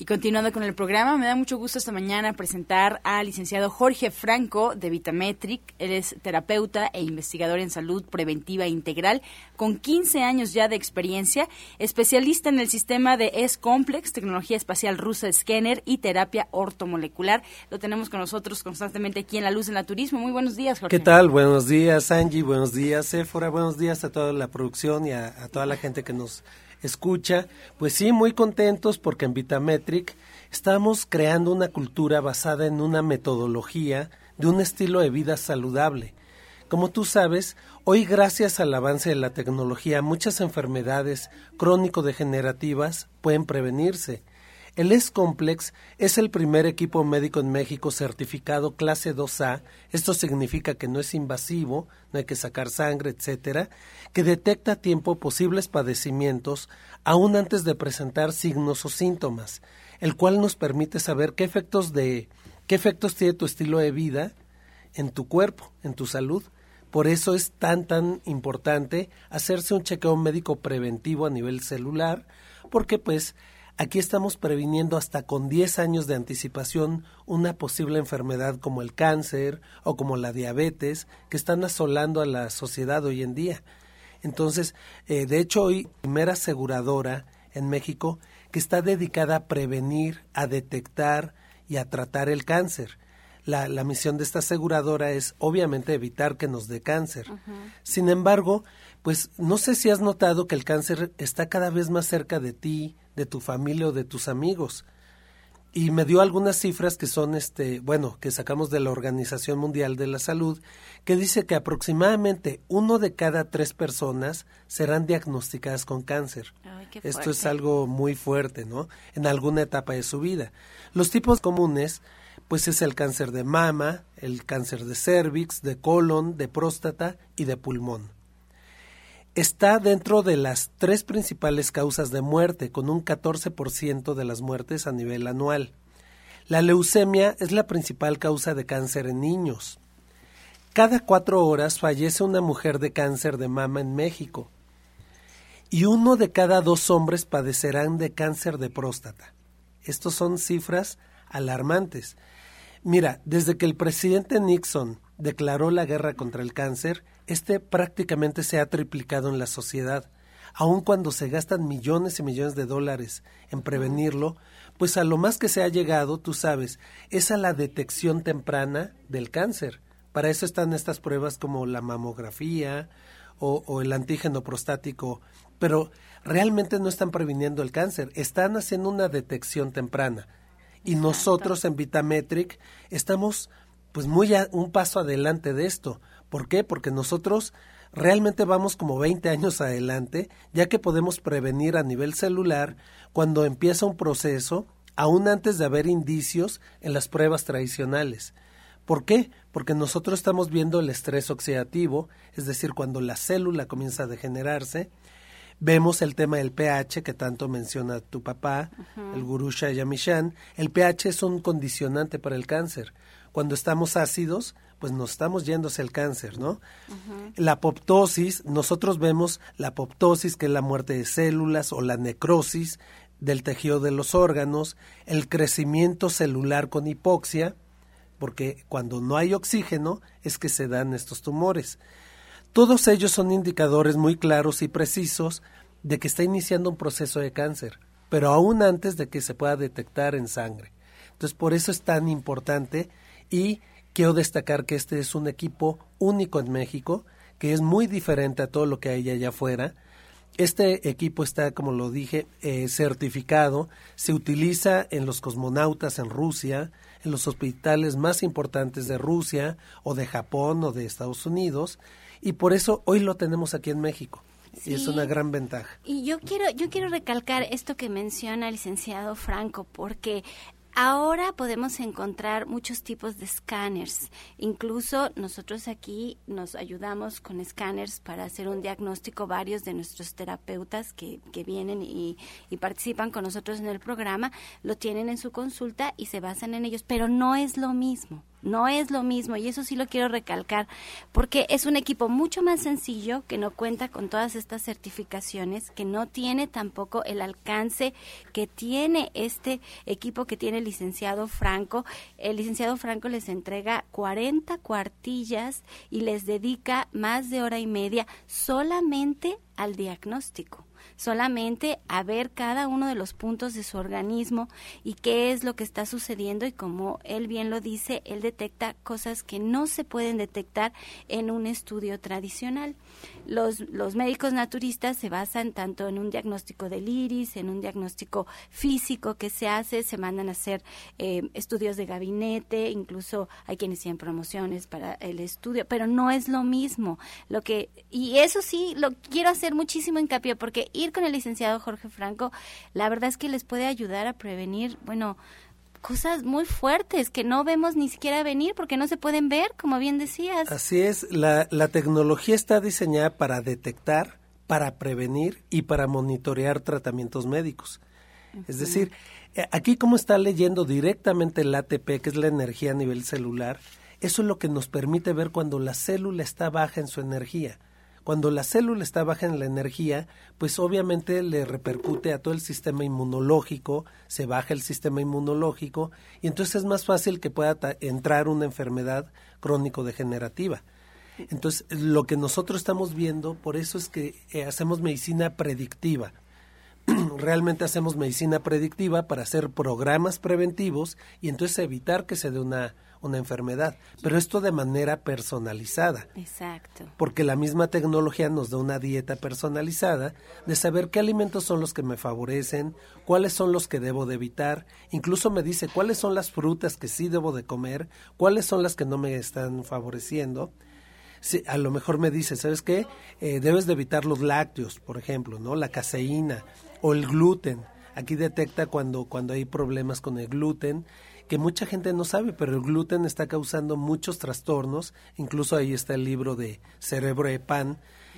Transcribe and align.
y 0.02 0.06
continuando 0.06 0.52
con 0.52 0.64
el 0.64 0.74
programa, 0.74 1.16
me 1.16 1.28
da 1.28 1.36
mucho 1.36 1.60
gusto 1.60 1.78
esta 1.78 1.92
mañana 1.92 2.34
presentar 2.34 3.02
al 3.04 3.28
licenciado 3.28 3.70
Jorge 3.70 4.10
Franco 4.10 4.74
de 4.74 4.90
Vitametric. 4.90 5.62
Él 5.78 5.92
es 5.92 6.16
terapeuta 6.24 6.88
e 6.92 7.04
investigador 7.04 7.60
en 7.60 7.70
salud 7.70 8.04
preventiva 8.06 8.66
integral 8.66 9.22
con 9.56 9.78
15 9.78 10.24
años 10.24 10.54
ya 10.54 10.68
de 10.68 10.76
experiencia, 10.76 11.48
especialista 11.78 12.50
en 12.50 12.60
el 12.60 12.68
sistema 12.68 13.16
de 13.16 13.30
S-Complex, 13.32 14.12
tecnología 14.12 14.58
espacial 14.58 14.98
rusa 14.98 15.32
Scanner 15.32 15.84
y 15.86 16.00
terapia 16.00 16.48
ortomolecular. 16.50 17.44
Lo 17.70 17.78
tenemos 17.78 18.10
con 18.10 18.22
nosotros 18.22 18.64
constantemente 18.64 19.20
aquí 19.20 19.38
en 19.38 19.44
La 19.44 19.52
Luz 19.52 19.68
del 19.68 19.76
Naturismo. 19.76 20.18
Muy 20.18 20.32
buenos 20.32 20.56
días, 20.56 20.80
Jorge. 20.80 20.98
¿Qué 20.98 21.04
tal? 21.04 21.30
Buenos 21.30 21.68
días, 21.68 22.10
Angie. 22.10 22.42
Buenos 22.42 22.74
días, 22.74 23.06
Sephora. 23.06 23.50
Buenos 23.50 23.78
días 23.78 24.04
a 24.04 24.12
toda 24.12 24.34
la 24.34 24.48
producción 24.48 25.06
y 25.06 25.12
a 25.12 25.48
toda 25.50 25.68
la 25.68 25.78
gente 25.78 26.04
que 26.04 26.14
nos 26.14 26.44
escucha, 26.82 27.48
pues 27.78 27.94
sí, 27.94 28.12
muy 28.12 28.34
contentos 28.34 28.98
porque 28.98 29.26
en 29.26 29.34
Vitametric 29.34 30.16
estamos 30.52 31.06
creando 31.08 31.52
una 31.52 31.70
cultura 31.70 32.22
basada 32.22 32.66
en 32.66 32.82
una 32.82 33.02
metodología 33.02 34.10
de 34.38 34.48
un 34.48 34.62
estilo 34.62 35.00
de 35.00 35.10
vida 35.10 35.38
saludable. 35.38 36.14
Como 36.68 36.90
tú 36.90 37.04
sabes, 37.04 37.58
hoy 37.84 38.06
gracias 38.06 38.60
al 38.60 38.74
avance 38.74 39.10
de 39.10 39.16
la 39.16 39.34
tecnología 39.34 40.02
muchas 40.02 40.40
enfermedades 40.42 41.30
crónico-degenerativas 41.58 43.10
pueden 43.22 43.46
prevenirse. 43.46 44.24
El 44.78 44.94
S-Complex 44.94 45.74
es 45.98 46.18
el 46.18 46.30
primer 46.30 46.66
equipo 46.66 47.04
médico 47.04 47.42
en 47.42 47.52
México 47.52 47.92
certificado 47.92 48.78
clase 48.78 49.14
2A, 49.14 49.64
esto 49.92 50.14
significa 50.14 50.76
que 50.76 50.88
no 50.88 51.02
es 51.02 51.14
invasivo, 51.14 51.90
no 52.14 52.20
hay 52.20 52.24
que 52.24 52.38
sacar 52.38 52.70
sangre, 52.70 53.10
etcétera, 53.10 53.70
que 54.14 54.24
detecta 54.24 54.74
a 54.74 54.76
tiempo 54.78 55.20
posibles 55.20 55.68
padecimientos 55.68 56.70
aún 57.04 57.36
antes 57.36 57.66
de 57.66 57.76
presentar 57.76 58.32
signos 58.32 58.86
o 58.86 58.90
síntomas, 58.90 59.62
el 60.00 60.16
cual 60.16 60.40
nos 60.40 60.56
permite 60.56 61.02
saber 61.02 61.34
qué 61.34 61.44
efectos 61.44 61.92
de 61.92 62.30
qué 62.66 62.76
efectos 62.76 63.16
tiene 63.16 63.34
tu 63.34 63.46
estilo 63.46 63.80
de 63.80 63.92
vida 63.92 64.32
en 64.94 65.12
tu 65.12 65.28
cuerpo, 65.28 65.70
en 65.84 65.96
tu 65.96 66.08
salud. 66.08 66.44
Por 66.92 67.08
eso 67.08 67.36
es 67.36 67.52
tan 67.52 67.86
tan 67.88 68.22
importante 68.24 69.10
hacerse 69.30 69.74
un 69.74 69.84
chequeo 69.84 70.16
médico 70.16 70.56
preventivo 70.56 71.26
a 71.26 71.30
nivel 71.30 71.60
celular, 71.60 72.26
porque 72.70 73.00
pues 73.00 73.36
Aquí 73.82 73.98
estamos 73.98 74.38
previniendo 74.38 74.96
hasta 74.96 75.24
con 75.24 75.50
10 75.50 75.80
años 75.80 76.06
de 76.06 76.14
anticipación 76.14 77.04
una 77.26 77.54
posible 77.54 77.98
enfermedad 77.98 78.60
como 78.60 78.84
el 78.84 78.94
cáncer 78.94 79.60
o 79.84 79.98
como 79.98 80.18
la 80.18 80.32
diabetes 80.32 81.08
que 81.30 81.38
están 81.38 81.64
asolando 81.64 82.22
a 82.22 82.28
la 82.28 82.52
sociedad 82.52 83.04
hoy 83.04 83.24
en 83.24 83.34
día. 83.34 83.64
Entonces, 84.22 84.76
eh, 85.08 85.26
de 85.26 85.40
hecho, 85.40 85.64
hoy 85.64 85.88
primera 86.02 86.34
aseguradora 86.34 87.26
en 87.56 87.72
México 87.72 88.20
que 88.52 88.60
está 88.60 88.84
dedicada 88.84 89.36
a 89.36 89.48
prevenir, 89.48 90.26
a 90.36 90.46
detectar 90.46 91.34
y 91.68 91.78
a 91.78 91.90
tratar 91.90 92.30
el 92.30 92.46
cáncer. 92.46 93.00
La, 93.46 93.68
la 93.68 93.84
misión 93.84 94.16
de 94.18 94.24
esta 94.26 94.40
aseguradora 94.40 95.10
es 95.10 95.34
obviamente 95.40 95.96
evitar 95.96 96.38
que 96.38 96.48
nos 96.48 96.68
dé 96.68 96.84
cáncer. 96.84 97.26
Sin 97.82 98.10
embargo, 98.10 98.64
pues 99.02 99.32
no 99.38 99.58
sé 99.58 99.76
si 99.76 99.90
has 99.90 100.00
notado 100.00 100.48
que 100.48 100.56
el 100.56 100.64
cáncer 100.64 101.12
está 101.18 101.50
cada 101.50 101.70
vez 101.70 101.90
más 101.90 102.06
cerca 102.06 102.40
de 102.40 102.54
ti, 102.54 102.96
de 103.16 103.26
tu 103.26 103.40
familia 103.40 103.88
o 103.88 103.92
de 103.92 104.04
tus 104.04 104.28
amigos. 104.28 104.86
Y 105.74 105.90
me 105.90 106.04
dio 106.04 106.20
algunas 106.20 106.58
cifras 106.58 106.98
que 106.98 107.08
son, 107.08 107.34
este, 107.34 107.80
bueno, 107.80 108.18
que 108.20 108.30
sacamos 108.30 108.70
de 108.70 108.82
la 108.82 108.92
Organización 108.92 109.58
Mundial 109.58 109.96
de 109.96 110.06
la 110.06 110.20
Salud, 110.20 110.62
que 111.06 111.16
dice 111.16 111.46
que 111.46 111.56
aproximadamente 111.56 112.60
uno 112.68 113.00
de 113.00 113.16
cada 113.16 113.46
tres 113.46 113.74
personas 113.74 114.46
serán 114.68 115.06
diagnosticadas 115.06 115.86
con 115.86 116.02
cáncer. 116.02 116.54
Esto 117.04 117.32
es 117.32 117.46
algo 117.46 117.88
muy 117.88 118.16
fuerte, 118.16 118.66
¿no? 118.66 118.90
En 119.16 119.26
alguna 119.26 119.62
etapa 119.62 119.94
de 119.94 120.04
su 120.04 120.20
vida. 120.20 120.52
Los 120.94 121.10
tipos 121.10 121.40
comunes, 121.40 122.02
pues 122.50 122.68
es 122.68 122.82
el 122.82 122.94
cáncer 122.94 123.32
de 123.32 123.46
mama, 123.46 124.04
el 124.18 124.46
cáncer 124.46 124.84
de 124.84 124.96
cervix, 124.96 125.62
de 125.62 125.78
colon, 125.78 126.36
de 126.36 126.50
próstata 126.50 127.18
y 127.38 127.46
de 127.46 127.56
pulmón 127.56 128.21
está 129.36 129.80
dentro 129.80 130.24
de 130.24 130.38
las 130.38 130.72
tres 130.78 131.04
principales 131.04 131.72
causas 131.72 132.12
de 132.12 132.22
muerte, 132.22 132.72
con 132.72 132.90
un 132.90 133.04
14% 133.04 134.14
de 134.14 134.26
las 134.26 134.42
muertes 134.42 134.88
a 134.88 134.92
nivel 134.92 135.28
anual. 135.28 135.72
La 136.48 136.62
leucemia 136.62 137.36
es 137.40 137.52
la 137.52 137.68
principal 137.68 138.20
causa 138.20 138.54
de 138.54 138.66
cáncer 138.66 139.08
en 139.08 139.22
niños. 139.22 139.80
Cada 140.74 141.00
cuatro 141.00 141.46
horas 141.46 141.80
fallece 141.80 142.24
una 142.24 142.42
mujer 142.42 142.80
de 142.80 142.94
cáncer 142.94 143.38
de 143.38 143.48
mama 143.48 143.82
en 143.82 143.96
México 143.96 144.50
y 145.70 145.86
uno 145.86 146.18
de 146.18 146.32
cada 146.32 146.62
dos 146.62 146.90
hombres 146.90 147.26
padecerán 147.26 147.98
de 147.98 148.14
cáncer 148.14 148.58
de 148.58 148.70
próstata. 148.70 149.34
Estos 149.84 150.16
son 150.16 150.38
cifras 150.38 150.98
alarmantes. 151.28 152.18
Mira, 152.84 153.22
desde 153.26 153.58
que 153.58 153.66
el 153.66 153.76
presidente 153.76 154.40
Nixon 154.40 155.00
declaró 155.18 155.72
la 155.72 155.86
guerra 155.86 156.14
contra 156.14 156.42
el 156.42 156.54
cáncer, 156.54 157.04
este 157.28 157.60
prácticamente 157.60 158.44
se 158.44 158.60
ha 158.60 158.66
triplicado 158.68 159.30
en 159.30 159.40
la 159.40 159.48
sociedad. 159.48 160.10
Aun 160.54 160.82
cuando 160.82 161.12
se 161.12 161.30
gastan 161.30 161.68
millones 161.68 162.20
y 162.20 162.24
millones 162.24 162.56
de 162.56 162.66
dólares 162.66 163.24
en 163.52 163.62
prevenirlo, 163.62 164.36
pues 164.78 164.98
a 164.98 165.04
lo 165.04 165.18
más 165.18 165.38
que 165.38 165.48
se 165.48 165.64
ha 165.64 165.68
llegado, 165.68 166.18
tú 166.18 166.34
sabes, 166.34 166.80
es 167.10 167.32
a 167.32 167.38
la 167.38 167.54
detección 167.54 168.24
temprana 168.24 168.94
del 169.08 169.30
cáncer. 169.30 169.82
Para 170.12 170.30
eso 170.30 170.46
están 170.46 170.74
estas 170.74 171.00
pruebas 171.00 171.38
como 171.38 171.66
la 171.66 171.82
mamografía 171.82 172.90
o, 173.40 173.64
o 173.66 173.82
el 173.82 173.94
antígeno 173.94 174.42
prostático, 174.42 175.22
pero 175.58 175.92
realmente 176.24 176.80
no 176.80 176.90
están 176.90 177.12
previniendo 177.12 177.64
el 177.64 177.72
cáncer, 177.72 178.12
están 178.16 178.58
haciendo 178.58 178.90
una 178.90 179.08
detección 179.08 179.72
temprana. 179.72 180.28
Y 180.84 180.96
nosotros 180.96 181.64
en 181.64 181.76
Vitametric 181.76 182.60
estamos 182.90 183.50
pues 183.92 184.08
muy 184.08 184.34
un 184.52 184.72
paso 184.72 185.00
adelante 185.00 185.54
de 185.54 185.66
esto. 185.66 186.02
¿Por 186.32 186.48
qué? 186.48 186.64
Porque 186.64 186.92
nosotros 186.92 187.54
realmente 187.92 188.46
vamos 188.46 188.78
como 188.78 188.98
20 188.98 189.28
años 189.28 189.60
adelante, 189.60 190.30
ya 190.54 190.68
que 190.68 190.80
podemos 190.80 191.20
prevenir 191.20 191.76
a 191.76 191.84
nivel 191.84 192.14
celular 192.14 192.78
cuando 193.12 193.44
empieza 193.44 193.86
un 193.86 193.98
proceso, 193.98 194.66
aún 194.96 195.28
antes 195.28 195.58
de 195.58 195.66
haber 195.66 195.88
indicios 195.88 196.62
en 196.80 196.94
las 196.94 197.10
pruebas 197.10 197.44
tradicionales. 197.44 198.34
¿Por 198.86 199.04
qué? 199.04 199.30
Porque 199.52 199.76
nosotros 199.76 200.20
estamos 200.20 200.50
viendo 200.50 200.80
el 200.80 200.90
estrés 200.90 201.30
oxidativo, 201.30 202.08
es 202.34 202.46
decir, 202.46 202.74
cuando 202.74 203.02
la 203.02 203.18
célula 203.18 203.66
comienza 203.66 204.04
a 204.04 204.08
degenerarse, 204.08 204.90
vemos 205.60 206.02
el 206.02 206.16
tema 206.16 206.38
del 206.38 206.54
pH 206.54 207.04
que 207.04 207.14
tanto 207.14 207.50
menciona 207.50 208.00
tu 208.00 208.24
papá, 208.24 208.72
el 209.14 209.22
gurú 209.22 209.52
Shayamishan. 209.52 210.34
El 210.56 210.72
pH 210.72 211.10
es 211.10 211.24
un 211.24 211.42
condicionante 211.42 212.20
para 212.20 212.38
el 212.38 212.48
cáncer. 212.48 212.94
Cuando 213.34 213.54
estamos 213.54 213.98
ácidos, 213.98 214.56
pues 214.82 214.92
nos 214.92 215.12
estamos 215.12 215.46
yendo 215.46 215.68
hacia 215.68 215.84
el 215.84 215.92
cáncer, 215.92 216.40
¿no? 216.40 216.60
La 217.36 217.54
apoptosis, 217.54 218.44
nosotros 218.46 218.98
vemos 218.98 219.40
la 219.56 219.70
apoptosis, 219.70 220.36
que 220.36 220.48
es 220.48 220.52
la 220.52 220.62
muerte 220.62 220.94
de 220.94 221.06
células, 221.06 221.72
o 221.72 221.82
la 221.82 221.98
necrosis 221.98 222.80
del 223.20 223.44
tejido 223.44 223.80
de 223.80 223.92
los 223.92 224.16
órganos, 224.16 224.76
el 225.06 225.30
crecimiento 225.30 226.10
celular 226.10 226.70
con 226.70 226.88
hipoxia, 226.88 227.56
porque 228.18 228.66
cuando 228.68 229.02
no 229.02 229.18
hay 229.18 229.36
oxígeno 229.36 230.02
es 230.24 230.40
que 230.40 230.50
se 230.50 230.68
dan 230.68 230.96
estos 230.96 231.22
tumores. 231.22 231.78
Todos 232.52 232.88
ellos 232.88 233.12
son 233.12 233.32
indicadores 233.32 233.98
muy 233.98 234.18
claros 234.18 234.64
y 234.64 234.68
precisos 234.68 235.44
de 235.84 236.00
que 236.00 236.08
está 236.08 236.24
iniciando 236.24 236.72
un 236.72 236.76
proceso 236.76 237.20
de 237.20 237.32
cáncer, 237.32 237.80
pero 238.10 238.30
aún 238.30 238.64
antes 238.64 238.98
de 238.98 239.10
que 239.10 239.22
se 239.22 239.36
pueda 239.36 239.56
detectar 239.56 240.16
en 240.16 240.28
sangre. 240.28 240.74
Entonces, 241.14 241.38
por 241.38 241.54
eso 241.54 241.70
es 241.70 241.84
tan 241.84 242.10
importante 242.10 242.90
y 243.30 243.62
Quiero 243.94 244.14
destacar 244.14 244.66
que 244.66 244.76
este 244.76 245.00
es 245.00 245.16
un 245.16 245.28
equipo 245.28 245.80
único 246.00 246.40
en 246.40 246.52
México, 246.52 247.06
que 247.40 247.54
es 247.54 247.62
muy 247.62 247.88
diferente 247.88 248.42
a 248.44 248.48
todo 248.48 248.66
lo 248.66 248.80
que 248.80 248.90
hay 248.90 249.10
allá 249.10 249.30
afuera, 249.30 249.74
Este 250.38 250.90
equipo 250.90 251.24
está, 251.24 251.52
como 251.52 251.72
lo 251.74 251.92
dije, 251.92 252.26
eh, 252.42 252.70
certificado, 252.70 253.68
se 253.96 254.14
utiliza 254.14 254.88
en 254.90 255.06
los 255.06 255.20
cosmonautas 255.20 256.00
en 256.00 256.10
Rusia, 256.10 256.72
en 257.04 257.12
los 257.12 257.28
hospitales 257.28 257.98
más 257.98 258.24
importantes 258.24 258.88
de 258.88 258.98
Rusia 258.98 259.58
o 259.84 259.94
de 259.94 260.08
Japón 260.08 260.64
o 260.64 260.72
de 260.72 260.86
Estados 260.86 261.26
Unidos, 261.26 261.80
y 262.22 262.34
por 262.34 262.54
eso 262.54 262.82
hoy 262.86 263.02
lo 263.02 263.16
tenemos 263.16 263.54
aquí 263.54 263.72
en 263.72 263.82
México. 263.82 264.24
Y 264.66 264.74
es 264.74 264.88
una 264.88 265.06
gran 265.06 265.32
ventaja. 265.32 265.80
Y 265.86 266.04
yo 266.04 266.20
quiero, 266.20 266.50
yo 266.52 266.70
quiero 266.70 266.90
recalcar 266.90 267.44
esto 267.52 267.76
que 267.76 267.90
menciona 267.90 268.48
el 268.48 268.54
licenciado 268.56 269.16
Franco, 269.16 269.66
porque 269.66 270.24
Ahora 270.74 271.34
podemos 271.34 271.80
encontrar 271.82 272.46
muchos 272.46 272.82
tipos 272.82 273.18
de 273.18 273.26
escáneres. 273.26 274.10
Incluso 274.38 275.12
nosotros 275.16 275.68
aquí 275.68 276.18
nos 276.28 276.56
ayudamos 276.56 277.20
con 277.20 277.42
escáneres 277.42 278.00
para 278.00 278.24
hacer 278.24 278.48
un 278.48 278.62
diagnóstico. 278.62 279.28
Varios 279.28 279.64
de 279.64 279.74
nuestros 279.74 280.16
terapeutas 280.16 280.94
que, 280.94 281.20
que 281.34 281.44
vienen 281.44 281.82
y, 281.82 282.18
y, 282.50 282.58
participan 282.58 283.12
con 283.12 283.24
nosotros 283.24 283.60
en 283.60 283.68
el 283.68 283.80
programa 283.80 284.32
lo 284.64 284.78
tienen 284.78 285.10
en 285.10 285.18
su 285.18 285.32
consulta 285.32 285.94
y 285.98 286.06
se 286.06 286.22
basan 286.22 286.54
en 286.54 286.64
ellos. 286.64 286.84
Pero 286.84 287.10
no 287.10 287.36
es 287.36 287.58
lo 287.58 287.74
mismo. 287.74 288.24
No 288.42 288.68
es 288.68 288.92
lo 288.92 289.04
mismo 289.04 289.36
y 289.36 289.48
eso 289.48 289.64
sí 289.64 289.76
lo 289.76 289.88
quiero 289.88 290.08
recalcar 290.08 290.68
porque 291.12 291.46
es 291.50 291.66
un 291.66 291.76
equipo 291.76 292.10
mucho 292.10 292.42
más 292.42 292.62
sencillo 292.62 293.24
que 293.28 293.38
no 293.38 293.52
cuenta 293.52 293.90
con 293.90 294.10
todas 294.10 294.36
estas 294.36 294.64
certificaciones, 294.64 295.72
que 295.72 295.86
no 295.86 296.08
tiene 296.08 296.48
tampoco 296.48 297.04
el 297.04 297.22
alcance 297.22 297.94
que 298.34 298.48
tiene 298.48 299.12
este 299.14 299.62
equipo 299.86 300.26
que 300.26 300.38
tiene 300.38 300.60
el 300.60 300.64
licenciado 300.64 301.28
Franco. 301.28 301.86
El 302.18 302.38
licenciado 302.38 302.78
Franco 302.78 303.10
les 303.10 303.30
entrega 303.30 303.86
40 303.92 304.58
cuartillas 304.60 305.64
y 305.90 306.02
les 306.02 306.26
dedica 306.26 306.88
más 306.92 307.30
de 307.30 307.44
hora 307.44 307.60
y 307.60 307.68
media 307.68 308.08
solamente 308.28 309.38
al 309.56 309.76
diagnóstico 309.76 310.66
solamente 311.02 311.80
a 311.88 312.04
ver 312.04 312.30
cada 312.30 312.68
uno 312.68 312.86
de 312.86 312.94
los 312.94 313.14
puntos 313.14 313.56
de 313.56 313.64
su 313.64 313.80
organismo 313.80 314.50
y 314.84 314.94
qué 314.94 315.32
es 315.32 315.44
lo 315.44 315.56
que 315.56 315.64
está 315.64 315.88
sucediendo 315.88 316.46
y 316.46 316.52
como 316.52 317.00
él 317.04 317.28
bien 317.28 317.50
lo 317.50 317.60
dice, 317.60 318.04
él 318.06 318.22
detecta 318.22 318.76
cosas 318.84 319.24
que 319.24 319.40
no 319.40 319.66
se 319.66 319.84
pueden 319.84 320.18
detectar 320.18 320.74
en 321.08 321.32
un 321.32 321.48
estudio 321.48 322.00
tradicional. 322.00 322.76
Los, 323.32 323.62
los 323.62 323.96
médicos 323.96 324.34
naturistas 324.34 324.98
se 324.98 325.08
basan 325.08 325.54
tanto 325.54 325.88
en 325.88 325.98
un 326.00 326.10
diagnóstico 326.10 326.68
del 326.68 326.90
iris, 326.90 327.38
en 327.38 327.50
un 327.50 327.62
diagnóstico 327.62 328.28
físico 328.50 329.16
que 329.16 329.30
se 329.30 329.48
hace, 329.48 329.84
se 329.84 329.98
mandan 329.98 330.28
a 330.28 330.34
hacer 330.34 330.62
eh, 330.98 331.30
estudios 331.34 331.78
de 331.78 331.86
gabinete, 331.86 332.72
incluso 332.72 333.30
hay 333.48 333.56
quienes 333.56 333.80
tienen 333.80 333.98
promociones 333.98 334.68
para 334.68 334.96
el 334.96 335.22
estudio, 335.22 335.64
pero 335.66 335.88
no 335.88 336.12
es 336.12 336.28
lo 336.28 336.44
mismo. 336.44 337.00
Lo 337.30 337.42
que, 337.42 337.70
y 337.90 338.18
eso 338.18 338.42
sí, 338.42 338.74
lo 338.76 338.92
quiero 339.10 339.30
hacer 339.30 339.56
muchísimo 339.56 340.00
hincapié 340.00 340.36
porque 340.36 340.70
ir 340.74 340.92
con 340.92 341.06
el 341.06 341.14
licenciado 341.14 341.62
Jorge 341.62 341.88
Franco, 341.88 342.34
la 342.74 342.90
verdad 342.90 343.08
es 343.08 343.18
que 343.18 343.30
les 343.30 343.46
puede 343.46 343.66
ayudar 343.66 344.08
a 344.08 344.14
prevenir, 344.14 344.78
bueno, 344.84 345.16
cosas 345.82 346.24
muy 346.24 346.46
fuertes 346.46 347.10
que 347.10 347.24
no 347.24 347.44
vemos 347.44 347.76
ni 347.76 347.90
siquiera 347.90 348.24
venir 348.24 348.54
porque 348.56 348.78
no 348.78 348.88
se 348.88 348.98
pueden 348.98 349.30
ver, 349.30 349.52
como 349.60 349.80
bien 349.80 349.98
decías. 349.98 350.52
Así 350.52 350.82
es, 350.82 351.12
la, 351.12 351.48
la 351.52 351.68
tecnología 351.68 352.36
está 352.36 352.62
diseñada 352.62 353.18
para 353.18 353.42
detectar, 353.42 354.20
para 354.48 354.76
prevenir 354.76 355.44
y 355.50 355.64
para 355.64 355.88
monitorear 355.88 356.60
tratamientos 356.60 357.26
médicos. 357.26 357.82
Es 358.48 358.60
decir, 358.60 358.92
eh, 359.36 359.48
aquí 359.52 359.78
como 359.78 359.96
está 359.96 360.18
leyendo 360.18 360.66
directamente 360.66 361.42
el 361.42 361.54
ATP, 361.54 362.02
que 362.02 362.10
es 362.10 362.16
la 362.16 362.28
energía 362.28 362.72
a 362.72 362.76
nivel 362.76 363.04
celular, 363.04 363.60
eso 364.00 364.22
es 364.22 364.28
lo 364.28 364.40
que 364.40 364.50
nos 364.50 364.68
permite 364.68 365.14
ver 365.14 365.32
cuando 365.32 365.60
la 365.60 365.74
célula 365.74 366.24
está 366.24 366.50
baja 366.50 366.82
en 366.82 366.88
su 366.88 367.02
energía. 367.02 367.60
Cuando 368.04 368.32
la 368.32 368.44
célula 368.44 368.84
está 368.84 369.04
baja 369.04 369.28
en 369.28 369.38
la 369.38 369.46
energía, 369.46 370.08
pues 370.38 370.58
obviamente 370.58 371.22
le 371.22 371.46
repercute 371.46 372.14
a 372.14 372.20
todo 372.20 372.34
el 372.34 372.42
sistema 372.42 372.84
inmunológico, 372.84 373.86
se 374.08 374.26
baja 374.26 374.54
el 374.54 374.62
sistema 374.62 375.02
inmunológico 375.02 375.92
y 376.22 376.28
entonces 376.28 376.56
es 376.56 376.66
más 376.66 376.86
fácil 376.86 377.20
que 377.20 377.30
pueda 377.30 377.58
entrar 377.80 378.28
una 378.28 378.46
enfermedad 378.46 379.12
crónico-degenerativa. 379.40 380.64
Entonces, 381.30 381.66
lo 381.70 382.06
que 382.06 382.18
nosotros 382.18 382.62
estamos 382.62 382.96
viendo, 382.96 383.36
por 383.36 383.56
eso 383.56 383.78
es 383.78 383.90
que 383.90 384.16
eh, 384.32 384.46
hacemos 384.46 384.82
medicina 384.82 385.36
predictiva. 385.36 386.14
Realmente 387.18 387.64
hacemos 387.64 387.96
medicina 387.96 388.42
predictiva 388.42 389.08
para 389.08 389.22
hacer 389.22 389.52
programas 389.52 390.18
preventivos 390.18 390.98
y 391.22 391.30
entonces 391.30 391.60
evitar 391.60 392.08
que 392.08 392.16
se 392.16 392.32
dé 392.32 392.40
una, 392.40 392.74
una 393.02 393.18
enfermedad, 393.18 393.78
pero 394.02 394.18
esto 394.18 394.42
de 394.42 394.52
manera 394.52 395.02
personalizada. 395.02 396.08
Exacto. 396.16 396.86
Porque 396.98 397.24
la 397.24 397.36
misma 397.36 397.68
tecnología 397.68 398.30
nos 398.30 398.50
da 398.50 398.58
una 398.58 398.80
dieta 398.80 399.16
personalizada 399.16 400.14
de 400.46 400.56
saber 400.56 400.90
qué 400.90 401.00
alimentos 401.00 401.44
son 401.44 401.60
los 401.60 401.74
que 401.74 401.84
me 401.84 401.98
favorecen, 401.98 402.76
cuáles 403.06 403.34
son 403.34 403.52
los 403.52 403.68
que 403.68 403.80
debo 403.80 404.06
de 404.06 404.16
evitar, 404.16 404.66
incluso 404.92 405.32
me 405.32 405.44
dice 405.44 405.68
cuáles 405.68 405.98
son 405.98 406.16
las 406.16 406.32
frutas 406.32 406.78
que 406.78 406.88
sí 406.88 407.10
debo 407.10 407.32
de 407.32 407.44
comer, 407.44 407.90
cuáles 408.18 408.46
son 408.46 408.64
las 408.64 408.76
que 408.76 408.86
no 408.86 408.98
me 408.98 409.16
están 409.16 409.64
favoreciendo. 409.64 410.54
Sí, 411.20 411.44
a 411.48 411.58
lo 411.58 411.70
mejor 411.70 412.00
me 412.00 412.10
dice, 412.10 412.36
¿sabes 412.36 412.64
qué? 412.64 412.88
Eh, 413.20 413.40
debes 413.40 413.68
de 413.68 413.74
evitar 413.74 414.06
los 414.06 414.22
lácteos, 414.22 414.80
por 414.80 414.98
ejemplo, 414.98 415.38
¿no? 415.38 415.56
La 415.56 415.70
caseína 415.70 416.44
o 416.82 416.94
el 416.94 417.06
gluten. 417.06 417.64
Aquí 417.94 418.16
detecta 418.16 418.66
cuando, 418.66 419.06
cuando 419.06 419.34
hay 419.34 419.46
problemas 419.46 420.02
con 420.02 420.18
el 420.18 420.28
gluten 420.28 420.86
que 421.32 421.38
mucha 421.38 421.66
gente 421.66 421.94
no 421.94 422.04
sabe, 422.04 422.34
pero 422.34 422.58
el 422.58 422.62
gluten 422.62 423.06
está 423.06 423.26
causando 423.26 423.78
muchos 423.78 424.20
trastornos, 424.20 424.94
incluso 425.16 425.56
ahí 425.56 425.72
está 425.72 425.94
el 425.94 426.04
libro 426.04 426.36
de 426.36 426.60
Cerebro 426.80 427.30
de 427.30 427.40
Pan, 427.40 427.78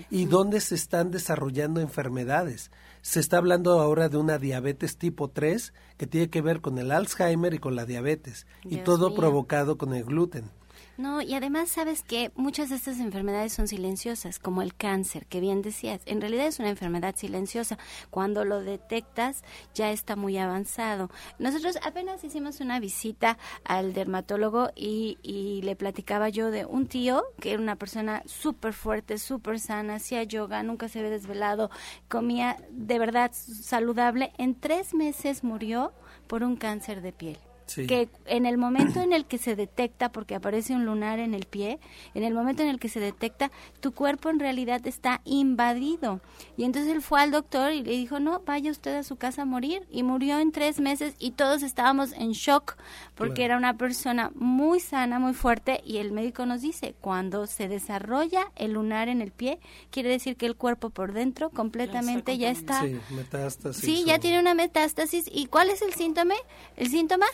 y 0.09 0.25
donde 0.25 0.59
se 0.61 0.73
están 0.73 1.11
desarrollando 1.11 1.79
enfermedades. 1.79 2.71
Se 3.03 3.19
está 3.19 3.37
hablando 3.37 3.79
ahora 3.79 4.09
de 4.09 4.17
una 4.17 4.39
diabetes 4.39 4.97
tipo 4.97 5.29
3 5.29 5.75
que 5.95 6.07
tiene 6.07 6.31
que 6.31 6.41
ver 6.41 6.59
con 6.59 6.79
el 6.79 6.91
Alzheimer 6.91 7.53
y 7.53 7.59
con 7.59 7.75
la 7.75 7.85
diabetes, 7.85 8.47
y 8.63 8.77
todo 8.77 9.13
provocado 9.13 9.77
con 9.77 9.93
el 9.93 10.05
gluten. 10.05 10.49
No, 10.95 11.23
y 11.23 11.33
además 11.33 11.69
sabes 11.69 12.03
que 12.03 12.31
muchas 12.35 12.69
de 12.69 12.75
estas 12.75 12.99
enfermedades 12.99 13.51
son 13.51 13.67
silenciosas, 13.67 14.37
como 14.37 14.61
el 14.61 14.75
cáncer, 14.75 15.25
que 15.25 15.39
bien 15.39 15.63
decías. 15.63 16.01
En 16.05 16.21
realidad 16.21 16.45
es 16.45 16.59
una 16.59 16.69
enfermedad 16.69 17.15
silenciosa. 17.15 17.79
Cuando 18.11 18.45
lo 18.45 18.61
detectas 18.61 19.43
ya 19.73 19.91
está 19.91 20.15
muy 20.15 20.37
avanzado. 20.37 21.09
Nosotros 21.39 21.79
apenas 21.83 22.23
hicimos 22.23 22.59
una 22.59 22.79
visita 22.79 23.39
al 23.63 23.93
dermatólogo 23.93 24.69
y, 24.75 25.17
y 25.23 25.63
le 25.63 25.75
platicaba 25.75 26.29
yo 26.29 26.51
de 26.51 26.65
un 26.65 26.85
tío 26.85 27.23
que 27.39 27.53
era 27.53 27.61
una 27.61 27.75
persona 27.75 28.21
súper 28.27 28.73
fuerte, 28.73 29.17
súper 29.17 29.59
sana, 29.59 29.95
hacía 29.95 30.21
yoga, 30.21 30.61
nunca 30.61 30.89
se 30.89 30.99
había 30.99 31.09
desvelado, 31.09 31.71
comía 32.07 32.57
de 32.69 32.99
verdad 32.99 33.31
saludable. 33.33 34.31
En 34.37 34.53
tres 34.53 34.93
meses 34.93 35.43
murió 35.43 35.91
por 36.27 36.43
un 36.43 36.55
cáncer 36.55 37.01
de 37.01 37.13
piel 37.13 37.39
que 37.67 38.09
en 38.25 38.45
el 38.45 38.57
momento 38.57 39.01
en 39.01 39.13
el 39.13 39.25
que 39.25 39.37
se 39.37 39.55
detecta, 39.55 40.11
porque 40.11 40.35
aparece 40.35 40.75
un 40.75 40.85
lunar 40.85 41.19
en 41.19 41.33
el 41.33 41.45
pie, 41.45 41.79
en 42.13 42.23
el 42.23 42.33
momento 42.33 42.63
en 42.63 42.69
el 42.69 42.79
que 42.79 42.89
se 42.89 42.99
detecta, 42.99 43.51
tu 43.79 43.93
cuerpo 43.93 44.29
en 44.29 44.39
realidad 44.39 44.85
está 44.85 45.21
invadido. 45.25 46.21
Y 46.57 46.63
entonces 46.63 46.91
él 46.91 47.01
fue 47.01 47.21
al 47.21 47.31
doctor 47.31 47.73
y 47.73 47.83
le 47.83 47.91
dijo, 47.91 48.19
no, 48.19 48.41
vaya 48.45 48.71
usted 48.71 48.95
a 48.95 49.03
su 49.03 49.15
casa 49.15 49.43
a 49.43 49.45
morir. 49.45 49.87
Y 49.91 50.03
murió 50.03 50.39
en 50.39 50.51
tres 50.51 50.79
meses 50.79 51.15
y 51.19 51.31
todos 51.31 51.63
estábamos 51.63 52.13
en 52.13 52.31
shock 52.31 52.75
porque 53.15 53.45
era 53.45 53.57
una 53.57 53.77
persona 53.77 54.31
muy 54.35 54.79
sana, 54.79 55.19
muy 55.19 55.33
fuerte. 55.33 55.81
Y 55.85 55.97
el 55.97 56.11
médico 56.11 56.45
nos 56.45 56.61
dice, 56.61 56.95
cuando 57.01 57.47
se 57.47 57.67
desarrolla 57.67 58.51
el 58.55 58.73
lunar 58.73 59.09
en 59.09 59.21
el 59.21 59.31
pie, 59.31 59.59
quiere 59.89 60.09
decir 60.09 60.35
que 60.35 60.45
el 60.45 60.55
cuerpo 60.55 60.89
por 60.89 61.13
dentro 61.13 61.49
completamente 61.49 62.37
ya 62.37 62.49
está... 62.49 62.81
sí, 62.81 62.99
metástasis. 63.11 63.83
Sí, 63.83 64.03
ya 64.05 64.19
tiene 64.19 64.39
una 64.39 64.53
metástasis. 64.53 65.25
¿Y 65.31 65.47
cuál 65.47 65.69
es 65.69 65.81
el 65.81 65.93
síntoma? 65.93 66.35
El 66.75 66.89
síntoma 66.89 67.25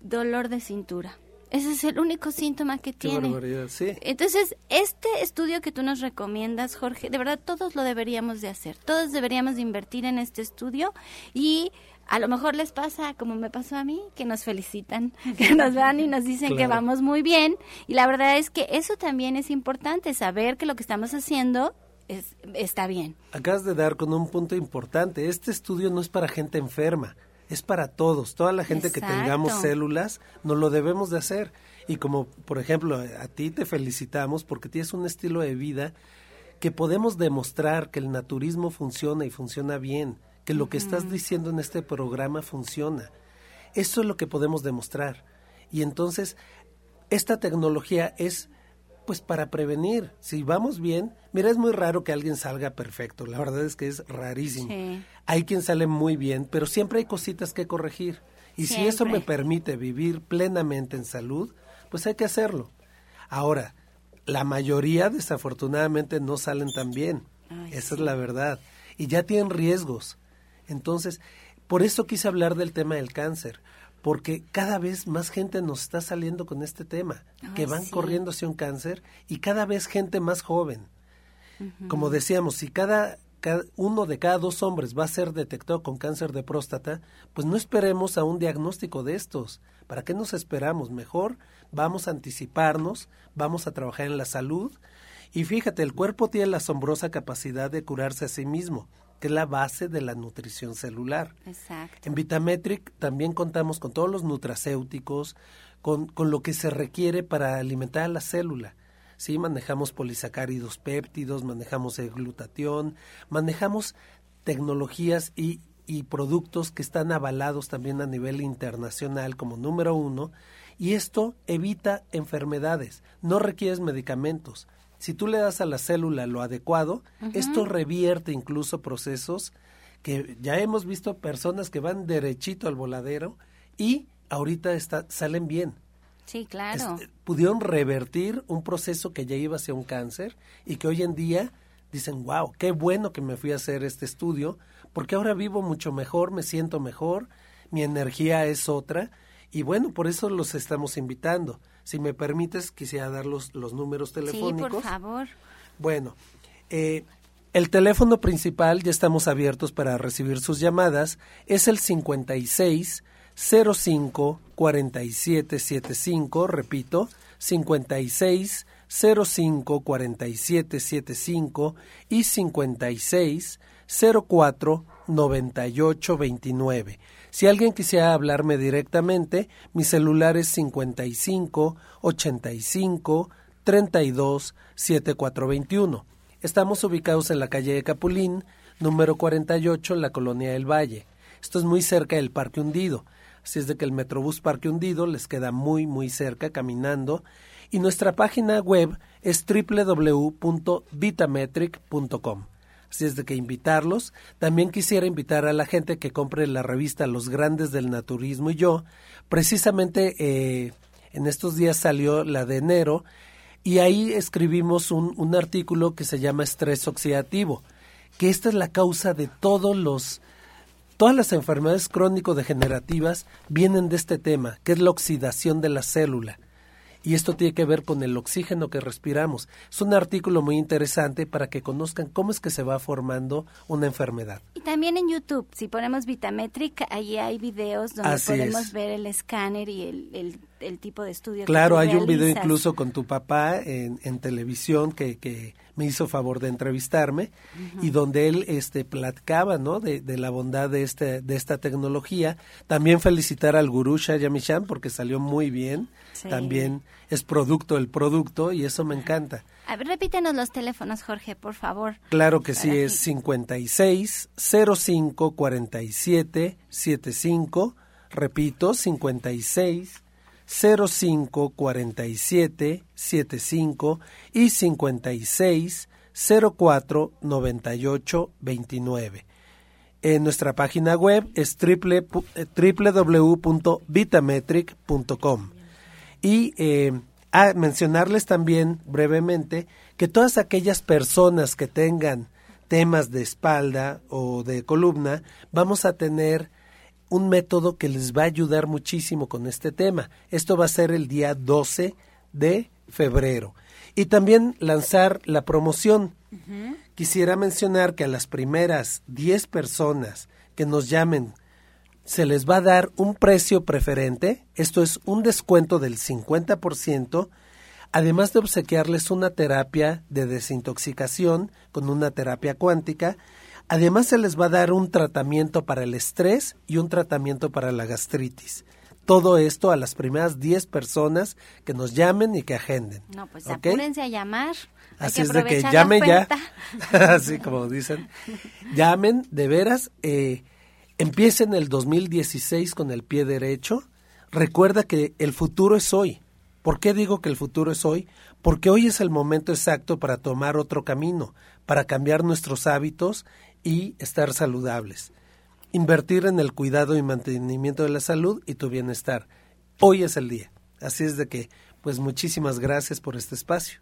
dolor 0.00 0.48
de 0.48 0.60
cintura. 0.60 1.18
Ese 1.50 1.72
es 1.72 1.82
el 1.82 1.98
único 1.98 2.30
síntoma 2.30 2.78
que 2.78 2.92
tiene. 2.92 3.68
sí. 3.68 3.96
Entonces, 4.02 4.54
este 4.68 5.08
estudio 5.20 5.60
que 5.60 5.72
tú 5.72 5.82
nos 5.82 6.00
recomiendas, 6.00 6.76
Jorge, 6.76 7.10
de 7.10 7.18
verdad 7.18 7.40
todos 7.44 7.74
lo 7.74 7.82
deberíamos 7.82 8.40
de 8.40 8.48
hacer. 8.48 8.76
Todos 8.76 9.10
deberíamos 9.10 9.56
de 9.56 9.62
invertir 9.62 10.04
en 10.04 10.18
este 10.18 10.42
estudio 10.42 10.94
y 11.34 11.72
a 12.06 12.20
lo 12.20 12.28
mejor 12.28 12.54
les 12.54 12.70
pasa 12.70 13.14
como 13.14 13.34
me 13.34 13.50
pasó 13.50 13.76
a 13.76 13.84
mí, 13.84 14.00
que 14.14 14.24
nos 14.24 14.44
felicitan, 14.44 15.12
que 15.38 15.54
nos 15.56 15.74
dan 15.74 15.98
y 15.98 16.06
nos 16.06 16.24
dicen 16.24 16.56
que 16.56 16.68
vamos 16.68 17.02
muy 17.02 17.22
bien. 17.22 17.56
Y 17.88 17.94
la 17.94 18.06
verdad 18.06 18.38
es 18.38 18.50
que 18.50 18.68
eso 18.70 18.96
también 18.96 19.34
es 19.34 19.50
importante, 19.50 20.14
saber 20.14 20.56
que 20.56 20.66
lo 20.66 20.76
que 20.76 20.84
estamos 20.84 21.14
haciendo 21.14 21.74
es, 22.06 22.36
está 22.54 22.86
bien. 22.86 23.16
Acabas 23.32 23.64
de 23.64 23.74
dar 23.74 23.96
con 23.96 24.12
un 24.12 24.28
punto 24.28 24.54
importante. 24.54 25.28
Este 25.28 25.50
estudio 25.50 25.90
no 25.90 26.00
es 26.00 26.08
para 26.08 26.28
gente 26.28 26.58
enferma 26.58 27.16
es 27.50 27.62
para 27.62 27.88
todos. 27.88 28.36
Toda 28.36 28.52
la 28.52 28.64
gente 28.64 28.92
que 28.92 29.00
tengamos 29.00 29.60
células, 29.60 30.20
nos 30.44 30.56
lo 30.56 30.70
debemos 30.70 31.10
de 31.10 31.18
hacer. 31.18 31.52
Y 31.88 31.96
como, 31.96 32.26
por 32.26 32.58
ejemplo, 32.58 32.96
a 32.96 33.26
ti 33.26 33.50
te 33.50 33.66
felicitamos 33.66 34.44
porque 34.44 34.68
tienes 34.68 34.94
un 34.94 35.04
estilo 35.04 35.40
de 35.40 35.56
vida 35.56 35.92
que 36.60 36.70
podemos 36.70 37.18
demostrar 37.18 37.90
que 37.90 37.98
el 37.98 38.12
naturismo 38.12 38.70
funciona 38.70 39.24
y 39.24 39.30
funciona 39.30 39.78
bien, 39.78 40.18
que 40.44 40.54
lo 40.54 40.68
que 40.68 40.76
estás 40.76 41.10
diciendo 41.10 41.50
en 41.50 41.58
este 41.58 41.82
programa 41.82 42.42
funciona. 42.42 43.10
Eso 43.74 44.02
es 44.02 44.06
lo 44.06 44.16
que 44.16 44.28
podemos 44.28 44.62
demostrar. 44.62 45.24
Y 45.72 45.82
entonces, 45.82 46.36
esta 47.10 47.40
tecnología 47.40 48.14
es 48.16 48.48
pues 49.10 49.20
para 49.20 49.50
prevenir. 49.50 50.12
Si 50.20 50.44
vamos 50.44 50.78
bien, 50.78 51.16
mira, 51.32 51.50
es 51.50 51.58
muy 51.58 51.72
raro 51.72 52.04
que 52.04 52.12
alguien 52.12 52.36
salga 52.36 52.76
perfecto, 52.76 53.26
la 53.26 53.40
verdad 53.40 53.64
es 53.64 53.74
que 53.74 53.88
es 53.88 54.06
rarísimo. 54.06 54.72
Hay 55.26 55.42
quien 55.42 55.62
sale 55.62 55.88
muy 55.88 56.16
bien, 56.16 56.46
pero 56.48 56.64
siempre 56.64 57.00
hay 57.00 57.06
cositas 57.06 57.52
que 57.52 57.66
corregir. 57.66 58.20
Y 58.56 58.68
si 58.68 58.86
eso 58.86 59.04
me 59.06 59.20
permite 59.20 59.76
vivir 59.76 60.20
plenamente 60.20 60.96
en 60.96 61.04
salud, 61.04 61.52
pues 61.90 62.06
hay 62.06 62.14
que 62.14 62.24
hacerlo. 62.24 62.70
Ahora, 63.28 63.74
la 64.26 64.44
mayoría 64.44 65.10
desafortunadamente 65.10 66.20
no 66.20 66.36
salen 66.36 66.72
tan 66.72 66.92
bien. 66.92 67.24
Esa 67.72 67.96
es 67.96 68.00
la 68.00 68.14
verdad. 68.14 68.60
Y 68.96 69.08
ya 69.08 69.24
tienen 69.24 69.50
riesgos. 69.50 70.18
Entonces, 70.68 71.20
por 71.66 71.82
eso 71.82 72.06
quise 72.06 72.28
hablar 72.28 72.54
del 72.54 72.72
tema 72.72 72.94
del 72.94 73.12
cáncer, 73.12 73.60
porque 74.02 74.42
cada 74.52 74.78
vez 74.78 75.06
más 75.06 75.30
gente 75.30 75.62
nos 75.62 75.82
está 75.82 76.00
saliendo 76.00 76.46
con 76.46 76.62
este 76.62 76.84
tema, 76.84 77.24
que 77.54 77.66
van 77.66 77.84
corriendo 77.86 78.30
hacia 78.30 78.48
un 78.48 78.54
cáncer 78.54 79.02
y 79.28 79.38
cada 79.38 79.66
vez 79.66 79.86
gente 79.86 80.20
más 80.20 80.42
joven. 80.42 80.86
Como 81.88 82.08
decíamos, 82.08 82.56
si 82.56 82.68
cada, 82.68 83.18
cada, 83.40 83.64
uno 83.76 84.06
de 84.06 84.18
cada 84.18 84.38
dos 84.38 84.62
hombres 84.62 84.96
va 84.96 85.04
a 85.04 85.08
ser 85.08 85.34
detectado 85.34 85.82
con 85.82 85.98
cáncer 85.98 86.32
de 86.32 86.42
próstata, 86.42 87.02
pues 87.34 87.46
no 87.46 87.54
esperemos 87.56 88.16
a 88.16 88.24
un 88.24 88.38
diagnóstico 88.38 89.02
de 89.02 89.14
estos. 89.14 89.60
¿Para 89.86 90.02
qué 90.02 90.14
nos 90.14 90.32
esperamos? 90.32 90.90
Mejor 90.90 91.36
vamos 91.70 92.08
a 92.08 92.12
anticiparnos, 92.12 93.10
vamos 93.34 93.66
a 93.66 93.72
trabajar 93.72 94.06
en 94.06 94.16
la 94.16 94.24
salud. 94.24 94.72
Y 95.32 95.44
fíjate, 95.44 95.82
el 95.82 95.92
cuerpo 95.92 96.30
tiene 96.30 96.46
la 96.46 96.56
asombrosa 96.56 97.10
capacidad 97.10 97.70
de 97.70 97.84
curarse 97.84 98.24
a 98.24 98.28
sí 98.28 98.46
mismo 98.46 98.88
que 99.20 99.28
es 99.28 99.32
la 99.32 99.46
base 99.46 99.88
de 99.88 100.00
la 100.00 100.14
nutrición 100.14 100.74
celular. 100.74 101.34
Exacto. 101.46 102.08
En 102.08 102.14
Vitametric 102.14 102.92
también 102.98 103.32
contamos 103.32 103.78
con 103.78 103.92
todos 103.92 104.10
los 104.10 104.24
nutracéuticos, 104.24 105.36
con, 105.82 106.06
con 106.06 106.30
lo 106.30 106.42
que 106.42 106.54
se 106.54 106.70
requiere 106.70 107.22
para 107.22 107.58
alimentar 107.58 108.04
a 108.04 108.08
la 108.08 108.20
célula. 108.20 108.74
Sí, 109.16 109.38
manejamos 109.38 109.92
polisacáridos 109.92 110.78
péptidos, 110.78 111.44
manejamos 111.44 111.98
el 111.98 112.10
glutatión, 112.10 112.96
manejamos 113.28 113.94
tecnologías 114.44 115.32
y, 115.36 115.60
y 115.86 116.04
productos 116.04 116.70
que 116.70 116.80
están 116.80 117.12
avalados 117.12 117.68
también 117.68 118.00
a 118.00 118.06
nivel 118.06 118.40
internacional 118.40 119.36
como 119.36 119.58
número 119.58 119.94
uno, 119.94 120.32
y 120.78 120.94
esto 120.94 121.34
evita 121.46 122.04
enfermedades, 122.10 123.02
no 123.20 123.38
requieres 123.38 123.80
medicamentos 123.80 124.66
si 125.00 125.14
tú 125.14 125.26
le 125.26 125.38
das 125.38 125.62
a 125.62 125.64
la 125.64 125.78
célula 125.78 126.26
lo 126.26 126.42
adecuado, 126.42 127.02
esto 127.32 127.64
revierte 127.64 128.32
incluso 128.32 128.82
procesos 128.82 129.54
que 130.02 130.36
ya 130.42 130.58
hemos 130.58 130.84
visto 130.84 131.16
personas 131.16 131.70
que 131.70 131.80
van 131.80 132.06
derechito 132.06 132.68
al 132.68 132.74
voladero 132.74 133.38
y 133.78 134.08
ahorita 134.28 134.74
está, 134.74 135.06
salen 135.08 135.48
bien. 135.48 135.74
Sí, 136.26 136.46
claro. 136.48 136.98
pudieron 137.24 137.60
revertir 137.60 138.44
un 138.46 138.62
proceso 138.62 139.14
que 139.14 139.24
ya 139.24 139.36
iba 139.36 139.56
hacia 139.56 139.74
un 139.74 139.84
cáncer 139.84 140.36
y 140.66 140.76
que 140.76 140.86
hoy 140.86 141.02
en 141.02 141.14
día 141.14 141.50
dicen, 141.90 142.22
wow, 142.24 142.52
qué 142.58 142.70
bueno 142.70 143.10
que 143.12 143.22
me 143.22 143.38
fui 143.38 143.52
a 143.52 143.56
hacer 143.56 143.82
este 143.82 144.04
estudio, 144.04 144.58
porque 144.92 145.14
ahora 145.14 145.32
vivo 145.32 145.62
mucho 145.62 145.92
mejor, 145.92 146.30
me 146.30 146.42
siento 146.42 146.78
mejor, 146.78 147.28
mi 147.70 147.82
energía 147.82 148.44
es 148.44 148.68
otra, 148.68 149.10
y 149.52 149.62
bueno, 149.62 149.92
por 149.92 150.06
eso 150.06 150.30
los 150.30 150.54
estamos 150.54 150.96
invitando. 150.96 151.60
Si 151.84 151.98
me 151.98 152.14
permites, 152.14 152.70
quisiera 152.70 153.10
dar 153.10 153.26
los, 153.26 153.54
los 153.54 153.72
números 153.72 154.12
telefónicos. 154.12 154.70
Sí, 154.70 154.74
por 154.74 154.82
favor. 154.82 155.28
Bueno, 155.78 156.14
eh, 156.68 157.04
el 157.52 157.70
teléfono 157.70 158.20
principal, 158.20 158.82
ya 158.82 158.90
estamos 158.90 159.26
abiertos 159.26 159.72
para 159.72 159.98
recibir 159.98 160.40
sus 160.40 160.60
llamadas, 160.60 161.18
es 161.46 161.66
el 161.66 161.78
56 161.78 163.02
05 163.34 164.40
47 164.54 165.58
75, 165.58 166.46
repito, 166.46 167.08
56 167.38 168.66
05 168.88 169.80
47 169.80 170.80
75 170.80 171.74
y 172.08 172.24
56 172.24 173.60
04 174.28 174.84
98 175.10 176.16
29. 176.16 176.98
Si 177.30 177.46
alguien 177.46 177.72
quisiera 177.72 178.14
hablarme 178.14 178.56
directamente, 178.56 179.48
mi 179.72 179.84
celular 179.84 180.36
es 180.36 180.48
55 180.48 181.76
85 182.00 183.30
32 183.64 184.54
7421. 184.74 186.04
Estamos 186.42 186.84
ubicados 186.84 187.30
en 187.30 187.38
la 187.38 187.48
calle 187.48 187.74
de 187.74 187.82
Capulín, 187.82 188.44
número 188.78 189.16
48, 189.16 189.94
en 189.94 190.00
la 190.00 190.10
colonia 190.10 190.52
del 190.52 190.64
Valle. 190.64 191.06
Esto 191.42 191.58
es 191.58 191.64
muy 191.64 191.82
cerca 191.82 192.16
del 192.16 192.30
Parque 192.30 192.60
Hundido. 192.60 193.04
Así 193.44 193.58
es 193.58 193.66
de 193.66 193.76
que 193.76 193.84
el 193.84 193.92
Metrobús 193.92 194.40
Parque 194.40 194.68
Hundido 194.68 195.06
les 195.06 195.28
queda 195.28 195.52
muy, 195.52 195.86
muy 195.86 196.10
cerca 196.10 196.50
caminando. 196.50 197.24
Y 197.70 197.78
nuestra 197.78 198.16
página 198.16 198.60
web 198.60 198.98
es 199.22 199.44
www.vitametric.com. 199.46 202.44
Así 202.90 203.04
es 203.04 203.14
de 203.14 203.24
que 203.24 203.34
invitarlos. 203.34 204.12
También 204.38 204.70
quisiera 204.70 205.06
invitar 205.06 205.46
a 205.46 205.52
la 205.52 205.64
gente 205.64 205.98
que 205.98 206.10
compre 206.10 206.46
la 206.46 206.62
revista 206.62 207.06
Los 207.06 207.28
Grandes 207.28 207.70
del 207.70 207.90
Naturismo 207.90 208.50
y 208.50 208.56
yo. 208.56 208.84
Precisamente 209.28 210.16
eh, 210.18 210.72
en 211.12 211.26
estos 211.26 211.56
días 211.56 211.76
salió 211.76 212.24
la 212.24 212.44
de 212.44 212.56
enero 212.56 213.04
y 213.62 213.78
ahí 213.78 214.12
escribimos 214.12 214.90
un, 214.90 215.14
un 215.16 215.36
artículo 215.36 215.94
que 215.94 216.04
se 216.04 216.18
llama 216.18 216.42
estrés 216.42 216.88
oxidativo, 216.88 217.62
que 218.18 218.28
esta 218.28 218.48
es 218.48 218.54
la 218.54 218.68
causa 218.68 219.14
de 219.14 219.28
todos 219.28 219.76
los 219.76 220.20
todas 220.96 221.16
las 221.16 221.32
enfermedades 221.32 221.88
crónico-degenerativas 221.88 223.24
vienen 223.48 223.88
de 223.88 223.96
este 223.96 224.18
tema, 224.18 224.58
que 224.64 224.72
es 224.72 224.80
la 224.80 224.90
oxidación 224.90 225.62
de 225.62 225.70
la 225.70 225.82
célula 225.82 226.38
y 227.02 227.14
esto 227.14 227.34
tiene 227.34 227.54
que 227.54 227.64
ver 227.64 227.84
con 227.84 228.02
el 228.02 228.16
oxígeno 228.16 228.68
que 228.68 228.80
respiramos. 228.80 229.48
Es 229.70 229.80
un 229.80 229.94
artículo 229.94 230.42
muy 230.42 230.56
interesante 230.56 231.26
para 231.26 231.48
que 231.48 231.62
conozcan 231.62 232.08
cómo 232.08 232.30
es 232.30 232.40
que 232.40 232.50
se 232.50 232.62
va 232.62 232.78
formando 232.78 233.46
una 233.68 233.86
enfermedad. 233.86 234.42
Y 234.54 234.60
también 234.60 234.96
en 234.96 235.08
YouTube, 235.08 235.46
si 235.52 235.68
ponemos 235.68 236.06
Vitametric, 236.06 236.86
ahí 236.90 237.16
hay 237.16 237.38
videos 237.38 237.94
donde 237.94 238.18
podemos 238.24 238.72
ver 238.72 238.90
el 238.90 239.06
escáner 239.06 239.68
y 239.68 239.82
el, 239.82 240.38
el, 240.60 240.78
tipo 240.78 241.02
de 241.02 241.10
estudio. 241.10 241.44
Claro, 241.44 241.78
hay 241.78 241.94
un 241.94 242.06
video 242.06 242.28
incluso 242.28 242.74
con 242.74 242.92
tu 242.92 243.04
papá 243.04 243.58
en, 243.58 243.98
en 244.02 244.18
televisión 244.18 244.92
que, 244.92 245.18
que 245.18 245.54
me 245.80 245.86
hizo 245.86 246.08
favor 246.08 246.40
de 246.40 246.48
entrevistarme 246.48 247.30
y 247.80 247.88
donde 247.88 248.28
él 248.28 248.44
este 248.48 248.84
platicaba 248.84 249.56
no 249.56 249.80
de, 249.80 250.02
de, 250.02 250.18
la 250.18 250.28
bondad 250.28 250.68
de 250.68 250.82
este 250.82 251.22
de 251.22 251.36
esta 251.36 251.56
tecnología. 251.56 252.36
También 252.66 253.00
felicitar 253.00 253.56
al 253.56 253.70
gurú 253.70 253.96
Shayamishan 253.96 254.66
porque 254.66 254.90
salió 254.90 255.18
muy 255.18 255.50
bien. 255.50 255.88
También 256.28 256.82
es 257.08 257.22
producto 257.22 257.76
del 257.76 257.88
producto 257.88 258.52
y 258.52 258.66
eso 258.66 258.84
me 258.84 258.94
encanta. 258.94 259.42
A 259.66 259.76
ver, 259.76 259.86
repítenos 259.86 260.34
los 260.34 260.50
teléfonos 260.50 261.02
Jorge 261.02 261.34
por 261.34 261.54
favor. 261.54 261.96
Claro 262.10 262.42
que 262.42 262.52
sí 262.52 262.68
es 262.68 262.92
56 262.96 264.28
05 264.36 265.30
47 265.30 266.58
75 266.68 267.74
repito 268.10 268.74
56 268.74 270.02
05 270.50 271.50
47 271.50 272.84
75 272.94 274.00
y 274.32 274.50
56 274.50 275.88
04 276.12 277.12
98 277.20 278.30
29. 278.40 279.26
En 280.02 280.24
nuestra 280.24 280.54
página 280.54 280.96
web 280.96 281.28
es 281.34 281.56
triple, 281.56 282.06
www.vitametric.com. 282.56 285.50
Y 286.22 286.54
eh, 286.56 287.00
a 287.32 287.52
mencionarles 287.54 288.26
también 288.26 288.80
brevemente 288.86 289.68
que 289.96 290.08
todas 290.08 290.36
aquellas 290.36 290.82
personas 290.82 291.54
que 291.54 291.68
tengan 291.68 292.26
temas 292.66 293.10
de 293.10 293.22
espalda 293.22 294.00
o 294.08 294.42
de 294.42 294.64
columna, 294.64 295.22
vamos 295.52 295.84
a 295.84 295.92
tener 295.92 296.50
un 297.10 297.28
método 297.28 297.76
que 297.76 297.88
les 297.88 298.12
va 298.12 298.22
a 298.22 298.26
ayudar 298.26 298.66
muchísimo 298.66 299.28
con 299.28 299.46
este 299.46 299.72
tema. 299.72 300.08
Esto 300.30 300.56
va 300.56 300.64
a 300.64 300.68
ser 300.68 300.92
el 300.92 301.08
día 301.08 301.34
12 301.34 301.94
de 302.32 302.70
febrero. 302.88 303.54
Y 303.94 304.06
también 304.06 304.56
lanzar 304.60 305.20
la 305.24 305.44
promoción. 305.44 306.14
Quisiera 306.94 307.36
mencionar 307.36 307.94
que 307.94 308.04
a 308.04 308.08
las 308.08 308.26
primeras 308.26 309.02
10 309.08 309.48
personas 309.48 310.28
que 310.54 310.64
nos 310.64 310.88
llamen 310.88 311.34
se 312.04 312.26
les 312.26 312.48
va 312.48 312.56
a 312.56 312.60
dar 312.60 312.90
un 312.96 313.14
precio 313.14 313.64
preferente, 313.64 314.46
esto 314.54 314.82
es 314.82 315.00
un 315.04 315.22
descuento 315.22 315.78
del 315.78 315.96
50%, 315.96 317.28
además 317.92 318.32
de 318.32 318.38
obsequiarles 318.38 319.10
una 319.10 319.30
terapia 319.30 320.02
de 320.08 320.26
desintoxicación 320.26 321.52
con 321.72 321.88
una 321.88 322.10
terapia 322.10 322.54
cuántica 322.54 323.16
Además 323.70 324.08
se 324.08 324.18
les 324.18 324.38
va 324.38 324.46
a 324.46 324.48
dar 324.48 324.72
un 324.72 324.90
tratamiento 324.90 325.64
para 325.64 325.84
el 325.84 325.94
estrés 325.94 326.56
y 326.66 326.78
un 326.78 326.88
tratamiento 326.88 327.50
para 327.50 327.70
la 327.70 327.86
gastritis. 327.86 328.64
Todo 329.04 329.38
esto 329.38 329.70
a 329.70 329.76
las 329.76 329.94
primeras 329.94 330.40
10 330.40 330.66
personas 330.66 331.36
que 331.64 331.72
nos 331.72 331.94
llamen 331.94 332.34
y 332.34 332.42
que 332.42 332.56
agenden. 332.56 333.04
No, 333.14 333.28
pues 333.28 333.46
apúrense 333.46 334.02
a 334.02 334.08
llamar. 334.08 334.56
Así 334.98 335.22
es 335.22 335.28
de 335.28 335.44
que 335.44 335.62
llamen 335.62 336.02
ya, 336.04 336.26
así 336.92 337.38
como 337.38 337.68
dicen, 337.68 338.08
llamen 338.74 339.24
de 339.30 339.46
veras, 339.46 339.92
eh, 340.02 340.42
empiecen 340.98 341.54
el 341.54 341.68
2016 341.68 342.74
con 342.74 342.90
el 342.90 343.04
pie 343.04 343.24
derecho. 343.24 343.84
Recuerda 344.32 344.82
que 344.82 345.14
el 345.20 345.32
futuro 345.32 345.76
es 345.76 345.94
hoy. 345.94 346.20
¿Por 346.62 346.80
qué 346.80 346.92
digo 346.92 347.20
que 347.20 347.28
el 347.28 347.36
futuro 347.36 347.70
es 347.70 347.84
hoy? 347.84 348.08
Porque 348.42 348.68
hoy 348.68 348.88
es 348.88 349.00
el 349.00 349.10
momento 349.10 349.52
exacto 349.52 349.98
para 350.00 350.16
tomar 350.16 350.56
otro 350.56 350.84
camino, 350.84 351.34
para 351.66 351.84
cambiar 351.84 352.24
nuestros 352.24 352.66
hábitos 352.66 353.24
y 353.62 353.94
estar 353.98 354.32
saludables. 354.32 355.12
Invertir 355.72 356.26
en 356.26 356.40
el 356.40 356.52
cuidado 356.52 356.96
y 356.96 357.02
mantenimiento 357.02 357.82
de 357.82 357.90
la 357.90 358.00
salud 358.00 358.42
y 358.46 358.54
tu 358.54 358.68
bienestar. 358.68 359.28
Hoy 359.80 360.02
es 360.02 360.16
el 360.16 360.28
día. 360.28 360.52
Así 360.80 361.04
es 361.04 361.16
de 361.16 361.28
que, 361.28 361.48
pues 361.80 361.98
muchísimas 361.98 362.58
gracias 362.58 363.00
por 363.00 363.16
este 363.16 363.34
espacio. 363.34 363.80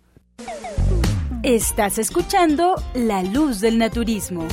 Estás 1.42 1.98
escuchando 1.98 2.74
La 2.94 3.22
Luz 3.22 3.60
del 3.60 3.78
Naturismo. 3.78 4.46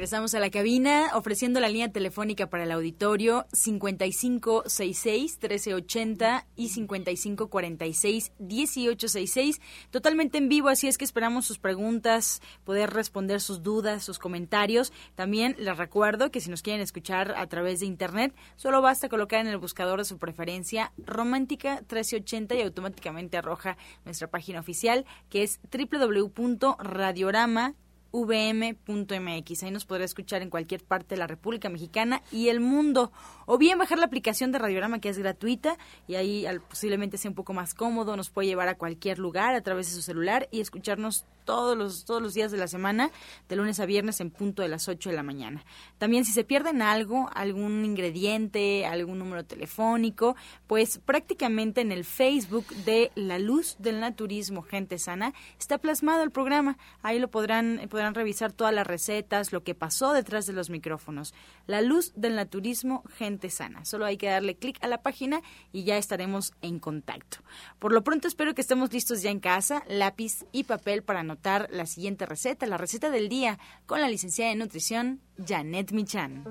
Regresamos 0.00 0.32
a 0.34 0.40
la 0.40 0.48
cabina 0.48 1.10
ofreciendo 1.12 1.60
la 1.60 1.68
línea 1.68 1.92
telefónica 1.92 2.48
para 2.48 2.64
el 2.64 2.72
auditorio 2.72 3.44
5566-1380 3.52 6.46
y 6.56 6.70
5546-1866. 6.70 9.60
Totalmente 9.90 10.38
en 10.38 10.48
vivo, 10.48 10.70
así 10.70 10.88
es 10.88 10.96
que 10.96 11.04
esperamos 11.04 11.44
sus 11.44 11.58
preguntas, 11.58 12.40
poder 12.64 12.94
responder 12.94 13.42
sus 13.42 13.62
dudas, 13.62 14.02
sus 14.02 14.18
comentarios. 14.18 14.90
También 15.16 15.54
les 15.58 15.76
recuerdo 15.76 16.30
que 16.30 16.40
si 16.40 16.48
nos 16.48 16.62
quieren 16.62 16.80
escuchar 16.80 17.34
a 17.36 17.46
través 17.46 17.80
de 17.80 17.86
internet, 17.86 18.34
solo 18.56 18.80
basta 18.80 19.10
colocar 19.10 19.40
en 19.40 19.48
el 19.48 19.58
buscador 19.58 19.98
de 19.98 20.06
su 20.06 20.16
preferencia 20.16 20.94
Romántica 20.96 21.80
1380 21.80 22.54
y 22.54 22.62
automáticamente 22.62 23.36
arroja 23.36 23.76
nuestra 24.06 24.30
página 24.30 24.60
oficial 24.60 25.04
que 25.28 25.42
es 25.42 25.60
www.radiorama 25.70 27.74
vm.mx. 28.12 29.62
Ahí 29.62 29.70
nos 29.70 29.84
podrá 29.84 30.04
escuchar 30.04 30.42
en 30.42 30.50
cualquier 30.50 30.82
parte 30.82 31.14
de 31.14 31.18
la 31.18 31.26
República 31.26 31.68
Mexicana 31.68 32.22
y 32.30 32.48
el 32.48 32.60
mundo. 32.60 33.12
O 33.46 33.58
bien 33.58 33.78
bajar 33.78 33.98
la 33.98 34.06
aplicación 34.06 34.52
de 34.52 34.58
Radiorama 34.58 35.00
que 35.00 35.08
es 35.08 35.18
gratuita 35.18 35.76
y 36.06 36.14
ahí 36.14 36.46
posiblemente 36.68 37.18
sea 37.18 37.30
un 37.30 37.34
poco 37.34 37.52
más 37.52 37.74
cómodo. 37.74 38.16
Nos 38.16 38.30
puede 38.30 38.48
llevar 38.48 38.68
a 38.68 38.76
cualquier 38.76 39.18
lugar 39.18 39.54
a 39.54 39.60
través 39.62 39.88
de 39.88 39.94
su 39.94 40.02
celular 40.02 40.48
y 40.50 40.60
escucharnos 40.60 41.24
todos 41.44 41.76
los, 41.76 42.04
todos 42.04 42.22
los 42.22 42.34
días 42.34 42.50
de 42.50 42.58
la 42.58 42.68
semana, 42.68 43.10
de 43.48 43.56
lunes 43.56 43.80
a 43.80 43.86
viernes 43.86 44.20
en 44.20 44.30
punto 44.30 44.62
de 44.62 44.68
las 44.68 44.88
8 44.88 45.10
de 45.10 45.16
la 45.16 45.22
mañana. 45.22 45.64
También 45.98 46.24
si 46.24 46.32
se 46.32 46.44
pierden 46.44 46.82
algo, 46.82 47.28
algún 47.34 47.84
ingrediente, 47.84 48.86
algún 48.86 49.18
número 49.18 49.44
telefónico, 49.44 50.36
pues 50.66 50.98
prácticamente 50.98 51.80
en 51.80 51.92
el 51.92 52.04
Facebook 52.04 52.66
de 52.84 53.10
La 53.14 53.38
Luz 53.38 53.76
del 53.78 54.00
Naturismo 54.00 54.62
Gente 54.62 54.98
Sana 54.98 55.32
está 55.58 55.78
plasmado 55.78 56.22
el 56.22 56.30
programa. 56.30 56.78
Ahí 57.02 57.18
lo 57.18 57.28
podrán, 57.28 57.86
podrán 57.90 58.14
revisar 58.14 58.52
todas 58.52 58.74
las 58.74 58.86
recetas, 58.86 59.52
lo 59.52 59.62
que 59.62 59.74
pasó 59.74 60.12
detrás 60.12 60.46
de 60.46 60.52
los 60.52 60.70
micrófonos. 60.70 61.34
La 61.66 61.82
Luz 61.82 62.12
del 62.16 62.36
Naturismo 62.36 63.02
Gente 63.16 63.50
Sana. 63.50 63.84
Solo 63.84 64.04
hay 64.04 64.16
que 64.16 64.28
darle 64.28 64.56
clic 64.56 64.78
a 64.82 64.88
la 64.88 65.02
página 65.02 65.42
y 65.72 65.84
ya 65.84 65.96
estaremos 65.96 66.52
en 66.62 66.78
contacto. 66.78 67.38
Por 67.78 67.92
lo 67.92 68.02
pronto 68.02 68.28
espero 68.28 68.54
que 68.54 68.60
estemos 68.60 68.92
listos 68.92 69.22
ya 69.22 69.30
en 69.30 69.40
casa, 69.40 69.82
lápiz 69.88 70.44
y 70.52 70.64
papel 70.64 71.02
para 71.02 71.22
anotar 71.30 71.68
la 71.70 71.86
siguiente 71.86 72.26
receta, 72.26 72.66
la 72.66 72.76
receta 72.76 73.10
del 73.10 73.28
día, 73.28 73.58
con 73.86 74.00
la 74.00 74.08
licenciada 74.08 74.50
en 74.50 74.58
nutrición, 74.58 75.20
Janet 75.38 75.92
Michan. 75.92 76.44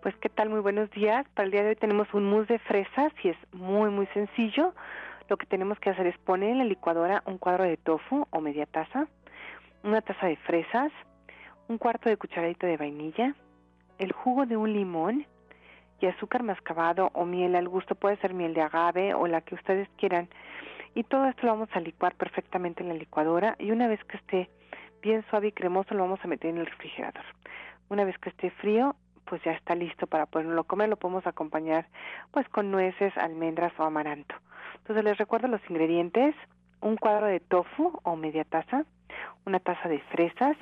Pues 0.00 0.14
qué 0.20 0.28
tal, 0.28 0.48
muy 0.48 0.60
buenos 0.60 0.88
días. 0.92 1.26
Para 1.34 1.46
el 1.46 1.50
día 1.50 1.62
de 1.64 1.70
hoy 1.70 1.76
tenemos 1.76 2.06
un 2.14 2.30
mousse 2.30 2.46
de 2.48 2.58
fresas 2.60 3.12
y 3.24 3.30
es 3.30 3.36
muy 3.52 3.90
muy 3.90 4.06
sencillo. 4.14 4.72
Lo 5.28 5.36
que 5.36 5.46
tenemos 5.46 5.78
que 5.80 5.90
hacer 5.90 6.06
es 6.06 6.16
poner 6.18 6.50
en 6.50 6.58
la 6.58 6.64
licuadora 6.64 7.22
un 7.26 7.36
cuadro 7.36 7.64
de 7.64 7.76
tofu 7.76 8.26
o 8.30 8.40
media 8.40 8.64
taza, 8.64 9.08
una 9.82 10.00
taza 10.00 10.28
de 10.28 10.36
fresas, 10.36 10.92
un 11.66 11.78
cuarto 11.78 12.08
de 12.08 12.16
cucharadita 12.16 12.66
de 12.66 12.76
vainilla, 12.76 13.34
el 13.98 14.12
jugo 14.12 14.46
de 14.46 14.56
un 14.56 14.72
limón, 14.72 15.26
y 16.00 16.06
azúcar 16.06 16.42
mascabado 16.42 17.10
o 17.14 17.24
miel 17.24 17.54
al 17.56 17.68
gusto, 17.68 17.94
puede 17.94 18.16
ser 18.18 18.34
miel 18.34 18.54
de 18.54 18.62
agave 18.62 19.14
o 19.14 19.26
la 19.26 19.40
que 19.40 19.54
ustedes 19.54 19.88
quieran. 19.96 20.28
Y 20.94 21.04
todo 21.04 21.26
esto 21.26 21.46
lo 21.46 21.52
vamos 21.52 21.68
a 21.72 21.80
licuar 21.80 22.14
perfectamente 22.14 22.82
en 22.82 22.88
la 22.88 22.94
licuadora 22.94 23.56
y 23.58 23.70
una 23.70 23.88
vez 23.88 24.02
que 24.04 24.16
esté 24.16 24.50
bien 25.02 25.24
suave 25.30 25.48
y 25.48 25.52
cremoso 25.52 25.94
lo 25.94 26.02
vamos 26.02 26.20
a 26.22 26.28
meter 26.28 26.50
en 26.50 26.58
el 26.58 26.66
refrigerador. 26.66 27.24
Una 27.88 28.04
vez 28.04 28.18
que 28.18 28.30
esté 28.30 28.50
frío, 28.50 28.96
pues 29.24 29.42
ya 29.44 29.52
está 29.52 29.74
listo 29.74 30.06
para 30.06 30.26
poderlo 30.26 30.64
comer, 30.64 30.88
lo 30.88 30.96
podemos 30.96 31.26
acompañar 31.26 31.86
pues 32.32 32.48
con 32.48 32.70
nueces, 32.70 33.16
almendras 33.16 33.72
o 33.78 33.84
amaranto. 33.84 34.34
Entonces 34.78 35.04
les 35.04 35.18
recuerdo 35.18 35.48
los 35.48 35.60
ingredientes, 35.68 36.34
un 36.80 36.96
cuadro 36.96 37.26
de 37.26 37.40
tofu 37.40 38.00
o 38.02 38.16
media 38.16 38.44
taza, 38.44 38.84
una 39.44 39.60
taza 39.60 39.88
de 39.88 40.00
fresas, 40.00 40.56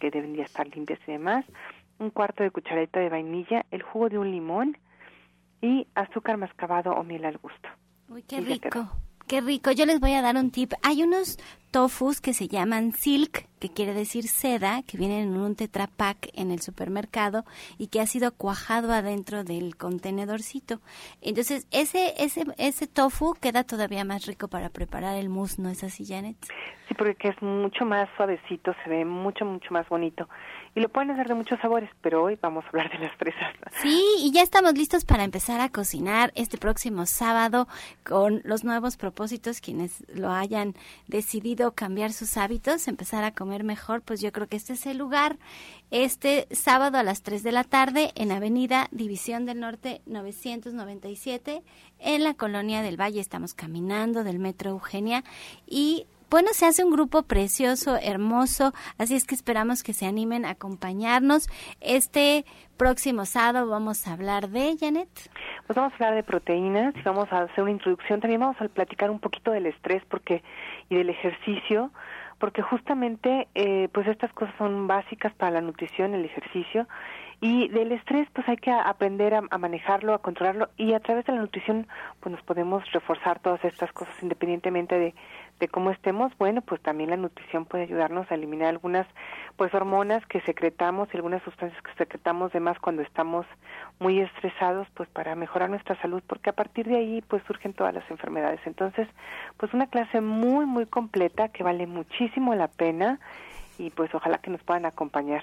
que 0.00 0.10
deben 0.10 0.34
ya 0.34 0.44
estar 0.44 0.66
limpias 0.66 0.98
y 1.06 1.12
demás, 1.12 1.44
un 2.02 2.10
cuarto 2.10 2.42
de 2.42 2.50
cucharadita 2.50 3.00
de 3.00 3.08
vainilla, 3.08 3.64
el 3.70 3.82
jugo 3.82 4.08
de 4.08 4.18
un 4.18 4.30
limón 4.30 4.76
y 5.60 5.86
azúcar 5.94 6.36
mascabado 6.36 6.92
o 6.92 7.04
miel 7.04 7.24
al 7.24 7.38
gusto. 7.38 7.68
Uy, 8.08 8.22
qué 8.24 8.40
rico. 8.40 8.90
Qué 9.28 9.40
rico. 9.40 9.70
Yo 9.70 9.86
les 9.86 10.00
voy 10.00 10.12
a 10.12 10.20
dar 10.20 10.36
un 10.36 10.50
tip. 10.50 10.72
Hay 10.82 11.02
unos 11.02 11.38
tofus 11.70 12.20
que 12.20 12.34
se 12.34 12.48
llaman 12.48 12.92
silk, 12.92 13.48
que 13.60 13.70
quiere 13.70 13.94
decir 13.94 14.24
seda, 14.24 14.82
que 14.82 14.98
vienen 14.98 15.28
en 15.28 15.36
un 15.38 15.54
tetrapack 15.54 16.28
en 16.34 16.50
el 16.50 16.60
supermercado 16.60 17.44
y 17.78 17.86
que 17.86 18.00
ha 18.00 18.06
sido 18.06 18.32
cuajado 18.32 18.92
adentro 18.92 19.44
del 19.44 19.76
contenedorcito. 19.76 20.80
Entonces, 21.22 21.66
ese 21.70 22.12
ese 22.18 22.44
ese 22.58 22.86
tofu 22.88 23.34
queda 23.40 23.64
todavía 23.64 24.04
más 24.04 24.26
rico 24.26 24.48
para 24.48 24.68
preparar 24.68 25.16
el 25.16 25.30
mousse, 25.30 25.60
¿no 25.60 25.70
es 25.70 25.84
así, 25.84 26.04
Janet? 26.04 26.36
Sí, 26.88 26.94
porque 26.94 27.28
es 27.28 27.40
mucho 27.40 27.86
más 27.86 28.08
suavecito, 28.16 28.74
se 28.82 28.90
ve 28.90 29.04
mucho, 29.04 29.46
mucho 29.46 29.72
más 29.72 29.88
bonito 29.88 30.28
y 30.74 30.80
lo 30.80 30.88
pueden 30.88 31.10
hacer 31.10 31.28
de 31.28 31.34
muchos 31.34 31.60
sabores, 31.60 31.90
pero 32.00 32.22
hoy 32.22 32.38
vamos 32.40 32.64
a 32.64 32.68
hablar 32.68 32.90
de 32.90 32.98
las 32.98 33.14
fresas. 33.16 33.54
Sí, 33.82 34.02
y 34.20 34.32
ya 34.32 34.42
estamos 34.42 34.72
listos 34.74 35.04
para 35.04 35.24
empezar 35.24 35.60
a 35.60 35.68
cocinar 35.68 36.32
este 36.34 36.56
próximo 36.56 37.04
sábado 37.04 37.68
con 38.04 38.40
los 38.44 38.64
nuevos 38.64 38.96
propósitos, 38.96 39.60
quienes 39.60 40.02
lo 40.14 40.30
hayan 40.30 40.74
decidido 41.08 41.72
cambiar 41.72 42.12
sus 42.12 42.38
hábitos, 42.38 42.88
empezar 42.88 43.22
a 43.24 43.32
comer 43.32 43.64
mejor, 43.64 44.00
pues 44.00 44.20
yo 44.22 44.32
creo 44.32 44.46
que 44.46 44.56
este 44.56 44.72
es 44.72 44.86
el 44.86 44.96
lugar. 44.96 45.36
Este 45.90 46.46
sábado 46.50 46.96
a 46.96 47.02
las 47.02 47.22
3 47.22 47.42
de 47.42 47.52
la 47.52 47.64
tarde 47.64 48.12
en 48.14 48.32
Avenida 48.32 48.88
División 48.92 49.44
del 49.44 49.60
Norte 49.60 50.00
997 50.06 51.62
en 51.98 52.24
la 52.24 52.32
Colonia 52.32 52.80
del 52.80 52.98
Valle. 52.98 53.20
Estamos 53.20 53.52
caminando 53.52 54.24
del 54.24 54.38
Metro 54.38 54.70
Eugenia 54.70 55.22
y 55.66 56.06
bueno, 56.32 56.48
se 56.54 56.64
hace 56.64 56.82
un 56.82 56.90
grupo 56.90 57.24
precioso, 57.24 57.98
hermoso, 58.02 58.72
así 58.96 59.14
es 59.14 59.26
que 59.26 59.34
esperamos 59.34 59.82
que 59.82 59.92
se 59.92 60.06
animen 60.06 60.46
a 60.46 60.52
acompañarnos. 60.52 61.46
Este 61.82 62.46
próximo 62.78 63.26
sábado 63.26 63.68
vamos 63.68 64.08
a 64.08 64.14
hablar 64.14 64.48
de, 64.48 64.74
Janet. 64.80 65.10
Pues 65.66 65.76
vamos 65.76 65.92
a 65.92 65.96
hablar 65.96 66.14
de 66.14 66.22
proteínas 66.22 66.94
y 66.96 67.02
vamos 67.02 67.30
a 67.30 67.42
hacer 67.42 67.62
una 67.62 67.72
introducción. 67.72 68.22
También 68.22 68.40
vamos 68.40 68.56
a 68.62 68.68
platicar 68.68 69.10
un 69.10 69.20
poquito 69.20 69.50
del 69.50 69.66
estrés 69.66 70.02
porque 70.08 70.42
y 70.88 70.96
del 70.96 71.10
ejercicio, 71.10 71.90
porque 72.38 72.62
justamente 72.62 73.48
eh, 73.54 73.90
pues 73.92 74.08
estas 74.08 74.32
cosas 74.32 74.54
son 74.56 74.86
básicas 74.86 75.34
para 75.34 75.52
la 75.52 75.60
nutrición, 75.60 76.14
el 76.14 76.24
ejercicio 76.24 76.88
y 77.42 77.68
del 77.68 77.90
estrés 77.90 78.28
pues 78.32 78.48
hay 78.48 78.56
que 78.56 78.70
aprender 78.70 79.34
a, 79.34 79.42
a, 79.50 79.58
manejarlo, 79.58 80.14
a 80.14 80.22
controlarlo 80.22 80.70
y 80.76 80.94
a 80.94 81.00
través 81.00 81.26
de 81.26 81.32
la 81.32 81.40
nutrición 81.40 81.88
pues 82.20 82.32
nos 82.32 82.42
podemos 82.44 82.90
reforzar 82.92 83.40
todas 83.40 83.62
estas 83.64 83.92
cosas 83.92 84.14
independientemente 84.22 84.96
de 84.96 85.14
de 85.60 85.68
cómo 85.68 85.90
estemos, 85.90 86.36
bueno, 86.38 86.60
pues 86.60 86.80
también 86.80 87.10
la 87.10 87.16
nutrición 87.16 87.66
puede 87.66 87.84
ayudarnos 87.84 88.30
a 88.30 88.34
eliminar 88.34 88.68
algunas 88.68 89.06
pues 89.56 89.72
hormonas 89.74 90.24
que 90.26 90.40
secretamos 90.40 91.08
y 91.12 91.16
algunas 91.16 91.42
sustancias 91.42 91.80
que 91.82 91.94
secretamos 91.94 92.52
de 92.52 92.60
más 92.60 92.78
cuando 92.80 93.02
estamos 93.02 93.46
muy 94.00 94.20
estresados, 94.20 94.88
pues 94.94 95.08
para 95.08 95.36
mejorar 95.36 95.70
nuestra 95.70 96.00
salud, 96.00 96.22
porque 96.26 96.50
a 96.50 96.54
partir 96.54 96.88
de 96.88 96.96
ahí 96.96 97.22
pues 97.28 97.42
surgen 97.46 97.74
todas 97.74 97.94
las 97.94 98.10
enfermedades. 98.10 98.60
Entonces, 98.64 99.06
pues 99.56 99.72
una 99.72 99.86
clase 99.86 100.20
muy 100.20 100.66
muy 100.66 100.86
completa 100.86 101.48
que 101.48 101.62
vale 101.62 101.86
muchísimo 101.86 102.54
la 102.54 102.68
pena 102.68 103.20
y 103.78 103.90
pues 103.90 104.14
ojalá 104.14 104.38
que 104.38 104.50
nos 104.50 104.62
puedan 104.62 104.86
acompañar. 104.86 105.42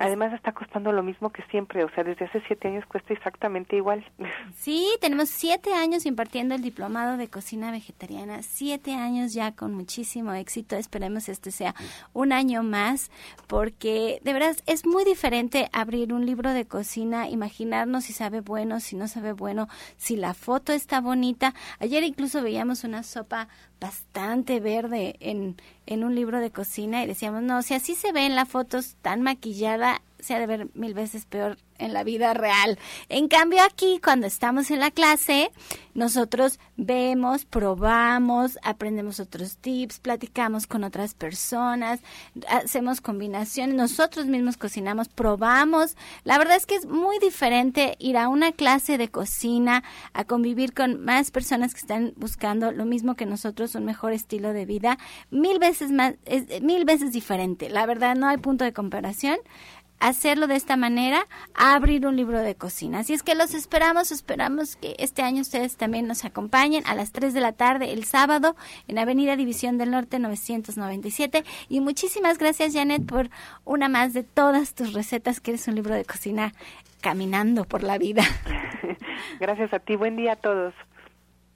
Pues 0.00 0.06
Además 0.06 0.32
está 0.32 0.52
costando 0.52 0.92
lo 0.92 1.02
mismo 1.02 1.28
que 1.28 1.42
siempre, 1.50 1.84
o 1.84 1.90
sea, 1.90 2.02
desde 2.02 2.24
hace 2.24 2.42
siete 2.46 2.68
años 2.68 2.86
cuesta 2.86 3.12
exactamente 3.12 3.76
igual. 3.76 4.02
Sí, 4.54 4.88
tenemos 5.00 5.28
siete 5.28 5.74
años 5.74 6.06
impartiendo 6.06 6.54
el 6.54 6.62
diplomado 6.62 7.18
de 7.18 7.28
cocina 7.28 7.70
vegetariana, 7.70 8.42
siete 8.42 8.94
años 8.94 9.34
ya 9.34 9.52
con 9.52 9.74
muchísimo 9.74 10.32
éxito. 10.32 10.76
Esperemos 10.76 11.28
este 11.28 11.50
sea 11.50 11.74
un 12.14 12.32
año 12.32 12.62
más, 12.62 13.10
porque 13.46 14.20
de 14.22 14.32
verdad 14.32 14.56
es 14.66 14.86
muy 14.86 15.04
diferente 15.04 15.68
abrir 15.72 16.14
un 16.14 16.24
libro 16.24 16.52
de 16.52 16.66
cocina, 16.66 17.28
imaginarnos 17.28 18.04
si 18.04 18.14
sabe 18.14 18.40
bueno, 18.40 18.80
si 18.80 18.96
no 18.96 19.06
sabe 19.06 19.32
bueno, 19.32 19.68
si 19.98 20.16
la 20.16 20.32
foto 20.32 20.72
está 20.72 21.00
bonita. 21.00 21.54
Ayer 21.78 22.04
incluso 22.04 22.42
veíamos 22.42 22.84
una 22.84 23.02
sopa 23.02 23.48
bastante 23.80 24.60
verde 24.60 25.16
en, 25.20 25.56
en 25.86 26.04
un 26.04 26.14
libro 26.14 26.38
de 26.38 26.50
cocina 26.50 27.02
y 27.02 27.06
decíamos, 27.06 27.42
no, 27.42 27.62
si 27.62 27.74
así 27.74 27.94
se 27.94 28.12
ve 28.12 28.26
en 28.26 28.36
las 28.36 28.48
fotos 28.48 28.96
tan 29.00 29.22
maquillada, 29.22 30.02
se 30.22 30.34
ha 30.34 30.38
de 30.38 30.46
ver 30.46 30.68
mil 30.74 30.94
veces 30.94 31.24
peor 31.26 31.58
en 31.80 31.92
la 31.92 32.04
vida 32.04 32.34
real. 32.34 32.78
En 33.08 33.28
cambio 33.28 33.62
aquí, 33.62 34.00
cuando 34.02 34.26
estamos 34.26 34.70
en 34.70 34.80
la 34.80 34.90
clase, 34.90 35.50
nosotros 35.94 36.60
vemos, 36.76 37.44
probamos, 37.44 38.58
aprendemos 38.62 39.18
otros 39.18 39.56
tips, 39.56 39.98
platicamos 39.98 40.66
con 40.66 40.84
otras 40.84 41.14
personas, 41.14 42.00
hacemos 42.48 43.00
combinaciones, 43.00 43.74
nosotros 43.74 44.26
mismos 44.26 44.56
cocinamos, 44.56 45.08
probamos. 45.08 45.96
La 46.24 46.38
verdad 46.38 46.56
es 46.56 46.66
que 46.66 46.76
es 46.76 46.86
muy 46.86 47.18
diferente 47.18 47.96
ir 47.98 48.16
a 48.16 48.28
una 48.28 48.52
clase 48.52 48.98
de 48.98 49.08
cocina, 49.08 49.82
a 50.12 50.24
convivir 50.24 50.74
con 50.74 51.02
más 51.04 51.30
personas 51.30 51.74
que 51.74 51.80
están 51.80 52.12
buscando 52.16 52.70
lo 52.72 52.84
mismo 52.84 53.16
que 53.16 53.26
nosotros, 53.26 53.74
un 53.74 53.84
mejor 53.84 54.12
estilo 54.12 54.52
de 54.52 54.66
vida, 54.66 54.98
mil 55.30 55.58
veces 55.58 55.90
más, 55.90 56.14
es, 56.24 56.62
mil 56.62 56.84
veces 56.84 57.12
diferente. 57.12 57.68
La 57.68 57.86
verdad 57.86 58.14
no 58.16 58.28
hay 58.28 58.36
punto 58.36 58.64
de 58.64 58.72
comparación 58.72 59.38
hacerlo 60.00 60.46
de 60.46 60.56
esta 60.56 60.76
manera, 60.76 61.26
abrir 61.54 62.06
un 62.06 62.16
libro 62.16 62.40
de 62.40 62.54
cocina. 62.54 63.00
Así 63.00 63.12
es 63.12 63.22
que 63.22 63.34
los 63.34 63.54
esperamos, 63.54 64.10
esperamos 64.10 64.76
que 64.76 64.96
este 64.98 65.22
año 65.22 65.42
ustedes 65.42 65.76
también 65.76 66.06
nos 66.06 66.24
acompañen 66.24 66.82
a 66.86 66.94
las 66.94 67.12
3 67.12 67.32
de 67.34 67.40
la 67.40 67.52
tarde 67.52 67.92
el 67.92 68.04
sábado 68.04 68.56
en 68.88 68.98
Avenida 68.98 69.36
División 69.36 69.78
del 69.78 69.90
Norte 69.90 70.18
997. 70.18 71.44
Y 71.68 71.80
muchísimas 71.80 72.38
gracias 72.38 72.74
Janet 72.74 73.06
por 73.06 73.30
una 73.64 73.88
más 73.88 74.12
de 74.12 74.24
todas 74.24 74.74
tus 74.74 74.94
recetas, 74.94 75.40
que 75.40 75.52
eres 75.52 75.68
un 75.68 75.74
libro 75.74 75.94
de 75.94 76.04
cocina 76.04 76.52
caminando 77.00 77.64
por 77.64 77.82
la 77.82 77.98
vida. 77.98 78.22
gracias 79.40 79.72
a 79.72 79.78
ti, 79.78 79.96
buen 79.96 80.16
día 80.16 80.32
a 80.32 80.36
todos. 80.36 80.74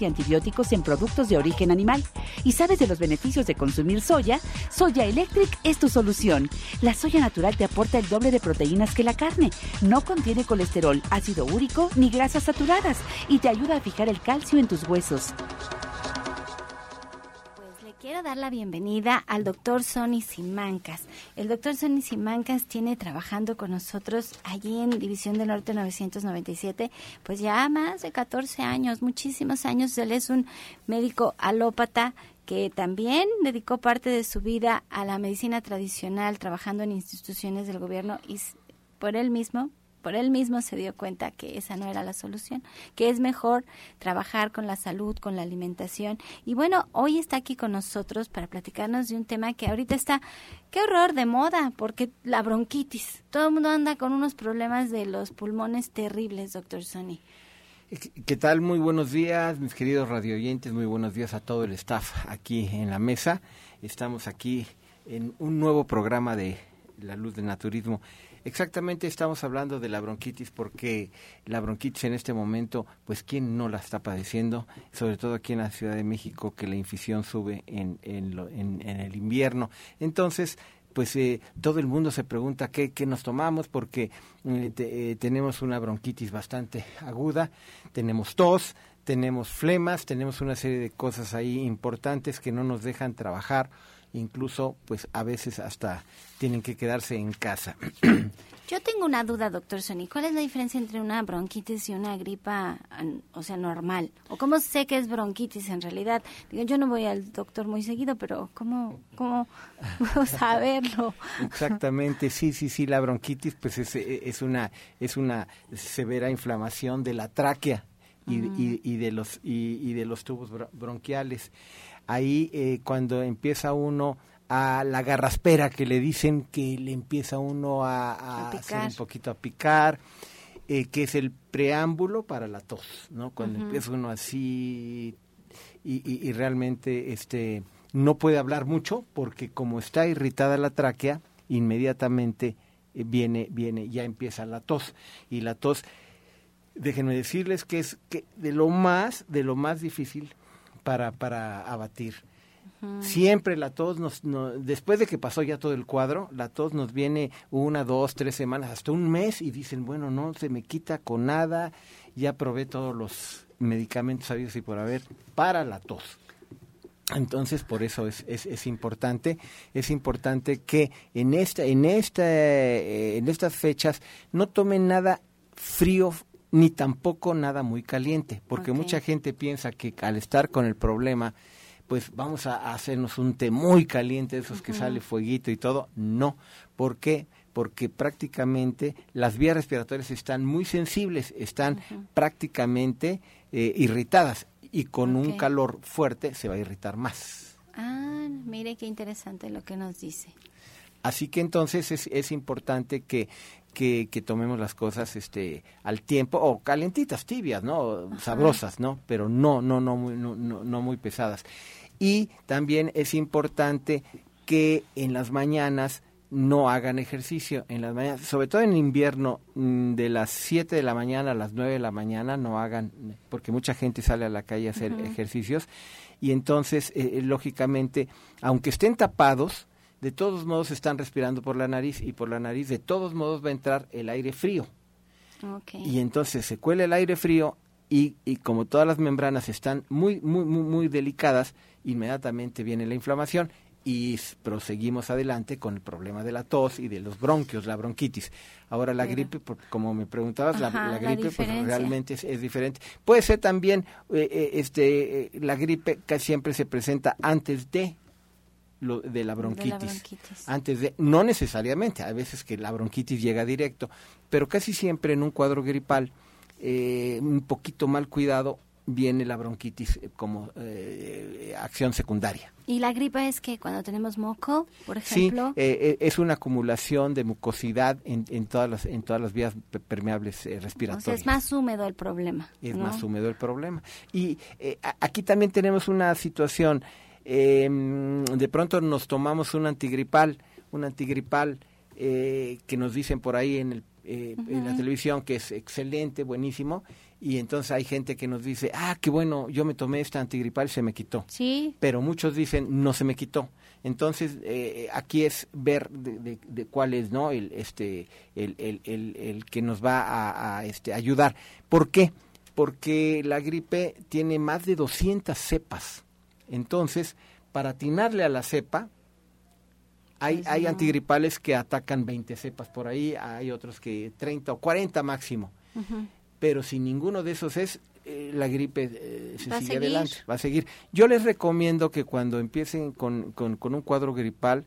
y 0.00 0.04
antibióticos 0.04 0.72
en 0.72 0.82
productos 0.82 1.28
de 1.28 1.36
origen 1.36 1.70
animal. 1.70 2.02
¿Y 2.44 2.52
sabes 2.52 2.78
de 2.78 2.86
los 2.86 2.98
beneficios 2.98 3.46
de 3.46 3.54
consumir 3.54 4.00
soya? 4.00 4.40
Soya 4.70 5.04
Electric 5.04 5.58
es 5.64 5.78
tu 5.78 5.88
solución. 5.88 6.50
La 6.82 6.94
soya 6.94 7.20
natural 7.20 7.56
te 7.56 7.64
aporta 7.64 7.98
el 7.98 8.08
doble 8.08 8.30
de 8.30 8.40
proteínas 8.40 8.94
que 8.94 9.04
la 9.04 9.14
carne. 9.14 9.50
No 9.80 10.00
contiene 10.00 10.44
colesterol, 10.44 11.02
ácido 11.10 11.44
úrico 11.46 11.90
ni 11.96 12.10
grasas 12.10 12.44
saturadas 12.44 12.98
y 13.28 13.38
te 13.38 13.48
ayuda 13.48 13.76
a 13.76 13.80
fijar 13.80 14.08
el 14.08 14.20
calcio 14.20 14.58
en 14.58 14.66
tus 14.66 14.86
huesos 14.88 15.32
quiero 18.06 18.22
dar 18.22 18.36
la 18.36 18.50
bienvenida 18.50 19.16
al 19.26 19.42
doctor 19.42 19.82
Sonny 19.82 20.22
Simancas. 20.22 21.02
El 21.34 21.48
doctor 21.48 21.74
Sonny 21.74 22.02
Simancas 22.02 22.66
tiene 22.66 22.94
trabajando 22.94 23.56
con 23.56 23.72
nosotros 23.72 24.38
allí 24.44 24.78
en 24.78 24.90
División 24.90 25.36
del 25.38 25.48
Norte 25.48 25.74
997, 25.74 26.92
pues 27.24 27.40
ya 27.40 27.68
más 27.68 28.02
de 28.02 28.12
14 28.12 28.62
años, 28.62 29.02
muchísimos 29.02 29.66
años. 29.66 29.98
Él 29.98 30.12
es 30.12 30.30
un 30.30 30.46
médico 30.86 31.34
alópata 31.36 32.14
que 32.44 32.70
también 32.70 33.26
dedicó 33.42 33.78
parte 33.78 34.08
de 34.08 34.22
su 34.22 34.40
vida 34.40 34.84
a 34.88 35.04
la 35.04 35.18
medicina 35.18 35.60
tradicional, 35.60 36.38
trabajando 36.38 36.84
en 36.84 36.92
instituciones 36.92 37.66
del 37.66 37.80
gobierno 37.80 38.20
y 38.28 38.38
por 39.00 39.16
él 39.16 39.32
mismo 39.32 39.70
por 40.06 40.14
él 40.14 40.30
mismo 40.30 40.62
se 40.62 40.76
dio 40.76 40.94
cuenta 40.94 41.32
que 41.32 41.58
esa 41.58 41.76
no 41.76 41.90
era 41.90 42.04
la 42.04 42.12
solución, 42.12 42.62
que 42.94 43.08
es 43.08 43.18
mejor 43.18 43.64
trabajar 43.98 44.52
con 44.52 44.68
la 44.68 44.76
salud, 44.76 45.16
con 45.16 45.34
la 45.34 45.42
alimentación. 45.42 46.18
Y 46.44 46.54
bueno, 46.54 46.86
hoy 46.92 47.18
está 47.18 47.34
aquí 47.34 47.56
con 47.56 47.72
nosotros 47.72 48.28
para 48.28 48.46
platicarnos 48.46 49.08
de 49.08 49.16
un 49.16 49.24
tema 49.24 49.52
que 49.54 49.66
ahorita 49.66 49.96
está, 49.96 50.22
qué 50.70 50.80
horror 50.80 51.12
de 51.12 51.26
moda, 51.26 51.72
porque 51.74 52.10
la 52.22 52.40
bronquitis. 52.40 53.24
Todo 53.30 53.48
el 53.48 53.54
mundo 53.54 53.68
anda 53.68 53.96
con 53.96 54.12
unos 54.12 54.36
problemas 54.36 54.92
de 54.92 55.06
los 55.06 55.32
pulmones 55.32 55.90
terribles, 55.90 56.52
doctor 56.52 56.84
Sony. 56.84 57.18
¿Qué 58.26 58.36
tal? 58.36 58.60
Muy 58.60 58.78
buenos 58.78 59.10
días, 59.10 59.58
mis 59.58 59.74
queridos 59.74 60.08
radioyentes, 60.08 60.72
muy 60.72 60.86
buenos 60.86 61.14
días 61.14 61.34
a 61.34 61.40
todo 61.40 61.64
el 61.64 61.72
staff 61.72 62.28
aquí 62.28 62.68
en 62.70 62.90
la 62.90 63.00
mesa. 63.00 63.42
Estamos 63.82 64.28
aquí 64.28 64.68
en 65.04 65.34
un 65.40 65.58
nuevo 65.58 65.82
programa 65.82 66.36
de 66.36 66.58
La 67.00 67.16
Luz 67.16 67.34
del 67.34 67.46
Naturismo. 67.46 68.00
Exactamente, 68.46 69.08
estamos 69.08 69.42
hablando 69.42 69.80
de 69.80 69.88
la 69.88 70.00
bronquitis 70.00 70.52
porque 70.52 71.10
la 71.46 71.58
bronquitis 71.58 72.04
en 72.04 72.12
este 72.12 72.32
momento, 72.32 72.86
pues 73.04 73.24
quién 73.24 73.58
no 73.58 73.68
la 73.68 73.78
está 73.78 74.04
padeciendo, 74.04 74.68
sobre 74.92 75.16
todo 75.16 75.34
aquí 75.34 75.54
en 75.54 75.58
la 75.58 75.72
Ciudad 75.72 75.96
de 75.96 76.04
México 76.04 76.54
que 76.54 76.68
la 76.68 76.76
infusión 76.76 77.24
sube 77.24 77.64
en, 77.66 77.98
en, 78.02 78.82
el 78.88 79.16
invierno. 79.16 79.68
Entonces, 79.98 80.58
pues 80.92 81.16
eh, 81.16 81.40
todo 81.60 81.80
el 81.80 81.88
mundo 81.88 82.12
se 82.12 82.22
pregunta 82.22 82.68
qué, 82.68 82.92
qué 82.92 83.04
nos 83.04 83.24
tomamos 83.24 83.66
porque 83.66 84.12
eh, 84.44 84.72
eh, 84.78 85.16
tenemos 85.18 85.60
una 85.60 85.80
bronquitis 85.80 86.30
bastante 86.30 86.84
aguda, 87.00 87.50
tenemos 87.90 88.36
tos, 88.36 88.76
tenemos 89.02 89.48
flemas, 89.48 90.06
tenemos 90.06 90.40
una 90.40 90.54
serie 90.54 90.78
de 90.78 90.90
cosas 90.90 91.34
ahí 91.34 91.58
importantes 91.58 92.38
que 92.38 92.52
no 92.52 92.62
nos 92.62 92.84
dejan 92.84 93.14
trabajar 93.14 93.70
incluso 94.12 94.76
pues 94.86 95.08
a 95.12 95.22
veces 95.22 95.58
hasta 95.58 96.04
tienen 96.38 96.62
que 96.62 96.76
quedarse 96.76 97.16
en 97.16 97.32
casa. 97.32 97.76
Yo 98.68 98.80
tengo 98.80 99.06
una 99.06 99.22
duda, 99.22 99.48
doctor 99.48 99.80
Sony. 99.80 100.08
¿Cuál 100.10 100.24
es 100.24 100.34
la 100.34 100.40
diferencia 100.40 100.80
entre 100.80 101.00
una 101.00 101.22
bronquitis 101.22 101.88
y 101.88 101.94
una 101.94 102.16
gripa, 102.16 102.78
o 103.32 103.44
sea, 103.44 103.56
normal? 103.56 104.10
¿O 104.28 104.36
cómo 104.36 104.58
sé 104.58 104.88
que 104.88 104.98
es 104.98 105.08
bronquitis 105.08 105.68
en 105.68 105.80
realidad? 105.80 106.20
Digo, 106.50 106.64
yo 106.64 106.76
no 106.76 106.88
voy 106.88 107.04
al 107.04 107.30
doctor 107.30 107.68
muy 107.68 107.84
seguido, 107.84 108.16
pero 108.16 108.50
¿cómo, 108.54 108.98
cómo 109.14 109.46
puedo 109.98 110.26
saberlo? 110.26 111.14
Exactamente, 111.44 112.28
sí, 112.28 112.52
sí, 112.52 112.68
sí. 112.68 112.86
La 112.86 112.98
bronquitis, 112.98 113.54
pues 113.54 113.78
es, 113.78 113.94
es 113.94 114.42
una 114.42 114.72
es 114.98 115.16
una 115.16 115.46
severa 115.72 116.28
inflamación 116.28 117.04
de 117.04 117.14
la 117.14 117.28
tráquea 117.28 117.84
y, 118.26 118.38
y, 118.38 118.80
y 118.82 118.96
de 118.96 119.12
los 119.12 119.38
y, 119.44 119.78
y 119.80 119.92
de 119.92 120.06
los 120.06 120.24
tubos 120.24 120.50
bronquiales 120.72 121.52
ahí 122.06 122.50
eh, 122.52 122.80
cuando 122.84 123.22
empieza 123.22 123.72
uno 123.72 124.18
a 124.48 124.84
la 124.84 125.02
garraspera 125.02 125.70
que 125.70 125.86
le 125.86 126.00
dicen 126.00 126.46
que 126.50 126.78
le 126.78 126.92
empieza 126.92 127.38
uno 127.38 127.84
a, 127.84 128.50
hacer 128.50 128.78
un 128.88 128.94
poquito 128.94 129.30
a 129.30 129.34
picar, 129.34 129.98
eh, 130.68 130.86
que 130.86 131.04
es 131.04 131.14
el 131.14 131.30
preámbulo 131.30 132.22
para 132.22 132.46
la 132.46 132.60
tos, 132.60 133.08
¿no? 133.10 133.30
Cuando 133.30 133.58
empieza 133.58 133.90
uno 133.90 134.10
así 134.10 135.16
y, 135.84 136.02
y, 136.28 136.32
realmente 136.32 137.12
este 137.12 137.62
no 137.92 138.18
puede 138.18 138.38
hablar 138.38 138.66
mucho 138.66 139.04
porque 139.14 139.50
como 139.50 139.78
está 139.78 140.06
irritada 140.06 140.58
la 140.58 140.70
tráquea, 140.70 141.20
inmediatamente 141.48 142.56
eh, 142.94 143.04
viene, 143.06 143.48
viene, 143.50 143.88
ya 143.88 144.04
empieza 144.04 144.46
la 144.46 144.60
tos. 144.60 144.94
Y 145.30 145.42
la 145.42 145.54
tos, 145.54 145.84
déjenme 146.74 147.14
decirles 147.14 147.64
que 147.64 147.78
es 147.78 147.98
que 148.08 148.24
de 148.36 148.52
lo 148.52 148.68
más, 148.68 149.24
de 149.28 149.44
lo 149.44 149.56
más 149.56 149.80
difícil 149.80 150.34
para, 150.86 151.10
para 151.10 151.62
abatir. 151.62 152.14
Siempre 153.00 153.56
la 153.56 153.70
tos 153.70 153.98
nos, 153.98 154.20
después 154.64 155.00
de 155.00 155.06
que 155.06 155.18
pasó 155.18 155.42
ya 155.42 155.58
todo 155.58 155.72
el 155.72 155.84
cuadro, 155.84 156.28
la 156.30 156.48
tos 156.48 156.74
nos 156.74 156.92
viene 156.92 157.32
una, 157.50 157.82
dos, 157.82 158.14
tres 158.14 158.36
semanas, 158.36 158.70
hasta 158.70 158.92
un 158.92 159.10
mes 159.10 159.42
y 159.42 159.50
dicen, 159.50 159.84
bueno, 159.84 160.12
no 160.12 160.32
se 160.34 160.48
me 160.48 160.62
quita 160.62 160.98
con 160.98 161.26
nada, 161.26 161.72
ya 162.14 162.34
probé 162.34 162.66
todos 162.66 162.94
los 162.94 163.46
medicamentos 163.58 164.30
habidos 164.30 164.54
y 164.54 164.60
por 164.60 164.78
haber 164.78 165.02
para 165.34 165.64
la 165.64 165.80
tos. 165.80 166.18
Entonces, 167.16 167.64
por 167.64 167.82
eso 167.82 168.06
es, 168.06 168.24
es, 168.28 168.46
es, 168.46 168.68
importante, 168.68 169.38
es 169.74 169.90
importante 169.90 170.58
que 170.58 170.92
en 171.14 171.34
esta, 171.34 171.64
en 171.64 171.84
esta, 171.84 172.22
eh, 172.24 173.16
en 173.16 173.26
estas 173.26 173.56
fechas 173.56 174.00
no 174.30 174.48
tomen 174.48 174.86
nada 174.86 175.20
frío 175.54 176.12
ni 176.50 176.70
tampoco 176.70 177.34
nada 177.34 177.62
muy 177.62 177.82
caliente, 177.82 178.42
porque 178.46 178.72
mucha 178.72 179.00
gente 179.00 179.32
piensa 179.32 179.72
que 179.72 179.94
al 180.00 180.16
estar 180.16 180.50
con 180.50 180.64
el 180.64 180.76
problema, 180.76 181.34
pues 181.86 182.10
vamos 182.14 182.46
a 182.46 182.72
hacernos 182.72 183.18
un 183.18 183.34
té 183.34 183.50
muy 183.50 183.86
caliente, 183.86 184.38
esos 184.38 184.62
que 184.62 184.72
sale 184.72 185.00
fueguito 185.00 185.50
y 185.50 185.56
todo. 185.56 185.88
No, 185.94 186.36
¿por 186.74 186.96
qué? 186.96 187.26
Porque 187.52 187.88
prácticamente 187.88 188.94
las 189.12 189.38
vías 189.38 189.56
respiratorias 189.56 190.10
están 190.10 190.44
muy 190.44 190.64
sensibles, 190.64 191.32
están 191.36 191.80
prácticamente 192.12 193.20
eh, 193.52 193.72
irritadas 193.76 194.46
y 194.72 194.84
con 194.84 195.16
un 195.16 195.36
calor 195.36 195.78
fuerte 195.82 196.34
se 196.34 196.48
va 196.48 196.54
a 196.54 196.58
irritar 196.58 196.96
más. 196.96 197.56
Ah, 197.74 198.28
mire 198.28 198.76
qué 198.76 198.86
interesante 198.86 199.48
lo 199.50 199.62
que 199.62 199.76
nos 199.76 200.00
dice. 200.00 200.34
Así 201.02 201.28
que 201.28 201.40
entonces 201.40 201.92
es, 201.92 202.08
es 202.08 202.32
importante 202.32 203.02
que 203.02 203.28
que, 203.76 204.08
que, 204.10 204.22
tomemos 204.22 204.58
las 204.58 204.74
cosas 204.74 205.16
este 205.16 205.62
al 205.82 206.00
tiempo 206.00 206.38
o 206.38 206.60
calentitas 206.60 207.26
tibias 207.26 207.62
no 207.62 208.08
sabrosas 208.18 208.80
no 208.80 208.98
pero 209.06 209.28
no 209.28 209.60
no 209.60 209.82
no 209.82 209.96
muy 209.96 210.16
no, 210.16 210.34
no, 210.34 210.80
muy 210.80 210.96
pesadas. 210.96 211.44
Y 211.98 212.30
también 212.46 212.90
es 212.94 213.12
importante 213.12 214.02
que 214.46 214.82
en 214.94 215.12
las 215.12 215.30
mañanas 215.30 216.02
no 216.30 216.70
hagan 216.70 216.98
ejercicio. 216.98 217.66
En 217.68 217.82
las 217.82 217.94
mañanas, 217.94 218.22
sobre 218.22 218.46
todo 218.46 218.62
en 218.62 218.74
invierno, 218.74 219.40
mm, 219.54 219.94
de 219.94 220.08
las 220.08 220.30
7 220.30 220.74
de 220.74 220.82
la 220.82 220.94
mañana 220.94 221.32
a 221.32 221.34
las 221.34 221.52
9 221.52 221.72
de 221.72 221.78
la 221.78 221.90
mañana 221.90 222.38
no 222.38 222.58
hagan, 222.58 222.92
porque 223.28 223.52
mucha 223.52 223.74
gente 223.74 224.00
sale 224.00 224.24
a 224.24 224.30
la 224.30 224.42
calle 224.42 224.68
a 224.68 224.70
hacer 224.70 224.92
ejercicios. 225.00 225.68
Y 226.20 226.32
entonces, 226.32 226.92
eh, 226.96 227.18
eh, 227.18 227.22
lógicamente, 227.22 228.08
aunque 228.40 228.70
estén 228.70 228.96
tapados, 228.96 229.66
de 230.00 230.12
todos 230.12 230.44
modos 230.44 230.70
están 230.70 230.98
respirando 230.98 231.42
por 231.42 231.56
la 231.56 231.68
nariz 231.68 232.00
y 232.00 232.12
por 232.12 232.28
la 232.28 232.40
nariz 232.40 232.68
de 232.68 232.78
todos 232.78 233.14
modos 233.14 233.44
va 233.44 233.48
a 233.48 233.52
entrar 233.52 233.88
el 233.92 234.08
aire 234.08 234.32
frío. 234.32 234.66
Y 235.72 236.00
entonces 236.00 236.46
se 236.46 236.58
cuela 236.58 236.84
el 236.84 236.92
aire 236.92 237.16
frío 237.16 237.56
y, 237.88 238.16
y, 238.24 238.36
como 238.36 238.64
todas 238.64 238.86
las 238.86 238.98
membranas 238.98 239.48
están 239.48 239.84
muy, 239.88 240.20
muy, 240.20 240.44
muy, 240.44 240.62
muy 240.62 240.88
delicadas, 240.88 241.54
inmediatamente 241.84 242.64
viene 242.64 242.86
la 242.86 242.94
inflamación 242.94 243.50
y 243.86 244.18
proseguimos 244.42 245.10
adelante 245.10 245.60
con 245.60 245.74
el 245.74 245.80
problema 245.80 246.24
de 246.24 246.32
la 246.32 246.42
tos 246.42 246.80
y 246.80 246.88
de 246.88 246.98
los 246.98 247.20
bronquios, 247.20 247.66
la 247.66 247.76
bronquitis. 247.76 248.32
Ahora 248.68 248.92
la 248.92 249.06
gripe, 249.06 249.40
como 249.70 249.94
me 249.94 250.06
preguntabas, 250.06 250.58
la, 250.58 250.98
gripe 250.98 251.30
pues, 251.30 251.48
realmente 251.64 252.14
es, 252.14 252.40
diferente. 252.40 252.80
Puede 253.04 253.22
ser 253.22 253.38
también, 253.38 253.84
eh, 254.12 254.28
eh, 254.28 254.50
este, 254.54 255.20
eh, 255.20 255.30
la 255.34 255.54
gripe 255.54 256.00
casi 256.04 256.26
siempre 256.26 256.52
se 256.52 256.66
presenta 256.66 257.14
antes 257.22 257.70
de 257.70 257.94
lo, 258.86 259.00
de, 259.00 259.24
la 259.24 259.34
bronquitis, 259.34 260.02
Antes 260.46 260.80
de, 260.80 260.94
no 260.98 261.24
necesariamente, 261.24 262.02
a 262.02 262.12
veces 262.12 262.44
que 262.44 262.56
la 262.56 262.70
bronquitis 262.70 263.20
llega 263.20 263.44
directo, 263.44 263.90
pero 264.30 264.48
casi 264.48 264.72
siempre 264.72 265.12
en 265.12 265.22
un 265.22 265.30
cuadro 265.30 265.62
gripal, 265.62 266.12
un 266.58 267.44
poquito 267.46 267.86
mal 267.86 268.08
cuidado, 268.08 268.58
viene 268.86 269.24
la 269.24 269.36
bronquitis 269.36 269.98
como 270.16 270.50
eh, 270.56 271.54
acción 271.58 271.92
secundaria. 271.92 272.52
¿Y 272.66 272.78
la 272.78 272.92
gripa 272.92 273.26
es 273.26 273.40
que 273.40 273.58
cuando 273.58 273.82
tenemos 273.82 274.16
moco, 274.16 274.66
por 274.86 274.96
ejemplo? 274.96 275.48
Sí, 275.48 275.60
eh, 275.60 275.78
eh, 275.80 275.96
es 276.00 276.18
una 276.18 276.34
acumulación 276.34 277.14
de 277.14 277.24
mucosidad 277.24 277.98
en, 278.04 278.24
en, 278.30 278.46
todas, 278.46 278.70
las, 278.70 278.86
en 278.86 279.02
todas 279.02 279.20
las 279.20 279.32
vías 279.32 279.54
permeables 279.86 280.44
respiratorias. 280.62 281.20
es 281.20 281.26
más 281.26 281.52
húmedo 281.52 281.86
el 281.86 281.94
problema. 281.94 282.48
Es 282.62 282.76
más 282.76 283.02
húmedo 283.02 283.28
el 283.28 283.36
problema. 283.36 283.82
Y 284.12 284.38
aquí 285.00 285.22
también 285.22 285.50
tenemos 285.50 285.88
una 285.88 286.14
situación, 286.14 286.82
em, 287.26 288.24
de 288.24 288.48
pronto 288.48 288.80
nos 288.80 289.08
tomamos 289.08 289.54
un 289.54 289.66
antigripal, 289.66 290.38
un 290.70 290.84
antigripal 290.84 291.58
que 291.96 292.76
nos 292.76 292.92
dicen 292.92 293.20
por 293.20 293.36
ahí 293.36 293.56
en, 293.56 293.72
el, 293.72 293.84
en 294.04 294.66
la 294.66 294.76
televisión 294.76 295.22
que 295.22 295.36
es 295.36 295.50
excelente, 295.50 296.24
buenísimo, 296.24 296.84
y 297.20 297.38
entonces 297.38 297.70
hay 297.70 297.84
gente 297.84 298.16
que 298.16 298.28
nos 298.28 298.44
dice, 298.44 298.70
ah, 298.74 298.96
qué 299.00 299.08
bueno, 299.08 299.48
yo 299.48 299.64
me 299.64 299.74
tomé 299.74 300.00
esta 300.00 300.20
antigripal 300.20 300.66
y 300.66 300.68
se 300.68 300.82
me 300.82 300.92
quitó. 300.92 301.24
Sí. 301.28 301.74
Pero 301.80 302.02
muchos 302.02 302.34
dicen, 302.34 302.82
no 302.82 302.92
se 302.92 303.04
me 303.04 303.14
quitó. 303.14 303.48
Entonces, 303.82 304.38
eh, 304.42 304.88
aquí 304.92 305.24
es 305.24 305.48
ver 305.52 305.88
de, 305.90 306.38
de, 306.46 306.66
cuál 306.66 306.92
es 306.92 307.10
¿no? 307.10 307.30
el, 307.30 307.52
este, 307.52 308.08
el, 308.34 308.54
el, 308.58 308.80
el, 309.16 309.44
que 309.44 309.62
nos 309.62 309.84
va 309.84 310.02
a, 310.02 310.58
a, 310.58 310.64
este, 310.66 310.92
ayudar. 310.92 311.36
¿Por 311.68 311.88
qué? 311.88 312.12
Porque 312.54 313.22
la 313.24 313.40
gripe 313.40 313.94
tiene 314.08 314.38
más 314.38 314.66
de 314.66 314.76
200 314.76 315.38
cepas. 315.38 316.04
Entonces, 316.48 317.16
para 317.52 317.70
atinarle 317.70 318.24
a 318.24 318.28
la 318.28 318.42
cepa, 318.42 318.88
hay, 320.18 320.66
antigripales 320.66 321.38
que 321.38 321.54
atacan 321.54 322.06
20 322.06 322.36
cepas 322.36 322.68
por 322.68 322.88
ahí, 322.88 323.14
hay 323.16 323.50
otros 323.50 323.80
que 323.80 324.12
30 324.16 324.52
o 324.52 324.56
40 324.58 325.02
máximo 325.02 325.52
pero 326.38 326.62
si 326.62 326.78
ninguno 326.78 327.22
de 327.22 327.32
esos 327.32 327.56
es, 327.56 327.80
eh, 328.04 328.30
la 328.34 328.48
gripe 328.48 328.90
eh, 328.92 329.36
se 329.38 329.50
sigue 329.58 329.76
adelante, 329.78 330.16
va 330.28 330.34
a 330.34 330.38
seguir. 330.38 330.66
Yo 330.92 331.08
les 331.08 331.24
recomiendo 331.24 331.90
que 331.90 332.04
cuando 332.04 332.38
empiecen 332.38 332.92
con, 332.92 333.32
con, 333.32 333.58
un 333.62 333.82
cuadro 333.82 334.14
gripal, 334.14 334.64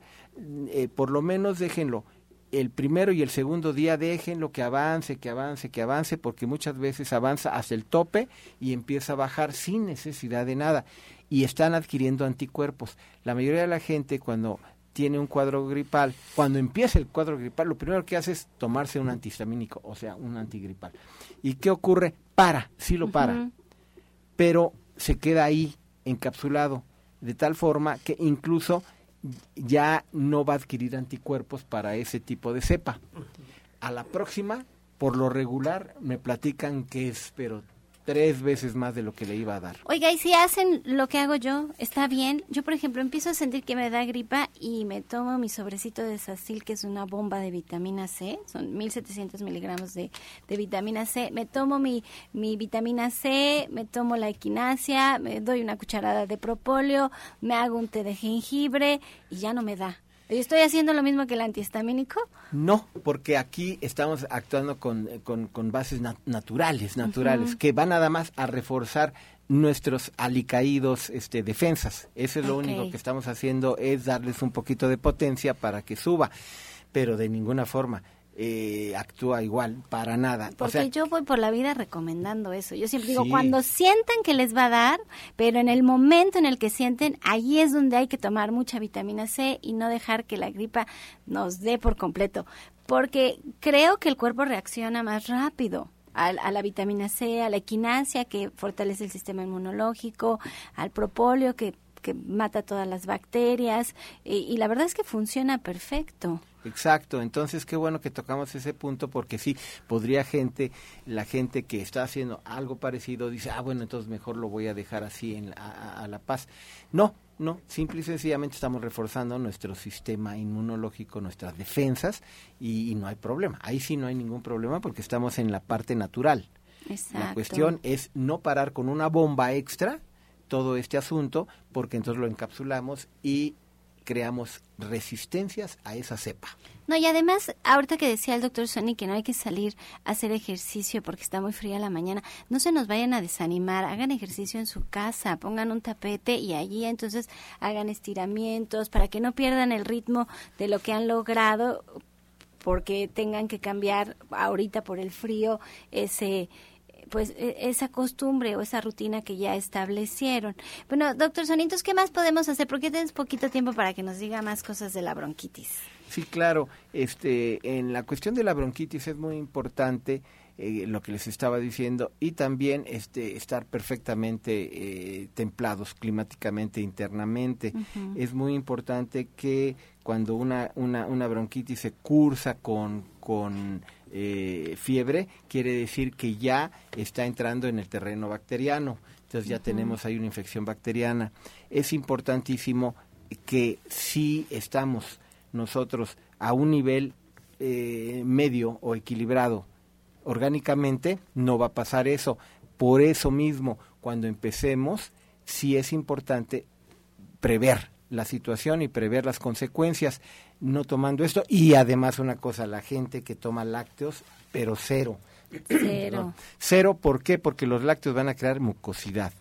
eh, 0.72 0.88
por 0.94 1.10
lo 1.10 1.22
menos 1.22 1.60
déjenlo. 1.60 2.04
El 2.52 2.72
primero 2.72 3.12
y 3.12 3.22
el 3.22 3.30
segundo 3.30 3.74
día 3.74 3.96
déjenlo 3.96 4.52
que 4.52 4.64
avance, 4.64 5.18
que 5.18 5.30
avance, 5.30 5.70
que 5.70 5.84
avance, 5.84 6.18
porque 6.18 6.48
muchas 6.48 6.80
veces 6.80 7.14
avanza 7.14 7.56
hasta 7.56 7.76
el 7.76 7.86
tope 7.86 8.28
y 8.60 8.74
empieza 8.74 9.14
a 9.14 9.18
bajar 9.18 9.54
sin 9.54 9.86
necesidad 9.86 10.48
de 10.48 10.56
nada. 10.56 10.84
Y 11.30 11.44
están 11.44 11.76
adquiriendo 11.76 12.26
anticuerpos. 12.26 12.98
La 13.24 13.36
mayoría 13.36 13.62
de 13.62 13.68
la 13.68 13.80
gente 13.80 14.20
cuando 14.20 14.60
tiene 14.94 15.20
un 15.20 15.28
cuadro 15.28 15.68
gripal, 15.68 16.14
cuando 16.36 16.60
empieza 16.60 17.00
el 17.00 17.08
cuadro 17.08 17.38
gripal, 17.38 17.70
lo 17.70 17.78
primero 17.78 18.06
que 18.06 18.18
hace 18.18 18.32
es 18.32 18.48
tomarse 18.58 19.00
un 19.00 19.10
antihistamínico, 19.10 19.80
o 19.84 19.96
sea, 19.96 20.16
un 20.16 20.36
antigripal. 20.38 20.92
¿Y 21.42 21.54
qué 21.54 21.70
ocurre? 21.70 22.14
Para, 22.36 22.70
sí 22.78 22.98
lo 22.98 23.10
para, 23.10 23.50
pero 24.36 24.74
se 24.98 25.18
queda 25.18 25.46
ahí 25.46 25.76
encapsulado, 26.06 26.84
de 27.22 27.34
tal 27.34 27.56
forma 27.56 27.98
que 28.00 28.16
incluso 28.20 28.84
ya 29.56 30.06
no 30.12 30.46
va 30.46 30.54
a 30.54 30.58
adquirir 30.58 30.96
anticuerpos 30.96 31.64
para 31.64 31.96
ese 31.96 32.20
tipo 32.20 32.54
de 32.54 32.62
cepa. 32.62 33.00
A 33.82 33.92
la 33.92 34.04
próxima, 34.04 34.66
por 34.98 35.16
lo 35.16 35.30
regular, 35.30 35.96
me 36.02 36.18
platican 36.18 36.84
que 36.84 37.10
es, 37.10 37.34
pero 37.36 37.64
tres 38.10 38.42
veces 38.42 38.74
más 38.74 38.96
de 38.96 39.04
lo 39.04 39.14
que 39.14 39.24
le 39.28 39.36
iba 39.36 39.56
a 39.56 39.60
dar. 39.60 39.78
Oiga, 39.84 40.12
y 40.12 40.18
si 40.18 40.34
hacen 40.34 40.82
lo 40.84 41.08
que 41.08 41.20
hago 41.20 41.36
yo, 41.36 41.68
está 41.78 42.08
bien. 42.08 42.44
Yo, 42.50 42.64
por 42.64 42.74
ejemplo, 42.74 43.04
empiezo 43.04 43.30
a 43.30 43.36
sentir 43.36 43.64
que 43.64 43.76
me 43.76 43.92
da 43.92 44.04
gripa 44.04 44.50
y 44.60 44.84
me 44.86 45.04
tomo 45.04 45.38
mi 45.38 45.48
sobrecito 45.48 46.02
de 46.02 46.18
Sacil, 46.18 46.64
que 46.64 46.74
es 46.74 46.84
una 46.84 47.06
bomba 47.06 47.38
de 47.38 47.52
vitamina 47.52 48.08
C, 48.08 48.40
son 48.52 48.76
1700 48.76 49.44
miligramos 49.44 49.94
de, 49.94 50.10
de 50.48 50.58
vitamina 50.58 51.06
C. 51.06 51.30
Me 51.32 51.46
tomo 51.46 51.78
mi, 51.78 52.04
mi 52.34 52.58
vitamina 52.58 53.12
C, 53.12 53.68
me 53.70 53.86
tomo 53.86 54.18
la 54.18 54.30
equinacia, 54.30 55.20
me 55.20 55.40
doy 55.40 55.62
una 55.62 55.78
cucharada 55.78 56.26
de 56.26 56.40
propóleo, 56.40 57.12
me 57.42 57.54
hago 57.54 57.78
un 57.78 57.90
té 57.90 58.04
de 58.04 58.16
jengibre 58.16 59.02
y 59.30 59.36
ya 59.36 59.54
no 59.54 59.62
me 59.62 59.76
da. 59.76 60.00
¿Estoy 60.30 60.60
haciendo 60.60 60.94
lo 60.94 61.02
mismo 61.02 61.26
que 61.26 61.34
el 61.34 61.42
antihistamínico? 61.42 62.22
No, 62.52 62.88
porque 63.04 63.36
aquí 63.36 63.80
estamos 63.82 64.28
actuando 64.30 64.80
con, 64.80 65.10
con, 65.24 65.72
bases 65.72 66.02
naturales, 66.26 66.98
naturales, 66.98 67.56
que 67.56 67.72
van 67.72 67.90
nada 67.90 68.12
más 68.12 68.32
a 68.36 68.46
reforzar 68.46 69.14
nuestros 69.48 70.12
alicaídos 70.18 71.10
este, 71.10 71.42
defensas. 71.42 72.10
Eso 72.14 72.42
es 72.42 72.46
lo 72.46 72.58
único 72.58 72.92
que 72.92 72.98
estamos 72.98 73.28
haciendo, 73.28 73.76
es 73.78 74.06
darles 74.06 74.44
un 74.44 74.52
poquito 74.52 74.88
de 74.88 75.00
potencia 75.00 75.56
para 75.56 75.82
que 75.82 75.96
suba, 75.96 76.30
pero 76.92 77.18
de 77.18 77.28
ninguna 77.28 77.66
forma 77.66 78.04
eh, 78.42 78.96
actúa 78.96 79.44
igual, 79.44 79.84
para 79.90 80.16
nada. 80.16 80.52
Porque 80.56 80.90
yo 80.90 81.08
voy 81.08 81.24
por 81.24 81.40
la 81.40 81.52
vida 81.52 81.74
recomendando 81.74 82.54
eso. 82.54 82.74
Yo 82.74 82.88
siempre 82.88 83.10
digo, 83.10 83.26
cuando 83.30 83.62
sientan 83.62 84.16
que 84.24 84.34
les 84.34 84.56
va 84.56 84.68
a 84.68 84.70
dar, 84.70 85.02
pero 85.36 85.60
en 85.60 85.68
el 85.68 85.84
momento 85.84 86.38
en 86.38 86.46
el 86.46 86.58
que 86.58 86.70
sienten, 86.70 87.20
ahí 87.22 87.60
es 87.60 87.74
donde 87.74 87.98
hay 87.98 88.08
que 88.08 88.18
tomar 88.18 88.54
mucha 88.54 88.80
vitamina 88.80 89.28
C 89.28 89.60
y 89.62 89.74
no 89.74 89.90
dejar 89.90 90.24
que 90.24 90.38
la 90.38 90.52
gripa 90.52 90.88
nos 91.26 91.60
dé 91.60 91.78
por 91.80 91.98
completo. 91.98 92.46
Porque 92.86 93.42
creo 93.60 93.98
que 93.98 94.08
el 94.08 94.16
cuerpo 94.16 94.46
reacciona 94.46 95.04
más 95.04 95.28
rápido. 95.28 95.90
A, 96.14 96.32
la 96.34 96.62
vitamina 96.62 97.10
C, 97.10 97.42
a 97.44 97.50
la 97.50 97.58
equinacia 97.58 98.24
que 98.24 98.52
fortalece 98.52 99.04
el 99.04 99.12
sistema 99.12 99.44
inmunológico, 99.44 100.40
al 100.76 100.92
propóleo 100.92 101.58
que, 101.58 101.76
que 102.02 102.14
mata 102.14 102.62
todas 102.62 102.88
las 102.88 103.06
bacterias 103.06 103.96
y 104.24 104.58
la 104.58 104.68
verdad 104.68 104.86
es 104.86 104.96
que 104.96 105.04
funciona 105.04 105.60
perfecto. 105.60 106.42
Exacto, 106.66 107.22
entonces 107.22 107.66
qué 107.66 107.76
bueno 107.76 108.02
que 108.02 108.12
tocamos 108.12 108.54
ese 108.54 108.74
punto 108.74 109.10
porque 109.10 109.38
sí, 109.38 109.56
podría 109.88 110.24
gente, 110.24 110.72
la 111.06 111.24
gente 111.24 111.64
que 111.64 111.82
está 111.82 112.04
haciendo 112.04 112.42
algo 112.44 112.78
parecido 112.78 113.30
dice, 113.30 113.50
ah, 113.50 113.62
bueno, 113.62 113.84
entonces 113.84 114.10
mejor 114.10 114.36
lo 114.36 114.50
voy 114.50 114.68
a 114.68 114.74
dejar 114.74 115.04
así 115.04 115.36
en, 115.36 115.54
a, 115.58 116.06
la 116.10 116.20
paz. 116.20 116.48
No, 116.92 117.16
no, 117.38 117.62
simple 117.68 118.02
y 118.02 118.04
sencillamente 118.04 118.56
estamos 118.56 118.82
reforzando 118.82 119.40
nuestro 119.40 119.74
sistema 119.74 120.38
inmunológico, 120.38 121.22
nuestras 121.22 121.58
defensas 121.58 122.22
y, 122.60 122.94
no 122.96 123.08
hay 123.08 123.16
problema. 123.16 123.58
Ahí 123.62 123.80
sí 123.80 123.96
no 123.96 124.08
hay 124.08 124.16
ningún 124.16 124.42
problema 124.42 124.82
porque 124.82 125.02
estamos 125.02 125.40
en 125.40 125.52
la 125.52 125.62
parte 125.62 125.96
natural. 125.96 126.50
Exacto. 126.90 127.20
La 127.20 127.34
cuestión 127.34 127.80
es 127.84 128.12
no 128.14 128.40
parar 128.40 128.74
con 128.74 128.90
una 128.90 129.08
bomba 129.08 129.54
extra 129.54 130.02
todo 130.50 130.76
este 130.76 130.98
asunto 130.98 131.48
porque 131.72 131.96
entonces 131.96 132.20
lo 132.20 132.28
encapsulamos 132.28 133.08
y 133.24 133.56
creamos 134.10 134.64
resistencias 134.80 135.78
a 135.84 135.96
esa 135.96 136.18
cepa. 136.18 136.48
No, 136.88 136.96
y 136.98 137.06
además, 137.06 137.56
ahorita 137.64 137.96
que 137.96 138.08
decía 138.08 138.34
el 138.34 138.42
doctor 138.42 138.68
Sony 138.68 138.96
que 138.98 139.06
no 139.06 139.14
hay 139.14 139.22
que 139.22 139.36
salir 139.36 139.76
a 140.04 140.12
hacer 140.14 140.32
ejercicio 140.32 141.04
porque 141.04 141.22
está 141.22 141.42
muy 141.42 141.54
fría 141.54 141.78
la 141.78 141.92
mañana, 141.92 142.24
no 142.50 142.60
se 142.60 142.72
nos 142.72 142.88
vayan 142.88 143.14
a 143.14 143.22
desanimar, 143.22 143.86
hagan 143.86 144.10
ejercicio 144.10 144.60
en 144.60 144.66
su 144.66 144.84
casa, 144.90 145.38
pongan 145.38 145.72
un 145.72 145.82
tapete 145.82 146.38
y 146.38 146.56
allí 146.56 146.86
entonces 146.86 147.30
hagan 147.60 147.88
estiramientos 147.88 148.90
para 148.90 149.10
que 149.10 149.20
no 149.20 149.34
pierdan 149.34 149.72
el 149.72 149.86
ritmo 149.86 150.28
de 150.58 150.70
lo 150.70 150.80
que 150.80 150.92
han 150.92 151.08
logrado 151.08 151.84
porque 152.64 153.08
tengan 153.08 153.48
que 153.48 153.60
cambiar 153.60 154.18
ahorita 154.32 154.84
por 154.84 154.98
el 154.98 155.12
frío 155.12 155.60
ese 155.92 156.50
pues 157.10 157.34
e, 157.38 157.70
esa 157.70 157.90
costumbre 157.90 158.56
o 158.56 158.62
esa 158.62 158.82
rutina 158.82 159.22
que 159.22 159.38
ya 159.38 159.56
establecieron. 159.56 160.56
Bueno, 160.88 161.14
doctor 161.14 161.46
Sonitos, 161.46 161.84
¿qué 161.84 161.94
más 161.94 162.12
podemos 162.12 162.48
hacer? 162.50 162.68
Porque 162.68 162.92
tienes 162.92 163.12
poquito 163.12 163.50
tiempo 163.50 163.74
para 163.74 163.94
que 163.94 164.04
nos 164.04 164.20
diga 164.20 164.42
más 164.42 164.64
cosas 164.64 164.94
de 164.94 165.02
la 165.02 165.14
bronquitis. 165.14 165.70
Sí, 166.10 166.24
claro. 166.24 166.68
Este, 166.94 167.60
en 167.78 167.94
la 167.94 168.04
cuestión 168.04 168.36
de 168.36 168.44
la 168.44 168.54
bronquitis 168.54 169.08
es 169.08 169.18
muy 169.18 169.38
importante 169.38 170.24
eh, 170.62 170.86
lo 170.88 171.02
que 171.02 171.14
les 171.14 171.26
estaba 171.28 171.58
diciendo, 171.58 172.12
y 172.20 172.34
también 172.34 172.84
este, 172.86 173.38
estar 173.38 173.66
perfectamente 173.66 175.22
eh, 175.22 175.30
templados 175.34 175.94
climáticamente 175.94 176.82
internamente. 176.82 177.72
Es 178.18 178.34
muy 178.34 178.56
importante 178.56 179.30
que 179.38 179.78
cuando 180.04 180.36
una, 180.36 180.72
una, 180.76 181.06
una 181.06 181.28
bronquitis 181.28 181.80
se 181.80 181.92
cursa 181.94 182.56
con, 182.56 183.06
con 183.22 183.86
eh, 184.12 184.76
fiebre, 184.78 185.28
quiere 185.48 185.74
decir 185.74 186.16
que 186.16 186.36
ya 186.36 186.72
está 186.96 187.26
entrando 187.26 187.68
en 187.68 187.80
el 187.80 187.90
terreno 187.90 188.30
bacteriano. 188.30 188.98
Entonces 189.24 189.50
ya 189.50 189.60
tenemos 189.60 190.06
ahí 190.06 190.18
una 190.18 190.26
infección 190.26 190.66
bacteriana. 190.66 191.32
Es 191.70 191.94
importantísimo 191.94 192.96
que 193.46 193.78
si 193.88 194.48
estamos 194.50 195.20
nosotros 195.54 196.18
a 196.40 196.54
un 196.54 196.72
nivel 196.72 197.14
eh, 197.60 198.24
medio 198.26 198.80
o 198.82 198.96
equilibrado 198.96 199.66
orgánicamente, 200.24 201.20
no 201.36 201.58
va 201.58 201.68
a 201.68 201.74
pasar 201.74 202.08
eso. 202.08 202.38
Por 202.78 203.02
eso 203.02 203.30
mismo, 203.32 203.78
cuando 204.02 204.28
empecemos, 204.28 205.12
sí 205.46 205.78
es 205.78 205.94
importante 205.94 206.66
prever 207.40 207.90
la 208.10 208.26
situación 208.26 208.82
y 208.82 208.88
prever 208.88 209.26
las 209.26 209.40
consecuencias, 209.40 210.22
no 210.60 210.84
tomando 210.84 211.24
esto. 211.24 211.44
Y 211.48 211.76
además 211.76 212.20
una 212.20 212.36
cosa, 212.36 212.68
la 212.68 212.82
gente 212.82 213.24
que 213.24 213.36
toma 213.36 213.66
lácteos, 213.66 214.24
pero 214.52 214.76
cero. 214.76 215.20
Cero. 215.68 216.34
Cero, 216.60 216.98
¿por 217.00 217.24
qué? 217.24 217.40
Porque 217.40 217.66
los 217.66 217.84
lácteos 217.84 218.16
van 218.16 218.30
a 218.30 218.36
crear 218.36 218.60
mucosidad. 218.60 219.34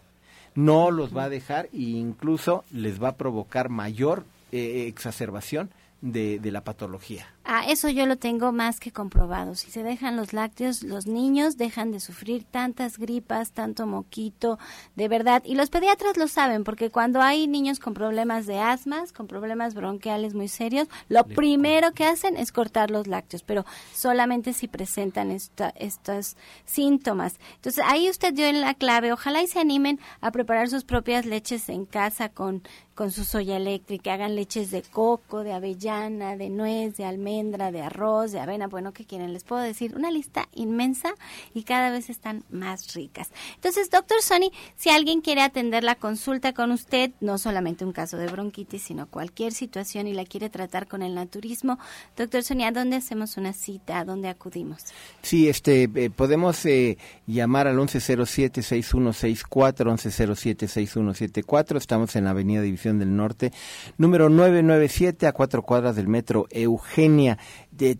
No 0.54 0.90
los 0.90 1.16
va 1.16 1.24
a 1.24 1.28
dejar 1.28 1.66
e 1.66 1.80
incluso 1.80 2.64
les 2.72 3.02
va 3.02 3.08
a 3.08 3.16
provocar 3.16 3.68
mayor 3.68 4.24
eh, 4.50 4.86
exacerbación 4.88 5.70
de, 6.00 6.38
de 6.38 6.50
la 6.50 6.64
patología. 6.64 7.26
Ah, 7.51 7.64
eso 7.66 7.88
yo 7.88 8.05
lo 8.05 8.18
tengo 8.18 8.53
más 8.53 8.78
que 8.78 8.92
comprobado. 8.92 9.55
Si 9.55 9.70
se 9.70 9.82
dejan 9.82 10.16
los 10.16 10.34
lácteos, 10.34 10.82
los 10.82 11.07
niños 11.07 11.57
dejan 11.57 11.90
de 11.92 11.99
sufrir 11.99 12.44
tantas 12.44 12.99
gripas, 12.99 13.53
tanto 13.53 13.86
moquito, 13.86 14.59
de 14.96 15.09
verdad. 15.09 15.42
Y 15.46 15.55
los 15.55 15.70
pediatras 15.70 16.18
lo 16.18 16.28
saben, 16.28 16.62
porque 16.62 16.90
cuando 16.90 17.22
hay 17.22 17.46
niños 17.46 17.80
con 17.80 17.94
problemas 17.94 18.44
de 18.44 18.59
asmas, 18.59 19.14
con 19.14 19.28
problemas 19.28 19.72
bronquiales 19.72 20.34
muy 20.34 20.49
serios, 20.49 20.88
lo 21.09 21.24
primero 21.24 21.92
que 21.92 22.05
hacen 22.05 22.36
es 22.36 22.53
cortar 22.53 22.90
los 22.90 23.07
lácteos, 23.07 23.42
pero 23.44 23.64
solamente 23.94 24.53
si 24.53 24.68
presentan 24.68 25.30
esta, 25.30 25.70
estos 25.70 26.36
síntomas. 26.66 27.40
Entonces 27.55 27.82
ahí 27.88 28.11
usted 28.11 28.34
dio 28.34 28.44
en 28.44 28.61
la 28.61 28.74
clave. 28.74 29.11
Ojalá 29.11 29.40
y 29.42 29.46
se 29.46 29.59
animen 29.59 30.01
a 30.20 30.32
preparar 30.32 30.68
sus 30.68 30.84
propias 30.84 31.24
leches 31.24 31.70
en 31.70 31.86
casa 31.86 32.28
con, 32.28 32.62
con 32.94 33.11
su 33.11 33.24
soya 33.24 33.57
eléctrica. 33.57 34.12
Hagan 34.12 34.36
leches 34.36 34.70
de 34.70 34.82
coco, 34.82 35.44
de 35.44 35.55
avellana, 35.55 36.36
de 36.36 36.51
nuez, 36.51 36.99
de 36.99 37.07
almendra 37.07 37.38
de 37.39 37.82
arroz, 37.82 38.32
de 38.32 38.41
avena, 38.41 38.66
bueno, 38.66 38.93
¿qué 38.93 39.05
quieren? 39.05 39.32
Les 39.32 39.45
puedo 39.45 39.62
decir, 39.62 39.95
una 39.95 40.11
lista 40.11 40.49
inmensa 40.55 41.14
y 41.55 41.62
cada 41.62 41.91
vez 41.91 42.11
están 42.11 42.43
más 42.51 42.95
ricas. 42.95 43.30
Entonces, 43.55 43.91
doctor 43.91 44.20
Sony, 44.22 44.51
si 44.76 44.91
alguien 44.91 45.20
quiere 45.20 45.43
atender 45.43 45.84
la 45.84 45.95
consulta 45.95 46.53
con 46.53 46.72
usted, 46.72 47.12
no 47.20 47.39
solamente 47.39 47.84
un 47.84 47.93
caso 47.93 48.16
de 48.16 48.26
bronquitis, 48.26 48.82
sino 48.82 49.07
cualquier 49.07 49.53
situación 49.53 50.09
y 50.09 50.14
la 50.14 50.24
quiere 50.24 50.51
tratar 50.51 50.89
con 50.89 51.03
el 51.03 51.14
naturismo, 51.14 51.78
doctor 52.16 52.43
Sony, 52.43 52.64
¿a 52.64 52.72
dónde 52.72 52.97
hacemos 52.97 53.36
una 53.36 53.53
cita? 53.53 54.01
¿A 54.01 54.05
dónde 54.05 54.28
acudimos? 54.28 54.82
Sí, 55.22 55.49
este, 55.49 55.89
eh, 55.95 56.11
podemos 56.11 56.66
eh, 56.66 56.99
llamar 57.26 57.68
al 57.68 57.76
1107-6164, 57.76 59.47
1107-6174, 59.47 61.76
estamos 61.76 62.16
en 62.16 62.24
la 62.24 62.30
Avenida 62.30 62.62
División 62.62 62.99
del 62.99 63.14
Norte, 63.14 63.53
número 63.97 64.28
997 64.28 65.28
a 65.28 65.32
cuatro 65.32 65.62
cuadras 65.62 65.95
del 65.95 66.09
metro 66.09 66.49
Eugenia 66.51 67.27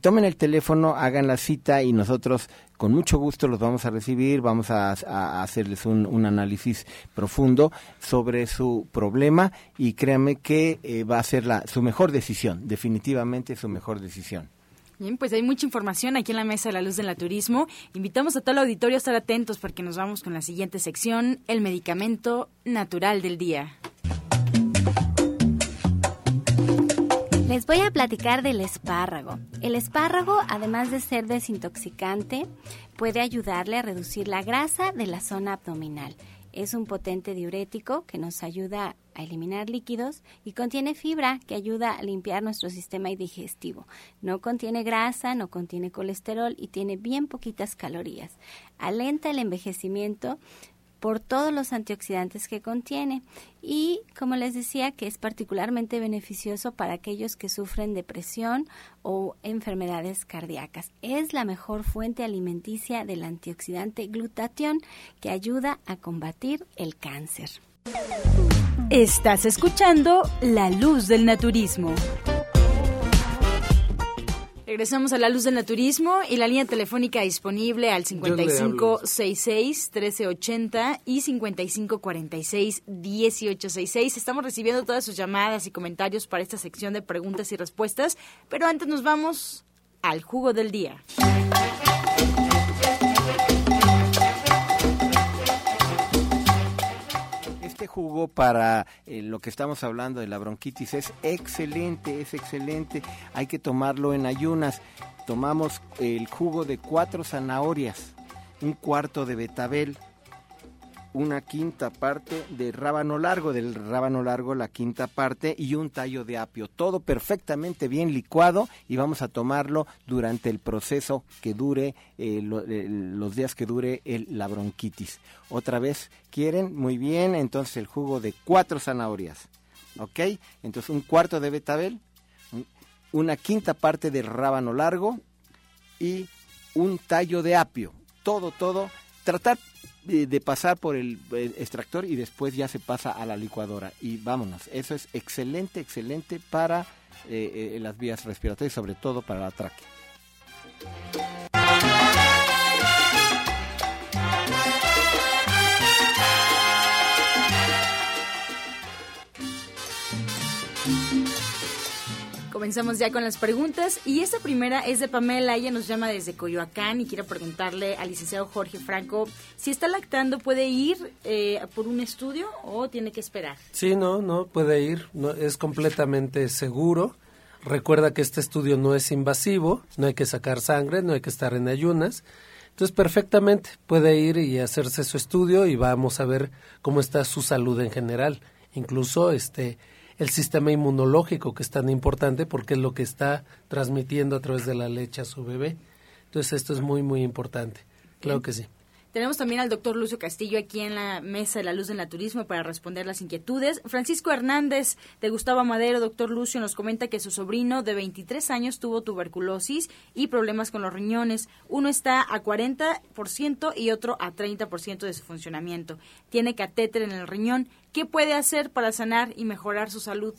tomen 0.00 0.24
el 0.24 0.36
teléfono, 0.36 0.94
hagan 0.96 1.26
la 1.26 1.36
cita 1.36 1.82
y 1.82 1.92
nosotros 1.92 2.48
con 2.78 2.92
mucho 2.92 3.18
gusto 3.18 3.48
los 3.48 3.58
vamos 3.58 3.84
a 3.84 3.90
recibir, 3.90 4.40
vamos 4.40 4.70
a, 4.70 4.92
hacerles 5.42 5.84
un, 5.84 6.24
análisis 6.24 6.86
profundo 7.14 7.72
sobre 7.98 8.46
su 8.46 8.86
problema 8.92 9.52
y 9.76 9.94
créanme 9.94 10.36
que 10.36 10.78
eh, 10.82 11.04
va 11.04 11.18
a 11.18 11.22
ser 11.22 11.44
la, 11.44 11.64
su 11.66 11.82
mejor 11.82 12.12
decisión, 12.12 12.68
definitivamente 12.68 13.56
su 13.56 13.68
mejor 13.68 14.00
decisión. 14.00 14.48
Bien, 14.98 15.16
pues 15.16 15.32
hay 15.32 15.42
mucha 15.42 15.64
información 15.64 16.16
aquí 16.16 16.32
en 16.32 16.36
la 16.36 16.44
Mesa 16.44 16.70
de 16.70 16.72
la 16.72 16.82
Luz 16.82 16.96
del 16.96 17.06
Naturismo. 17.06 17.68
Invitamos 17.94 18.36
a 18.36 18.40
todo 18.40 18.52
el 18.52 18.58
auditorio 18.58 18.96
a 18.96 18.98
estar 18.98 19.14
atentos 19.14 19.58
porque 19.58 19.82
nos 19.82 19.96
vamos 19.96 20.22
con 20.22 20.34
la 20.34 20.42
siguiente 20.42 20.80
sección, 20.80 21.38
el 21.46 21.60
medicamento 21.60 22.48
natural 22.64 23.22
del 23.22 23.38
día. 23.38 23.76
Les 27.49 27.64
voy 27.64 27.80
a 27.80 27.90
platicar 27.90 28.42
del 28.42 28.61
espárrago. 28.61 29.38
El 29.62 29.74
espárrago, 29.74 30.38
además 30.49 30.90
de 30.90 31.01
ser 31.01 31.26
desintoxicante, 31.26 32.46
puede 32.94 33.22
ayudarle 33.22 33.78
a 33.78 33.82
reducir 33.82 34.28
la 34.28 34.42
grasa 34.42 34.92
de 34.92 35.07
la 35.07 35.20
zona 35.20 35.55
abdominal. 35.55 36.14
Es 36.53 36.74
un 36.74 36.84
potente 36.84 37.32
diurético 37.32 38.05
que 38.05 38.18
nos 38.18 38.42
ayuda 38.42 38.96
a 39.14 39.22
eliminar 39.22 39.70
líquidos 39.70 40.22
y 40.44 40.53
contiene 40.53 40.94
fibra 40.94 41.40
que 41.46 41.55
ayuda 41.55 41.92
a 41.92 42.03
limpiar 42.03 42.42
nuestro 42.42 42.68
sistema 42.68 43.09
digestivo. 43.09 43.86
No 44.20 44.42
contiene 44.42 44.82
grasa, 44.82 45.34
no 45.34 45.49
contiene 45.49 45.90
colesterol 45.90 46.55
y 46.59 46.68
tiene 46.68 46.99
bien 46.99 47.28
poquitas 47.28 47.76
calorías. 47.76 48.36
Alenta 48.76 49.30
el 49.30 49.38
envejecimiento 49.38 50.38
por 51.01 51.20
todos 51.20 51.53
los 51.53 51.72
antioxidantes 51.72 52.49
que 52.49 52.61
contiene 52.61 53.22
y 53.62 54.01
como 54.18 54.36
les 54.36 54.55
decía 54.55 54.92
que 54.92 55.07
es 55.07 55.18
particularmente 55.18 56.01
beneficioso 56.01 56.72
para 56.72 56.94
aquellos 56.94 57.36
que 57.36 57.49
sufren 57.49 57.94
depresión 57.94 58.68
o 59.03 59.36
enfermedades 59.42 60.24
cardíacas. 60.24 60.90
Es 61.03 61.32
la 61.32 61.44
mejor 61.44 61.84
fuente 61.84 62.24
alimenticia 62.24 63.05
del 63.05 63.24
antioxidante 63.24 64.07
glutatión 64.07 64.80
que 65.20 65.30
ayuda 65.30 65.80
a 65.86 65.96
combatir 65.96 66.66
el 66.76 66.96
cáncer. 66.96 67.51
Estás 68.90 69.44
escuchando 69.44 70.22
La 70.40 70.70
Luz 70.70 71.09
del 71.09 71.24
Naturismo. 71.24 71.94
Regresamos 74.68 75.12
a 75.14 75.18
la 75.18 75.30
luz 75.30 75.44
del 75.44 75.54
naturismo 75.54 76.18
y 76.28 76.36
la 76.36 76.46
línea 76.46 76.66
telefónica 76.66 77.22
disponible 77.22 77.90
al 77.90 78.04
5566-1380 78.04 81.00
y 81.06 81.22
5546-1866. 81.22 84.18
Estamos 84.18 84.44
recibiendo 84.44 84.84
todas 84.84 85.06
sus 85.06 85.16
llamadas 85.16 85.66
y 85.66 85.70
comentarios 85.70 86.26
para 86.26 86.42
esta 86.42 86.58
sección 86.58 86.92
de 86.92 87.00
preguntas 87.00 87.50
y 87.50 87.56
respuestas, 87.56 88.18
pero 88.50 88.66
antes 88.66 88.86
nos 88.86 89.02
vamos 89.02 89.64
al 90.02 90.20
jugo 90.20 90.52
del 90.52 90.70
día. 90.70 91.02
Jugo 97.99 98.28
para 98.28 98.86
eh, 99.07 99.22
lo 99.22 99.40
que 99.40 99.51
estamos 99.51 99.82
hablando 99.82 100.20
de 100.20 100.28
la 100.28 100.38
bronquitis 100.38 100.94
es 100.94 101.12
excelente, 101.24 102.20
es 102.20 102.32
excelente. 102.32 103.03
Hay 103.34 103.49
que 103.49 103.59
tomarlo 103.59 104.14
en 104.14 104.24
ayunas. 104.24 104.80
Tomamos 105.26 105.82
el 105.99 106.28
jugo 106.28 106.64
de 106.64 106.78
cuatro 106.78 107.24
zanahorias, 107.24 108.14
un 108.62 108.74
cuarto 108.74 109.26
de 109.26 109.34
betabel, 109.34 109.99
una 111.18 111.40
quinta 111.40 111.90
parte 111.90 112.46
de 112.50 112.70
rábano 112.70 113.18
largo, 113.18 113.52
del 113.52 113.74
rábano 113.74 114.22
largo 114.22 114.54
la 114.54 114.68
quinta 114.68 115.08
parte 115.08 115.56
y 115.58 115.74
un 115.74 115.90
tallo 115.90 116.24
de 116.24 116.38
apio. 116.38 116.68
Todo 116.68 117.00
perfectamente 117.00 117.88
bien 117.88 118.12
licuado 118.12 118.68
y 118.86 118.96
vamos 118.96 119.20
a 119.20 119.26
tomarlo 119.26 119.88
durante 120.06 120.48
el 120.48 120.60
proceso 120.60 121.24
que 121.40 121.54
dure, 121.54 121.96
eh, 122.18 122.40
eh, 122.68 122.86
los 122.88 123.34
días 123.34 123.56
que 123.56 123.66
dure 123.66 124.00
el, 124.04 124.28
la 124.30 124.46
bronquitis. 124.46 125.18
Otra 125.50 125.80
vez, 125.80 126.12
¿quieren? 126.30 126.76
Muy 126.76 126.98
bien, 126.98 127.34
entonces 127.34 127.78
el 127.78 127.86
jugo 127.86 128.20
de 128.20 128.32
cuatro 128.44 128.78
zanahorias. 128.78 129.48
¿Ok? 129.98 130.20
Entonces 130.62 130.88
un 130.88 131.00
cuarto 131.00 131.40
de 131.40 131.50
betabel, 131.50 131.98
una 133.10 133.36
quinta 133.36 133.74
parte 133.74 134.12
de 134.12 134.22
rábano 134.22 134.72
largo 134.72 135.18
y 135.98 136.28
un 136.74 136.96
tallo 136.98 137.42
de 137.42 137.56
apio. 137.56 137.92
Todo, 138.22 138.52
todo. 138.52 138.88
Tratar 139.24 139.58
de, 140.05 140.40
pasar 140.40 140.76
por 140.76 140.96
el, 140.96 141.18
extractor 141.59 142.05
y 142.05 142.16
después 142.16 142.55
ya 142.55 142.68
se 142.68 142.78
pasa 142.78 143.12
a 143.12 143.26
la 143.26 143.36
licuadora. 143.36 143.92
Y 144.01 144.16
vámonos, 144.18 144.68
eso 144.72 144.94
es 144.94 145.09
excelente, 145.12 145.80
excelente 145.80 146.40
para 146.51 146.86
eh, 147.28 147.74
eh, 147.74 147.80
las 147.80 147.96
vías 147.99 148.24
respiratorias, 148.24 148.72
sobre 148.72 148.94
todo 148.94 149.22
para 149.22 149.40
la 149.40 149.51
tráquea. 149.51 149.86
Comenzamos 162.59 162.98
ya 162.98 163.12
con 163.12 163.22
las 163.22 163.36
preguntas 163.36 164.00
y 164.04 164.18
esta 164.18 164.40
primera 164.40 164.80
es 164.80 164.98
de 164.98 165.06
Pamela, 165.06 165.54
ella 165.54 165.70
nos 165.70 165.86
llama 165.86 166.09
desde 166.09 166.34
Coyoacán 166.34 167.00
y 167.00 167.06
quiere 167.06 167.22
preguntarle 167.22 167.94
al 167.94 168.09
licenciado 168.09 168.46
Jorge 168.46 168.80
Franco 168.80 169.28
si 169.56 169.70
está 169.70 169.86
lactando, 169.86 170.38
¿puede 170.38 170.66
ir 170.66 171.12
eh, 171.22 171.64
por 171.76 171.86
un 171.86 172.00
estudio 172.00 172.48
o 172.64 172.88
tiene 172.88 173.12
que 173.12 173.20
esperar? 173.20 173.56
Sí, 173.70 173.94
no, 173.94 174.20
no, 174.22 174.46
puede 174.46 174.82
ir, 174.82 175.09
no, 175.12 175.30
es 175.30 175.56
completamente 175.56 176.48
seguro. 176.48 177.14
Recuerda 177.62 178.12
que 178.12 178.22
este 178.22 178.40
estudio 178.40 178.76
no 178.76 178.96
es 178.96 179.12
invasivo, 179.12 179.84
no 179.96 180.09
hay 180.09 180.14
que 180.14 180.26
sacar 180.26 180.61
sangre, 180.61 181.00
no 181.00 181.12
hay 181.12 181.20
que 181.20 181.30
estar 181.30 181.54
en 181.54 181.68
ayunas. 181.68 182.24
Entonces, 182.70 182.92
perfectamente 182.92 183.70
puede 183.86 184.18
ir 184.18 184.36
y 184.36 184.59
hacerse 184.59 185.04
su 185.04 185.16
estudio 185.16 185.64
y 185.66 185.76
vamos 185.76 186.18
a 186.18 186.24
ver 186.24 186.50
cómo 186.82 186.98
está 186.98 187.24
su 187.24 187.40
salud 187.40 187.80
en 187.80 187.92
general. 187.92 188.40
Incluso 188.74 189.30
este 189.30 189.78
el 190.18 190.30
sistema 190.30 190.72
inmunológico, 190.72 191.54
que 191.54 191.62
es 191.62 191.70
tan 191.70 191.88
importante 191.88 192.44
porque 192.44 192.74
es 192.74 192.80
lo 192.80 192.92
que 192.92 193.02
está 193.02 193.44
transmitiendo 193.68 194.36
a 194.36 194.40
través 194.40 194.66
de 194.66 194.74
la 194.74 194.88
leche 194.88 195.20
a 195.20 195.24
su 195.24 195.44
bebé. 195.44 195.76
Entonces, 196.26 196.54
esto 196.54 196.72
es 196.72 196.80
muy, 196.80 197.02
muy 197.02 197.22
importante. 197.22 197.80
Claro 198.20 198.42
que 198.42 198.52
sí. 198.52 198.66
Tenemos 199.18 199.36
también 199.36 199.60
al 199.60 199.68
doctor 199.68 199.96
Lucio 199.96 200.16
Castillo 200.16 200.60
aquí 200.60 200.78
en 200.78 200.94
la 200.94 201.20
mesa 201.20 201.58
de 201.58 201.64
la 201.64 201.72
luz 201.72 201.88
del 201.88 201.96
naturismo 201.96 202.46
para 202.46 202.62
responder 202.62 203.04
las 203.04 203.20
inquietudes. 203.20 203.82
Francisco 203.84 204.30
Hernández 204.30 204.96
de 205.20 205.28
Gustavo 205.28 205.64
Madero, 205.64 205.98
doctor 205.98 206.30
Lucio, 206.30 206.60
nos 206.60 206.76
comenta 206.76 207.08
que 207.08 207.18
su 207.18 207.32
sobrino 207.32 207.82
de 207.82 207.94
23 207.94 208.48
años 208.52 208.78
tuvo 208.78 209.02
tuberculosis 209.02 209.90
y 210.14 210.28
problemas 210.28 210.70
con 210.70 210.82
los 210.82 210.92
riñones. 210.92 211.48
Uno 211.68 211.88
está 211.88 212.20
a 212.20 212.44
40% 212.44 213.72
y 213.74 213.90
otro 213.90 214.16
a 214.20 214.30
30% 214.30 214.98
de 214.98 215.12
su 215.12 215.24
funcionamiento. 215.24 215.98
Tiene 216.30 216.54
catéter 216.54 217.02
en 217.02 217.10
el 217.10 217.26
riñón. 217.26 217.66
¿Qué 217.92 218.06
puede 218.06 218.34
hacer 218.34 218.70
para 218.70 218.92
sanar 218.92 219.30
y 219.34 219.46
mejorar 219.46 219.90
su 219.90 219.98
salud? 219.98 220.36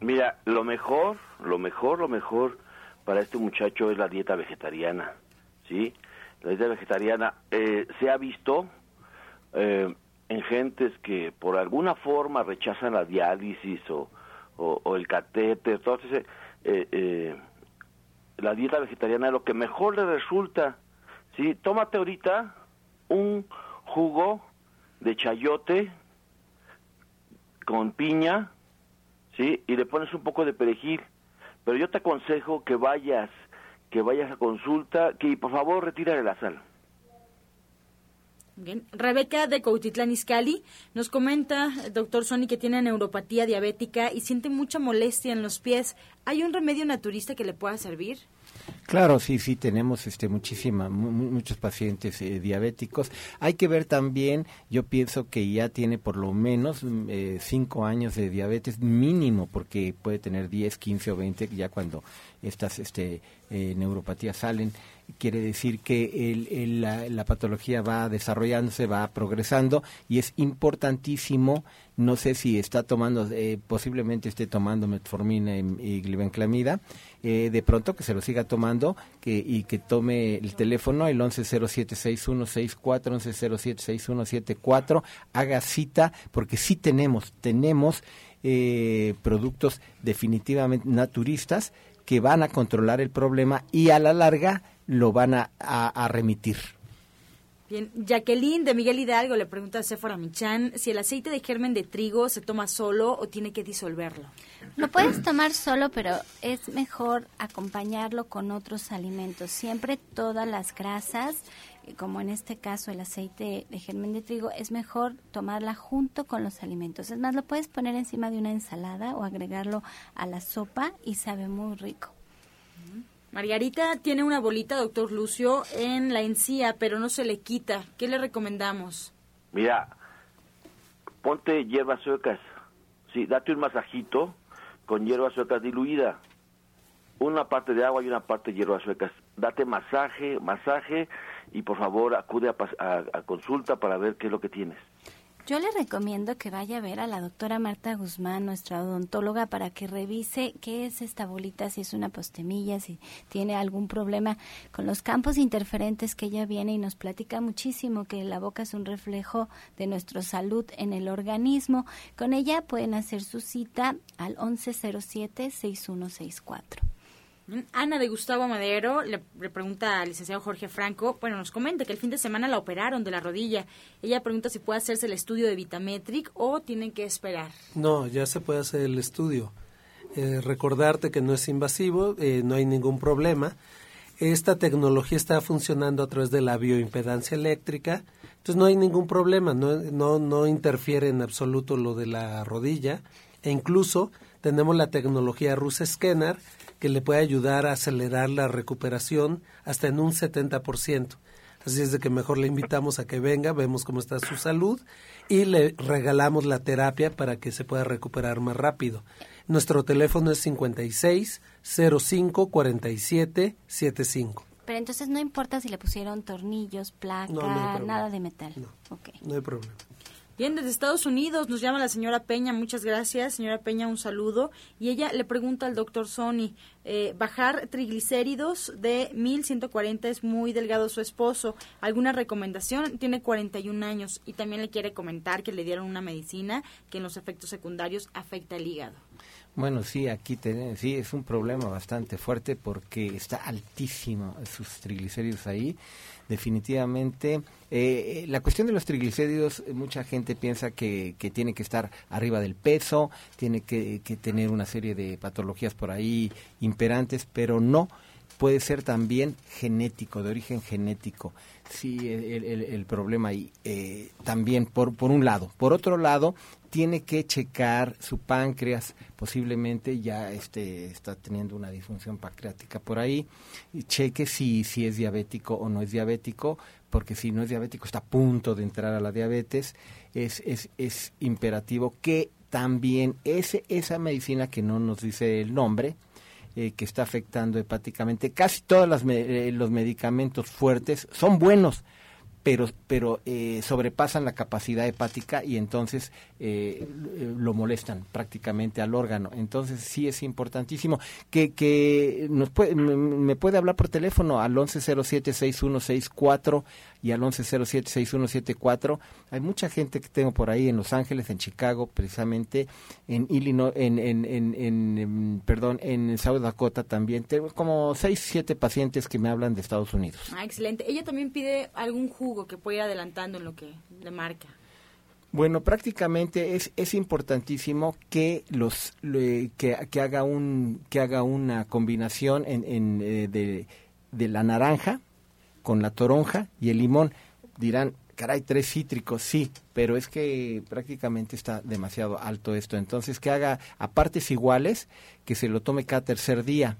Mira, 0.00 0.38
lo 0.44 0.62
mejor, 0.62 1.16
lo 1.44 1.58
mejor, 1.58 1.98
lo 1.98 2.06
mejor 2.06 2.56
para 3.04 3.20
este 3.20 3.36
muchacho 3.36 3.90
es 3.90 3.98
la 3.98 4.06
dieta 4.06 4.36
vegetariana, 4.36 5.10
¿sí? 5.66 5.92
La 6.42 6.50
dieta 6.50 6.68
vegetariana, 6.68 7.34
eh, 7.50 7.86
se 7.98 8.10
ha 8.10 8.16
visto 8.16 8.66
eh, 9.52 9.94
en 10.28 10.42
gentes 10.42 10.92
que 11.02 11.32
por 11.32 11.56
alguna 11.56 11.94
forma 11.94 12.42
rechazan 12.42 12.94
la 12.94 13.04
diálisis 13.04 13.80
o, 13.90 14.10
o, 14.56 14.96
el 14.96 15.06
catéter, 15.06 15.74
entonces 15.74 16.24
eh, 16.64 17.36
la 18.38 18.54
dieta 18.54 18.80
vegetariana 18.80 19.26
es 19.26 19.32
lo 19.32 19.44
que 19.44 19.54
mejor 19.54 19.96
le 19.96 20.04
resulta. 20.04 20.76
¿sí? 21.36 21.54
Tómate 21.54 21.98
ahorita 21.98 22.54
un 23.08 23.46
jugo 23.84 24.40
de 25.00 25.16
chayote 25.16 25.90
con 27.64 27.92
piña, 27.92 28.50
¿sí? 29.36 29.62
Y 29.66 29.76
le 29.76 29.86
pones 29.86 30.12
un 30.14 30.22
poco 30.22 30.44
de 30.44 30.52
perejil. 30.52 31.00
Pero 31.64 31.76
yo 31.76 31.90
te 31.90 31.98
aconsejo 31.98 32.64
que 32.64 32.74
vayas 32.74 33.30
que 33.92 34.02
vayas 34.02 34.32
a 34.32 34.36
consulta, 34.36 35.12
que 35.20 35.36
por 35.36 35.52
favor 35.52 35.84
retire 35.84 36.22
la 36.24 36.34
sal. 36.40 36.60
Bien. 38.56 38.84
Rebeca 38.92 39.46
de 39.46 39.62
Cautitlán 39.62 40.10
Izcalli 40.10 40.62
nos 40.94 41.08
comenta, 41.08 41.70
doctor 41.92 42.24
Sony, 42.24 42.46
que 42.48 42.56
tiene 42.56 42.82
neuropatía 42.82 43.46
diabética 43.46 44.12
y 44.12 44.20
siente 44.20 44.50
mucha 44.50 44.78
molestia 44.78 45.32
en 45.32 45.42
los 45.42 45.58
pies. 45.58 45.96
¿Hay 46.24 46.42
un 46.42 46.52
remedio 46.52 46.84
naturista 46.84 47.34
que 47.34 47.44
le 47.44 47.54
pueda 47.54 47.76
servir? 47.76 48.18
Claro, 48.86 49.20
sí, 49.20 49.38
sí, 49.38 49.56
tenemos 49.56 50.06
este, 50.06 50.28
muchísima, 50.28 50.88
muchos 50.88 51.56
pacientes 51.56 52.20
eh, 52.20 52.40
diabéticos. 52.40 53.10
Hay 53.40 53.54
que 53.54 53.68
ver 53.68 53.84
también, 53.86 54.46
yo 54.70 54.82
pienso 54.82 55.28
que 55.30 55.50
ya 55.50 55.68
tiene 55.68 55.98
por 55.98 56.16
lo 56.16 56.32
menos 56.32 56.84
mm, 56.84 57.06
eh, 57.08 57.38
cinco 57.40 57.86
años 57.86 58.14
de 58.14 58.28
diabetes 58.28 58.80
mínimo, 58.80 59.48
porque 59.50 59.94
puede 60.00 60.18
tener 60.18 60.50
10, 60.50 60.76
15 60.76 61.12
o 61.12 61.16
20 61.16 61.48
ya 61.48 61.68
cuando 61.68 62.04
estas 62.42 62.78
este, 62.78 63.20
eh, 63.50 63.74
neuropatías 63.76 64.36
salen 64.36 64.72
quiere 65.18 65.40
decir 65.40 65.80
que 65.80 66.66
la, 67.10 67.24
patología 67.24 67.82
va 67.82 68.08
desarrollándose, 68.08 68.86
va 68.86 69.06
progresando 69.08 69.82
y 70.08 70.18
es 70.18 70.32
importantísimo, 70.36 71.64
no 71.96 72.16
sé 72.16 72.34
si 72.34 72.58
está 72.58 72.82
tomando, 72.82 73.28
eh, 73.30 73.58
posiblemente 73.66 74.28
esté 74.28 74.46
tomando 74.46 74.86
metformina 74.86 75.56
y, 75.56 76.00
glibenclamida, 76.00 76.80
eh, 77.22 77.50
de 77.52 77.62
pronto 77.62 77.94
que 77.94 78.02
se 78.02 78.14
lo 78.14 78.20
siga 78.20 78.44
tomando 78.44 78.96
que, 79.20 79.42
y 79.44 79.64
que 79.64 79.78
tome 79.78 80.36
el 80.36 80.54
teléfono, 80.54 81.06
el 81.06 81.18
11076164, 81.18 83.20
11076174, 83.20 85.02
haga 85.32 85.60
cita, 85.60 86.12
porque 86.30 86.56
sí 86.56 86.76
tenemos, 86.76 87.32
tenemos 87.40 88.02
eh, 88.42 89.14
productos 89.22 89.80
definitivamente 90.02 90.88
naturistas 90.88 91.72
que 92.04 92.18
van 92.18 92.42
a 92.42 92.48
controlar 92.48 93.00
el 93.00 93.10
problema 93.10 93.64
y 93.70 93.90
a 93.90 93.98
la 93.98 94.12
larga 94.12 94.62
lo 94.86 95.12
van 95.12 95.34
a, 95.34 96.08
remitir. 96.08 96.56
Bien, 97.72 97.90
Jacqueline 97.94 98.64
de 98.64 98.74
Miguel 98.74 98.98
Hidalgo 98.98 99.34
le 99.34 99.46
pregunta 99.46 99.78
a 99.78 99.82
Sephora 99.82 100.18
Michan 100.18 100.72
si 100.76 100.90
el 100.90 100.98
aceite 100.98 101.30
de 101.30 101.40
germen 101.40 101.72
de 101.72 101.84
trigo 101.84 102.28
se 102.28 102.42
toma 102.42 102.66
solo 102.66 103.16
o 103.18 103.28
tiene 103.30 103.54
que 103.54 103.64
disolverlo. 103.64 104.28
Lo 104.76 104.88
puedes 104.88 105.22
tomar 105.22 105.54
solo, 105.54 105.88
pero 105.88 106.16
es 106.42 106.68
mejor 106.68 107.28
acompañarlo 107.38 108.28
con 108.28 108.50
otros 108.50 108.92
alimentos. 108.92 109.50
Siempre 109.50 109.96
todas 109.96 110.46
las 110.46 110.74
grasas, 110.74 111.36
como 111.96 112.20
en 112.20 112.28
este 112.28 112.58
caso 112.58 112.90
el 112.90 113.00
aceite 113.00 113.66
de 113.70 113.78
germen 113.78 114.12
de 114.12 114.20
trigo, 114.20 114.50
es 114.50 114.70
mejor 114.70 115.14
tomarla 115.30 115.74
junto 115.74 116.26
con 116.26 116.44
los 116.44 116.62
alimentos. 116.62 117.10
Es 117.10 117.18
más, 117.18 117.34
lo 117.34 117.42
puedes 117.42 117.68
poner 117.68 117.94
encima 117.94 118.30
de 118.30 118.36
una 118.36 118.50
ensalada 118.50 119.16
o 119.16 119.24
agregarlo 119.24 119.82
a 120.14 120.26
la 120.26 120.42
sopa 120.42 120.92
y 121.02 121.14
sabe 121.14 121.48
muy 121.48 121.76
rico. 121.76 122.11
Margarita 123.32 123.96
tiene 123.96 124.22
una 124.22 124.40
bolita, 124.40 124.76
doctor 124.76 125.10
Lucio, 125.10 125.62
en 125.74 126.12
la 126.12 126.20
encía, 126.20 126.76
pero 126.78 126.98
no 126.98 127.08
se 127.08 127.24
le 127.24 127.40
quita. 127.40 127.82
¿Qué 127.96 128.06
le 128.06 128.18
recomendamos? 128.18 129.14
Mira, 129.52 129.88
ponte 131.22 131.64
hierbas 131.64 132.02
suecas. 132.02 132.38
Sí, 133.14 133.24
date 133.24 133.52
un 133.52 133.60
masajito 133.60 134.34
con 134.84 135.06
hierbas 135.06 135.32
suecas 135.32 135.62
diluida. 135.62 136.18
Una 137.20 137.48
parte 137.48 137.72
de 137.72 137.86
agua 137.86 138.02
y 138.02 138.08
una 138.08 138.20
parte 138.20 138.52
de 138.52 138.58
hierbas 138.58 138.82
suecas. 138.82 139.10
Date 139.38 139.64
masaje, 139.64 140.38
masaje 140.38 141.08
y 141.52 141.62
por 141.62 141.78
favor 141.78 142.14
acude 142.14 142.50
a 142.50 143.22
consulta 143.22 143.76
para 143.76 143.96
ver 143.96 144.16
qué 144.16 144.26
es 144.26 144.30
lo 144.30 144.40
que 144.40 144.50
tienes. 144.50 144.78
Yo 145.44 145.58
le 145.58 145.72
recomiendo 145.72 146.38
que 146.38 146.50
vaya 146.50 146.76
a 146.76 146.80
ver 146.80 147.00
a 147.00 147.08
la 147.08 147.20
doctora 147.20 147.58
Marta 147.58 147.96
Guzmán, 147.96 148.46
nuestra 148.46 148.80
odontóloga, 148.80 149.46
para 149.46 149.70
que 149.70 149.88
revise 149.88 150.54
qué 150.60 150.86
es 150.86 151.02
esta 151.02 151.26
bolita, 151.26 151.68
si 151.68 151.80
es 151.80 151.94
una 151.94 152.10
postemilla, 152.10 152.78
si 152.78 153.00
tiene 153.28 153.56
algún 153.56 153.88
problema 153.88 154.38
con 154.70 154.86
los 154.86 155.02
campos 155.02 155.38
interferentes 155.38 156.14
que 156.14 156.26
ella 156.26 156.46
viene 156.46 156.74
y 156.74 156.78
nos 156.78 156.94
platica 156.94 157.40
muchísimo 157.40 158.04
que 158.04 158.22
la 158.22 158.38
boca 158.38 158.62
es 158.62 158.72
un 158.72 158.84
reflejo 158.84 159.48
de 159.76 159.88
nuestra 159.88 160.22
salud 160.22 160.64
en 160.78 160.92
el 160.92 161.08
organismo. 161.08 161.86
Con 162.16 162.34
ella 162.34 162.62
pueden 162.62 162.94
hacer 162.94 163.24
su 163.24 163.40
cita 163.40 163.96
al 164.18 164.36
1107-6164. 164.36 166.92
Ana 167.72 167.98
de 167.98 168.08
Gustavo 168.08 168.46
Madero 168.48 169.02
le, 169.02 169.18
pregunta 169.50 170.00
al 170.00 170.08
licenciado 170.08 170.40
Jorge 170.40 170.68
Franco, 170.68 171.18
bueno, 171.20 171.36
nos 171.36 171.50
comenta 171.50 171.84
que 171.84 171.92
el 171.92 171.98
fin 171.98 172.10
de 172.10 172.18
semana 172.18 172.48
la 172.48 172.58
operaron 172.58 173.04
de 173.04 173.10
la 173.10 173.20
rodilla. 173.20 173.66
Ella 174.00 174.22
pregunta 174.22 174.48
si 174.48 174.58
puede 174.58 174.78
hacerse 174.78 175.06
el 175.06 175.12
estudio 175.12 175.46
de 175.46 175.56
Vitametric 175.56 176.30
o 176.34 176.60
tienen 176.60 176.92
que 176.92 177.04
esperar. 177.04 177.50
No, 177.74 178.06
ya 178.06 178.26
se 178.26 178.40
puede 178.40 178.60
hacer 178.60 178.82
el 178.82 178.98
estudio. 178.98 179.52
Eh, 180.14 180.40
recordarte 180.40 181.10
que 181.10 181.20
no 181.20 181.32
es 181.32 181.48
invasivo, 181.48 182.14
eh, 182.18 182.42
no 182.44 182.54
hay 182.54 182.64
ningún 182.64 182.98
problema. 182.98 183.56
Esta 184.18 184.56
tecnología 184.56 185.16
está 185.16 185.40
funcionando 185.40 186.02
a 186.02 186.06
través 186.06 186.30
de 186.30 186.42
la 186.42 186.56
bioimpedancia 186.56 187.34
eléctrica, 187.34 188.04
entonces 188.36 188.56
no 188.56 188.66
hay 188.66 188.76
ningún 188.76 189.06
problema, 189.06 189.54
no, 189.54 189.76
no, 189.76 190.18
no 190.18 190.46
interfiere 190.46 191.08
en 191.08 191.22
absoluto 191.22 191.76
lo 191.76 191.94
de 191.94 192.06
la 192.06 192.44
rodilla 192.44 193.02
e 193.42 193.50
incluso 193.50 194.12
tenemos 194.40 194.76
la 194.76 194.90
tecnología 194.90 195.56
Rus 195.56 195.82
Scanner 195.84 196.36
que 196.82 196.88
le 196.88 197.00
puede 197.00 197.20
ayudar 197.20 197.64
a 197.64 197.74
acelerar 197.74 198.28
la 198.28 198.48
recuperación 198.48 199.40
hasta 199.62 199.86
en 199.86 200.00
un 200.00 200.10
70%. 200.10 201.16
Así 201.64 201.80
es 201.80 201.92
de 201.92 202.00
que 202.00 202.10
mejor 202.10 202.38
le 202.38 202.48
invitamos 202.48 202.98
a 202.98 203.06
que 203.06 203.20
venga, 203.20 203.52
vemos 203.52 203.84
cómo 203.84 204.00
está 204.00 204.18
su 204.18 204.34
salud 204.34 204.80
y 205.28 205.44
le 205.44 205.76
regalamos 205.78 206.44
la 206.44 206.58
terapia 206.58 207.12
para 207.12 207.36
que 207.36 207.52
se 207.52 207.62
pueda 207.62 207.84
recuperar 207.84 208.40
más 208.40 208.56
rápido. 208.56 209.04
Nuestro 209.46 209.84
teléfono 209.84 210.32
es 210.32 210.40
56 210.40 211.40
05 211.62 212.48
47 212.48 213.54
75. 213.68 214.44
Pero 214.66 214.76
entonces 214.76 215.08
no 215.08 215.20
importa 215.20 215.60
si 215.60 215.68
le 215.68 215.78
pusieron 215.78 216.24
tornillos, 216.24 216.90
placa, 216.90 217.78
nada 217.78 218.10
de 218.10 218.18
metal. 218.18 218.54
No, 218.56 218.98
no 219.22 219.34
hay 219.34 219.40
problema. 219.40 219.72
Bien, 220.42 220.56
desde 220.56 220.70
Estados 220.70 221.06
Unidos 221.06 221.48
nos 221.48 221.60
llama 221.60 221.78
la 221.78 221.88
señora 221.88 222.24
Peña, 222.24 222.52
muchas 222.52 222.84
gracias. 222.84 223.34
Señora 223.34 223.58
Peña, 223.58 223.86
un 223.86 223.96
saludo. 223.96 224.50
Y 224.80 224.88
ella 224.88 225.12
le 225.12 225.24
pregunta 225.24 225.66
al 225.66 225.76
doctor 225.76 226.08
Sony, 226.08 226.56
eh, 226.84 227.14
bajar 227.16 227.68
triglicéridos 227.68 228.72
de 228.76 229.12
1140 229.14 230.08
es 230.08 230.24
muy 230.24 230.52
delgado 230.52 230.88
su 230.88 231.00
esposo. 231.00 231.54
¿Alguna 231.80 232.10
recomendación? 232.10 232.98
Tiene 232.98 233.22
41 233.22 233.86
años 233.86 234.20
y 234.26 234.32
también 234.32 234.62
le 234.62 234.68
quiere 234.68 234.92
comentar 234.92 235.44
que 235.44 235.52
le 235.52 235.62
dieron 235.62 235.86
una 235.86 236.00
medicina 236.00 236.64
que 236.90 236.98
en 236.98 237.04
los 237.04 237.16
efectos 237.16 237.48
secundarios 237.48 238.08
afecta 238.12 238.56
el 238.56 238.66
hígado. 238.66 238.96
Bueno, 239.54 239.84
sí, 239.84 240.08
aquí 240.08 240.36
tenemos, 240.36 240.80
sí, 240.80 240.96
es 240.96 241.12
un 241.12 241.22
problema 241.22 241.66
bastante 241.66 242.18
fuerte 242.18 242.56
porque 242.56 243.06
está 243.06 243.36
altísimo 243.36 244.34
sus 244.50 244.80
triglicéridos 244.80 245.46
ahí 245.46 245.76
definitivamente. 246.28 247.42
Eh, 247.70 248.26
la 248.28 248.40
cuestión 248.40 248.66
de 248.66 248.72
los 248.72 248.84
triglicéridos, 248.84 249.62
mucha 249.72 250.04
gente 250.04 250.34
piensa 250.34 250.70
que, 250.70 251.14
que 251.18 251.30
tiene 251.30 251.54
que 251.54 251.62
estar 251.62 251.90
arriba 252.10 252.40
del 252.40 252.54
peso, 252.54 253.10
tiene 253.36 253.62
que, 253.62 254.00
que, 254.04 254.16
tener 254.16 254.50
una 254.50 254.66
serie 254.66 254.94
de 254.94 255.16
patologías 255.18 255.74
por 255.74 255.90
ahí 255.90 256.30
imperantes, 256.60 257.26
pero 257.32 257.60
no 257.60 257.88
puede 258.38 258.60
ser 258.60 258.82
también 258.82 259.36
genético, 259.48 260.22
de 260.22 260.30
origen 260.30 260.60
genético. 260.60 261.32
Sí, 261.70 262.12
el, 262.12 262.44
el, 262.44 262.84
problema 262.86 263.28
ahí. 263.28 263.52
Eh, 263.64 264.10
también, 264.24 264.66
por, 264.66 264.94
por 264.94 265.10
un 265.10 265.24
lado. 265.24 265.50
Por 265.56 265.72
otro 265.72 265.96
lado, 265.96 266.34
tiene 266.72 267.02
que 267.02 267.26
checar 267.26 267.96
su 268.00 268.16
páncreas, 268.16 268.94
posiblemente 269.14 270.00
ya 270.00 270.32
este, 270.32 270.86
está 270.86 271.14
teniendo 271.14 271.54
una 271.54 271.70
disfunción 271.70 272.16
pancreática 272.16 272.80
por 272.80 272.98
ahí, 272.98 273.26
y 273.74 273.82
cheque 273.82 274.24
si, 274.24 274.64
si 274.64 274.86
es 274.86 274.96
diabético 274.96 275.52
o 275.52 275.68
no 275.68 275.82
es 275.82 275.90
diabético, 275.90 276.56
porque 276.88 277.14
si 277.14 277.30
no 277.30 277.42
es 277.42 277.50
diabético 277.50 277.84
está 277.84 277.98
a 277.98 278.04
punto 278.04 278.54
de 278.54 278.62
entrar 278.62 278.94
a 278.94 279.00
la 279.00 279.12
diabetes, 279.12 279.74
es, 280.14 280.42
es, 280.46 280.70
es 280.78 281.12
imperativo 281.20 281.94
que 282.00 282.30
también 282.48 283.16
ese, 283.24 283.64
esa 283.68 283.98
medicina 283.98 284.46
que 284.46 284.62
no 284.62 284.78
nos 284.78 285.02
dice 285.02 285.42
el 285.42 285.52
nombre, 285.52 285.96
eh, 286.56 286.72
que 286.72 286.86
está 286.86 287.02
afectando 287.02 287.58
hepáticamente. 287.58 288.30
Casi 288.30 288.62
todos 288.62 289.02
eh, 289.10 289.50
los 289.52 289.70
medicamentos 289.70 290.46
fuertes 290.46 291.06
son 291.12 291.38
buenos, 291.38 291.84
pero, 292.42 292.68
pero 292.86 293.20
eh, 293.24 293.62
sobrepasan 293.62 294.24
la 294.24 294.32
capacidad 294.32 294.84
hepática 294.86 295.44
y 295.44 295.56
entonces 295.56 296.12
eh, 296.40 296.88
lo 297.36 297.54
molestan 297.54 298.04
prácticamente 298.10 298.82
al 298.82 298.96
órgano. 298.96 299.30
Entonces 299.34 299.80
sí 299.80 300.08
es 300.08 300.22
importantísimo 300.22 300.98
que, 301.30 301.52
que 301.52 302.26
nos 302.30 302.48
puede, 302.50 302.74
me 302.74 303.36
puede 303.36 303.58
hablar 303.58 303.76
por 303.76 303.88
teléfono 303.88 304.40
al 304.40 304.54
1107-6164 304.54 306.64
y 307.00 307.12
al 307.12 307.20
1107-6174. 307.20 308.98
Hay 309.30 309.40
mucha 309.40 309.70
gente 309.70 310.00
que 310.00 310.08
tengo 310.08 310.32
por 310.32 310.50
ahí 310.50 310.68
en 310.68 310.76
Los 310.76 310.92
Ángeles, 310.92 311.30
en 311.30 311.38
Chicago, 311.38 311.86
precisamente, 311.86 312.66
en 313.06 313.28
Illinois, 313.30 313.72
en, 313.76 313.98
en, 313.98 314.24
en, 314.24 314.54
en 314.56 315.42
perdón, 315.44 315.78
en 315.82 316.16
South 316.18 316.40
Dakota 316.40 316.82
también. 316.82 317.22
Tengo 317.24 317.50
como 317.50 317.94
6, 317.94 318.20
7 318.20 318.56
pacientes 318.56 319.06
que 319.08 319.18
me 319.18 319.28
hablan 319.28 319.54
de 319.54 319.60
Estados 319.60 319.92
Unidos. 319.94 320.20
Ah, 320.34 320.44
excelente. 320.44 320.90
Ella 320.90 321.04
también 321.04 321.30
pide 321.30 321.70
algún 321.74 322.08
jugo 322.08 322.31
que 322.46 322.58
pueda 322.58 322.76
ir 322.76 322.82
adelantando 322.82 323.38
en 323.38 323.44
lo 323.44 323.54
que 323.54 323.72
le 324.02 324.10
marca. 324.10 324.48
Bueno, 325.32 325.62
prácticamente 325.62 326.56
es, 326.56 326.72
es 326.76 326.92
importantísimo 326.92 327.96
que 328.10 328.44
los 328.50 328.92
que, 329.00 329.88
que, 329.90 330.00
haga 330.00 330.24
un 330.24 330.82
que 330.90 331.00
haga 331.00 331.22
una 331.22 331.64
combinación 331.64 332.44
en, 332.46 332.64
en 332.64 333.00
eh, 333.02 333.28
de, 333.28 333.66
de 334.10 334.28
la 334.28 334.42
naranja, 334.42 335.00
con 335.62 335.80
la 335.80 335.90
toronja 335.90 336.48
y 336.60 336.68
el 336.68 336.78
limón. 336.78 337.14
Dirán, 337.56 337.94
caray, 338.14 338.42
tres 338.42 338.70
cítricos, 338.70 339.22
sí, 339.22 339.50
pero 339.72 339.96
es 339.96 340.08
que 340.08 340.62
prácticamente 340.68 341.34
está 341.34 341.62
demasiado 341.62 342.20
alto 342.20 342.54
esto. 342.54 342.76
Entonces, 342.76 343.18
que 343.18 343.30
haga 343.30 343.58
a 343.78 343.90
partes 343.90 344.30
iguales, 344.30 344.88
que 345.24 345.34
se 345.34 345.48
lo 345.48 345.62
tome 345.62 345.86
cada 345.86 346.04
tercer 346.04 346.44
día. 346.44 346.76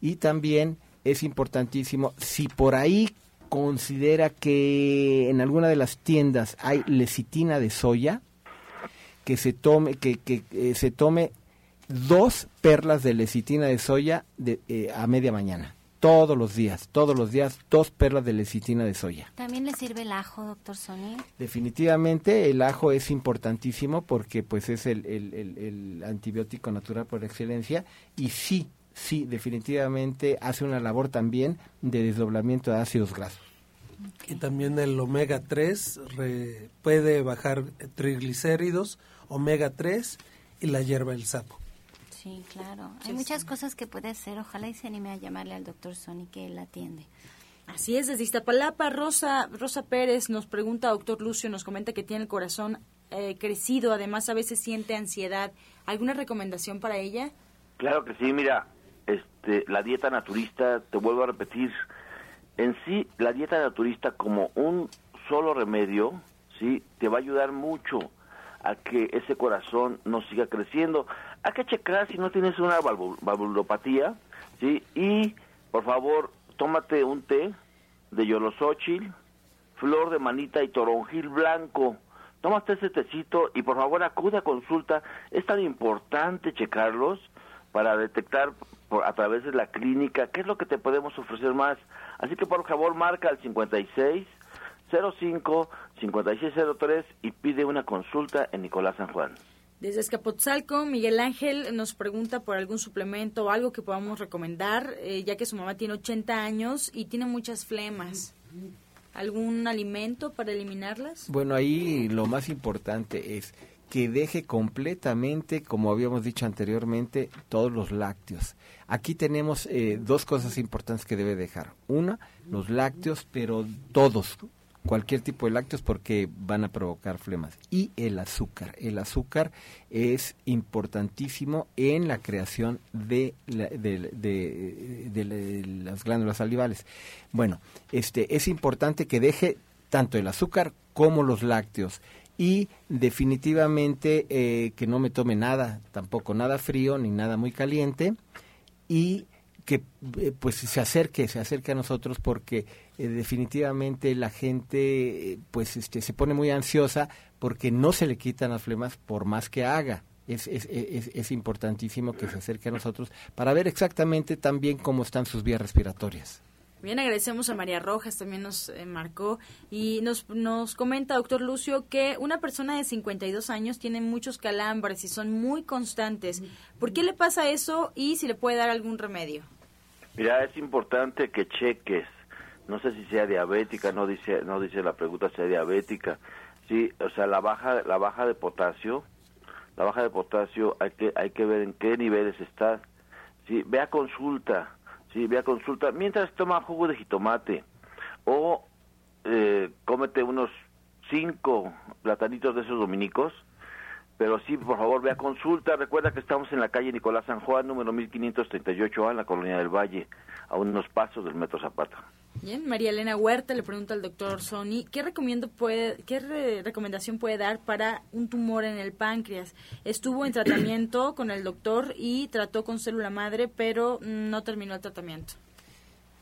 Y 0.00 0.16
también 0.16 0.76
es 1.04 1.22
importantísimo, 1.22 2.12
si 2.18 2.48
por 2.48 2.74
ahí 2.74 3.14
considera 3.48 4.30
que 4.30 5.30
en 5.30 5.40
alguna 5.40 5.68
de 5.68 5.76
las 5.76 5.98
tiendas 5.98 6.56
hay 6.60 6.82
lecitina 6.86 7.60
de 7.60 7.70
soya, 7.70 8.22
que 9.24 9.36
se 9.36 9.52
tome, 9.52 9.94
que, 9.94 10.18
que 10.18 10.44
eh, 10.52 10.74
se 10.74 10.90
tome 10.90 11.32
dos 11.88 12.48
perlas 12.60 13.02
de 13.02 13.14
lecitina 13.14 13.66
de 13.66 13.78
soya 13.78 14.24
de, 14.36 14.60
eh, 14.68 14.92
a 14.94 15.06
media 15.06 15.32
mañana 15.32 15.76
todos 16.00 16.36
los 16.36 16.54
días, 16.54 16.88
todos 16.92 17.18
los 17.18 17.32
días, 17.32 17.58
dos 17.70 17.90
perlas 17.90 18.24
de 18.24 18.32
lecitina 18.32 18.84
de 18.84 18.94
soya. 18.94 19.32
¿También 19.34 19.64
le 19.64 19.72
sirve 19.72 20.02
el 20.02 20.12
ajo, 20.12 20.44
doctor 20.44 20.76
Sony? 20.76 21.16
Definitivamente 21.38 22.50
el 22.50 22.62
ajo 22.62 22.92
es 22.92 23.10
importantísimo 23.10 24.02
porque 24.02 24.42
pues 24.42 24.68
es 24.68 24.86
el, 24.86 25.04
el, 25.06 26.04
antibiótico 26.04 26.70
natural 26.70 27.06
por 27.06 27.24
excelencia 27.24 27.84
y 28.16 28.28
sí, 28.28 28.68
sí, 28.96 29.24
definitivamente 29.24 30.38
hace 30.40 30.64
una 30.64 30.80
labor 30.80 31.08
también 31.08 31.58
de 31.82 32.02
desdoblamiento 32.02 32.72
de 32.72 32.78
ácidos 32.78 33.14
grasos. 33.14 33.40
Y 34.26 34.34
también 34.36 34.78
el 34.78 34.98
omega 34.98 35.42
3 35.42 36.00
puede 36.82 37.22
bajar 37.22 37.64
triglicéridos, 37.94 38.98
omega 39.28 39.70
3 39.70 40.18
y 40.60 40.66
la 40.66 40.82
hierba 40.82 41.12
del 41.12 41.24
sapo. 41.24 41.58
Sí, 42.10 42.44
claro. 42.52 42.90
Hay 43.04 43.12
muchas 43.12 43.44
cosas 43.44 43.74
que 43.74 43.86
puede 43.86 44.08
hacer. 44.08 44.38
Ojalá 44.38 44.68
y 44.68 44.74
se 44.74 44.88
anime 44.88 45.12
a 45.12 45.16
llamarle 45.16 45.54
al 45.54 45.64
doctor 45.64 45.94
Sony 45.94 46.26
que 46.30 46.46
él 46.46 46.58
atiende. 46.58 47.06
Así 47.66 47.96
es, 47.96 48.06
desde 48.06 48.22
Iztapalapa, 48.22 48.90
Rosa, 48.90 49.48
Rosa 49.52 49.82
Pérez 49.82 50.28
nos 50.28 50.46
pregunta, 50.46 50.88
doctor 50.88 51.20
Lucio, 51.20 51.50
nos 51.50 51.64
comenta 51.64 51.92
que 51.92 52.02
tiene 52.02 52.22
el 52.22 52.28
corazón 52.28 52.78
eh, 53.10 53.36
crecido, 53.38 53.92
además 53.92 54.28
a 54.28 54.34
veces 54.34 54.60
siente 54.60 54.94
ansiedad. 54.94 55.52
¿Alguna 55.84 56.14
recomendación 56.14 56.80
para 56.80 56.96
ella? 56.98 57.30
Claro 57.76 58.04
que 58.04 58.14
sí, 58.14 58.32
mira, 58.32 58.66
este, 59.06 59.64
la 59.68 59.82
dieta 59.82 60.10
naturista, 60.10 60.80
te 60.80 60.98
vuelvo 60.98 61.22
a 61.24 61.26
repetir, 61.26 61.72
en 62.56 62.76
sí, 62.84 63.06
la 63.18 63.32
dieta 63.32 63.58
naturista 63.58 64.12
como 64.12 64.50
un 64.54 64.90
solo 65.28 65.54
remedio, 65.54 66.20
sí, 66.58 66.82
te 66.98 67.08
va 67.08 67.18
a 67.18 67.20
ayudar 67.20 67.52
mucho 67.52 68.10
a 68.62 68.74
que 68.74 69.10
ese 69.12 69.36
corazón 69.36 70.00
no 70.04 70.22
siga 70.22 70.46
creciendo 70.46 71.06
hay 71.46 71.52
que 71.52 71.64
checar 71.64 72.08
si 72.08 72.18
no 72.18 72.32
tienes 72.32 72.58
una 72.58 72.80
valvulopatía, 72.80 74.14
¿sí? 74.58 74.82
Y, 74.96 75.36
por 75.70 75.84
favor, 75.84 76.32
tómate 76.56 77.04
un 77.04 77.22
té 77.22 77.54
de 78.10 78.26
yolosóchil, 78.26 79.12
flor 79.76 80.10
de 80.10 80.18
manita 80.18 80.64
y 80.64 80.68
toronjil 80.68 81.28
blanco. 81.28 81.98
Tómate 82.40 82.72
ese 82.72 82.90
tecito 82.90 83.52
y, 83.54 83.62
por 83.62 83.76
favor, 83.76 84.02
acude 84.02 84.38
a 84.38 84.42
consulta. 84.42 85.04
Es 85.30 85.46
tan 85.46 85.60
importante 85.60 86.52
checarlos 86.52 87.20
para 87.70 87.96
detectar 87.96 88.50
a 88.90 89.12
través 89.14 89.44
de 89.44 89.52
la 89.52 89.66
clínica 89.66 90.28
qué 90.28 90.40
es 90.40 90.46
lo 90.46 90.56
que 90.56 90.66
te 90.66 90.78
podemos 90.78 91.18
ofrecer 91.18 91.52
más. 91.54 91.78
Así 92.18 92.36
que, 92.36 92.46
por 92.46 92.66
favor, 92.66 92.94
marca 92.94 93.28
al 93.28 93.38
56 93.40 94.26
05 94.90 95.68
5603 96.00 97.04
y 97.22 97.30
pide 97.32 97.64
una 97.64 97.84
consulta 97.84 98.48
en 98.52 98.62
Nicolás 98.62 98.96
San 98.96 99.12
Juan. 99.12 99.34
Desde 99.80 100.00
Escapotzalco, 100.00 100.86
Miguel 100.86 101.20
Ángel 101.20 101.76
nos 101.76 101.94
pregunta 101.94 102.40
por 102.40 102.56
algún 102.56 102.78
suplemento 102.78 103.44
o 103.44 103.50
algo 103.50 103.72
que 103.72 103.82
podamos 103.82 104.18
recomendar, 104.18 104.94
eh, 105.00 105.22
ya 105.24 105.36
que 105.36 105.44
su 105.44 105.54
mamá 105.56 105.76
tiene 105.76 105.94
80 105.94 106.44
años 106.44 106.90
y 106.94 107.06
tiene 107.06 107.26
muchas 107.26 107.66
flemas. 107.66 108.34
¿Algún 109.12 109.66
alimento 109.66 110.32
para 110.32 110.52
eliminarlas? 110.52 111.28
Bueno, 111.28 111.54
ahí 111.54 112.08
lo 112.08 112.26
más 112.26 112.48
importante 112.48 113.36
es 113.36 113.54
que 113.90 114.08
deje 114.08 114.44
completamente, 114.44 115.62
como 115.62 115.90
habíamos 115.90 116.24
dicho 116.24 116.46
anteriormente, 116.46 117.30
todos 117.48 117.72
los 117.72 117.92
lácteos. 117.92 118.56
Aquí 118.88 119.14
tenemos 119.14 119.66
eh, 119.66 119.98
dos 120.00 120.24
cosas 120.24 120.58
importantes 120.58 121.06
que 121.06 121.16
debe 121.16 121.36
dejar. 121.36 121.72
Una, 121.88 122.18
los 122.50 122.68
lácteos, 122.68 123.26
pero 123.30 123.66
todos, 123.92 124.38
cualquier 124.86 125.20
tipo 125.20 125.46
de 125.46 125.52
lácteos 125.52 125.82
porque 125.82 126.28
van 126.38 126.64
a 126.64 126.68
provocar 126.68 127.18
flemas. 127.18 127.58
Y 127.70 127.90
el 127.96 128.18
azúcar. 128.18 128.74
El 128.78 128.98
azúcar 128.98 129.52
es 129.90 130.34
importantísimo 130.46 131.66
en 131.76 132.08
la 132.08 132.18
creación 132.18 132.80
de, 132.92 133.34
de, 133.46 134.02
las 135.84 136.04
glándulas 136.04 136.38
salivales. 136.38 136.86
Bueno, 137.32 137.60
este, 137.92 138.34
es 138.34 138.48
importante 138.48 139.06
que 139.06 139.20
deje 139.20 139.58
tanto 139.90 140.18
el 140.18 140.26
azúcar 140.26 140.72
como 140.92 141.22
los 141.22 141.42
lácteos 141.42 142.00
y 142.38 142.68
definitivamente 142.88 144.26
eh, 144.28 144.72
que 144.76 144.86
no 144.86 144.98
me 144.98 145.10
tome 145.10 145.36
nada, 145.36 145.80
tampoco 145.92 146.34
nada 146.34 146.58
frío 146.58 146.98
ni 146.98 147.10
nada 147.10 147.36
muy 147.36 147.52
caliente 147.52 148.14
y 148.88 149.26
que 149.64 149.82
eh, 150.18 150.32
pues 150.38 150.56
se 150.56 150.80
acerque, 150.80 151.28
se 151.28 151.40
acerque 151.40 151.72
a 151.72 151.74
nosotros 151.74 152.18
porque 152.20 152.66
eh, 152.98 153.08
definitivamente 153.08 154.14
la 154.14 154.30
gente 154.30 155.38
pues 155.50 155.76
este 155.76 156.00
se 156.00 156.12
pone 156.12 156.34
muy 156.34 156.50
ansiosa 156.50 157.08
porque 157.38 157.70
no 157.70 157.92
se 157.92 158.06
le 158.06 158.16
quitan 158.16 158.50
las 158.50 158.62
flemas 158.62 158.96
por 158.96 159.24
más 159.24 159.50
que 159.50 159.64
haga. 159.64 160.04
Es, 160.28 160.48
es, 160.48 160.66
es, 160.68 161.08
es, 161.14 161.30
importantísimo 161.30 162.12
que 162.12 162.26
se 162.26 162.38
acerque 162.38 162.68
a 162.68 162.72
nosotros 162.72 163.12
para 163.36 163.52
ver 163.52 163.68
exactamente 163.68 164.36
también 164.36 164.76
cómo 164.76 165.04
están 165.04 165.24
sus 165.24 165.44
vías 165.44 165.60
respiratorias. 165.60 166.42
Bien, 166.86 167.00
agradecemos 167.00 167.50
a 167.50 167.56
María 167.56 167.80
Rojas, 167.80 168.16
también 168.16 168.42
nos 168.42 168.72
marcó 168.86 169.40
y 169.72 169.98
nos, 170.04 170.28
nos 170.28 170.76
comenta, 170.76 171.16
doctor 171.16 171.40
Lucio, 171.40 171.88
que 171.88 172.14
una 172.20 172.38
persona 172.38 172.76
de 172.76 172.84
52 172.84 173.50
años 173.50 173.80
tiene 173.80 174.00
muchos 174.00 174.38
calambres 174.38 175.02
y 175.02 175.08
son 175.08 175.32
muy 175.32 175.64
constantes. 175.64 176.44
¿Por 176.78 176.92
qué 176.92 177.02
le 177.02 177.12
pasa 177.12 177.48
eso 177.48 177.90
y 177.96 178.14
si 178.14 178.28
le 178.28 178.36
puede 178.36 178.56
dar 178.56 178.70
algún 178.70 178.98
remedio? 178.98 179.42
Mira, 180.16 180.44
es 180.44 180.56
importante 180.56 181.32
que 181.32 181.48
cheques. 181.48 182.06
No 182.68 182.78
sé 182.78 182.94
si 182.94 183.04
sea 183.06 183.26
diabética, 183.26 183.90
no 183.90 184.06
dice 184.06 184.42
no 184.44 184.60
dice 184.60 184.80
la 184.80 184.92
pregunta 184.92 185.28
sea 185.30 185.46
diabética. 185.46 186.20
Sí, 186.68 186.92
o 187.00 187.10
sea, 187.10 187.26
la 187.26 187.40
baja 187.40 187.82
la 187.82 187.98
baja 187.98 188.26
de 188.26 188.36
potasio, 188.36 189.02
la 189.76 189.82
baja 189.82 190.04
de 190.04 190.10
potasio 190.10 190.76
hay 190.78 190.92
que 190.92 191.12
hay 191.16 191.30
que 191.30 191.46
ver 191.46 191.62
en 191.62 191.72
qué 191.72 191.96
niveles 191.96 192.40
está. 192.40 192.80
Sí, 193.48 193.64
ve 193.66 193.84
consulta. 193.90 194.75
Sí, 195.16 195.26
ve 195.26 195.38
a 195.38 195.42
consulta 195.42 195.92
mientras 195.92 196.30
toma 196.32 196.60
jugo 196.60 196.88
de 196.88 196.94
jitomate 196.94 197.64
o 198.26 198.66
eh, 199.24 199.70
cómete 199.86 200.22
unos 200.22 200.50
cinco 201.08 201.72
platanitos 202.02 202.54
de 202.54 202.60
esos 202.60 202.78
dominicos 202.78 203.32
pero 204.18 204.38
sí, 204.40 204.56
por 204.56 204.78
favor, 204.78 205.02
vea 205.02 205.16
consulta. 205.16 205.76
Recuerda 205.76 206.10
que 206.10 206.20
estamos 206.20 206.50
en 206.52 206.60
la 206.60 206.68
calle 206.68 206.92
Nicolás 206.92 207.24
San 207.26 207.40
Juan, 207.40 207.66
número 207.66 207.92
1538A, 207.92 209.10
en 209.10 209.16
la 209.16 209.24
Colonia 209.24 209.58
del 209.58 209.68
Valle, 209.68 210.06
a 210.48 210.56
unos 210.56 210.88
pasos 210.88 211.24
del 211.24 211.34
Metro 211.34 211.58
Zapata. 211.60 211.98
Bien, 212.42 212.68
María 212.68 212.90
Elena 212.90 213.16
Huerta 213.16 213.54
le 213.54 213.62
pregunta 213.62 213.94
al 213.94 214.02
doctor 214.02 214.40
Sony, 214.40 214.84
¿qué, 214.90 215.02
recomiendo 215.02 215.48
puede, 215.48 215.96
qué 216.06 216.20
recomendación 216.62 217.18
puede 217.18 217.38
dar 217.38 217.58
para 217.58 218.02
un 218.12 218.28
tumor 218.28 218.64
en 218.64 218.78
el 218.78 218.92
páncreas? 218.92 219.54
Estuvo 219.84 220.24
en 220.24 220.32
tratamiento 220.32 221.14
con 221.16 221.30
el 221.30 221.42
doctor 221.44 221.94
y 221.96 222.28
trató 222.28 222.64
con 222.64 222.78
célula 222.78 223.10
madre, 223.10 223.48
pero 223.48 223.98
no 224.02 224.42
terminó 224.42 224.74
el 224.74 224.80
tratamiento. 224.80 225.34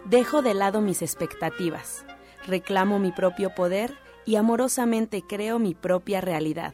Dejo 0.04 0.42
de 0.42 0.54
lado 0.54 0.82
mis 0.82 1.02
expectativas, 1.02 2.04
reclamo 2.46 3.00
mi 3.00 3.14
propio 3.14 3.56
poder 3.56 3.94
y 4.26 4.36
amorosamente 4.36 5.24
creo 5.26 5.58
mi 5.58 5.74
propia 5.74 6.20
realidad. 6.20 6.74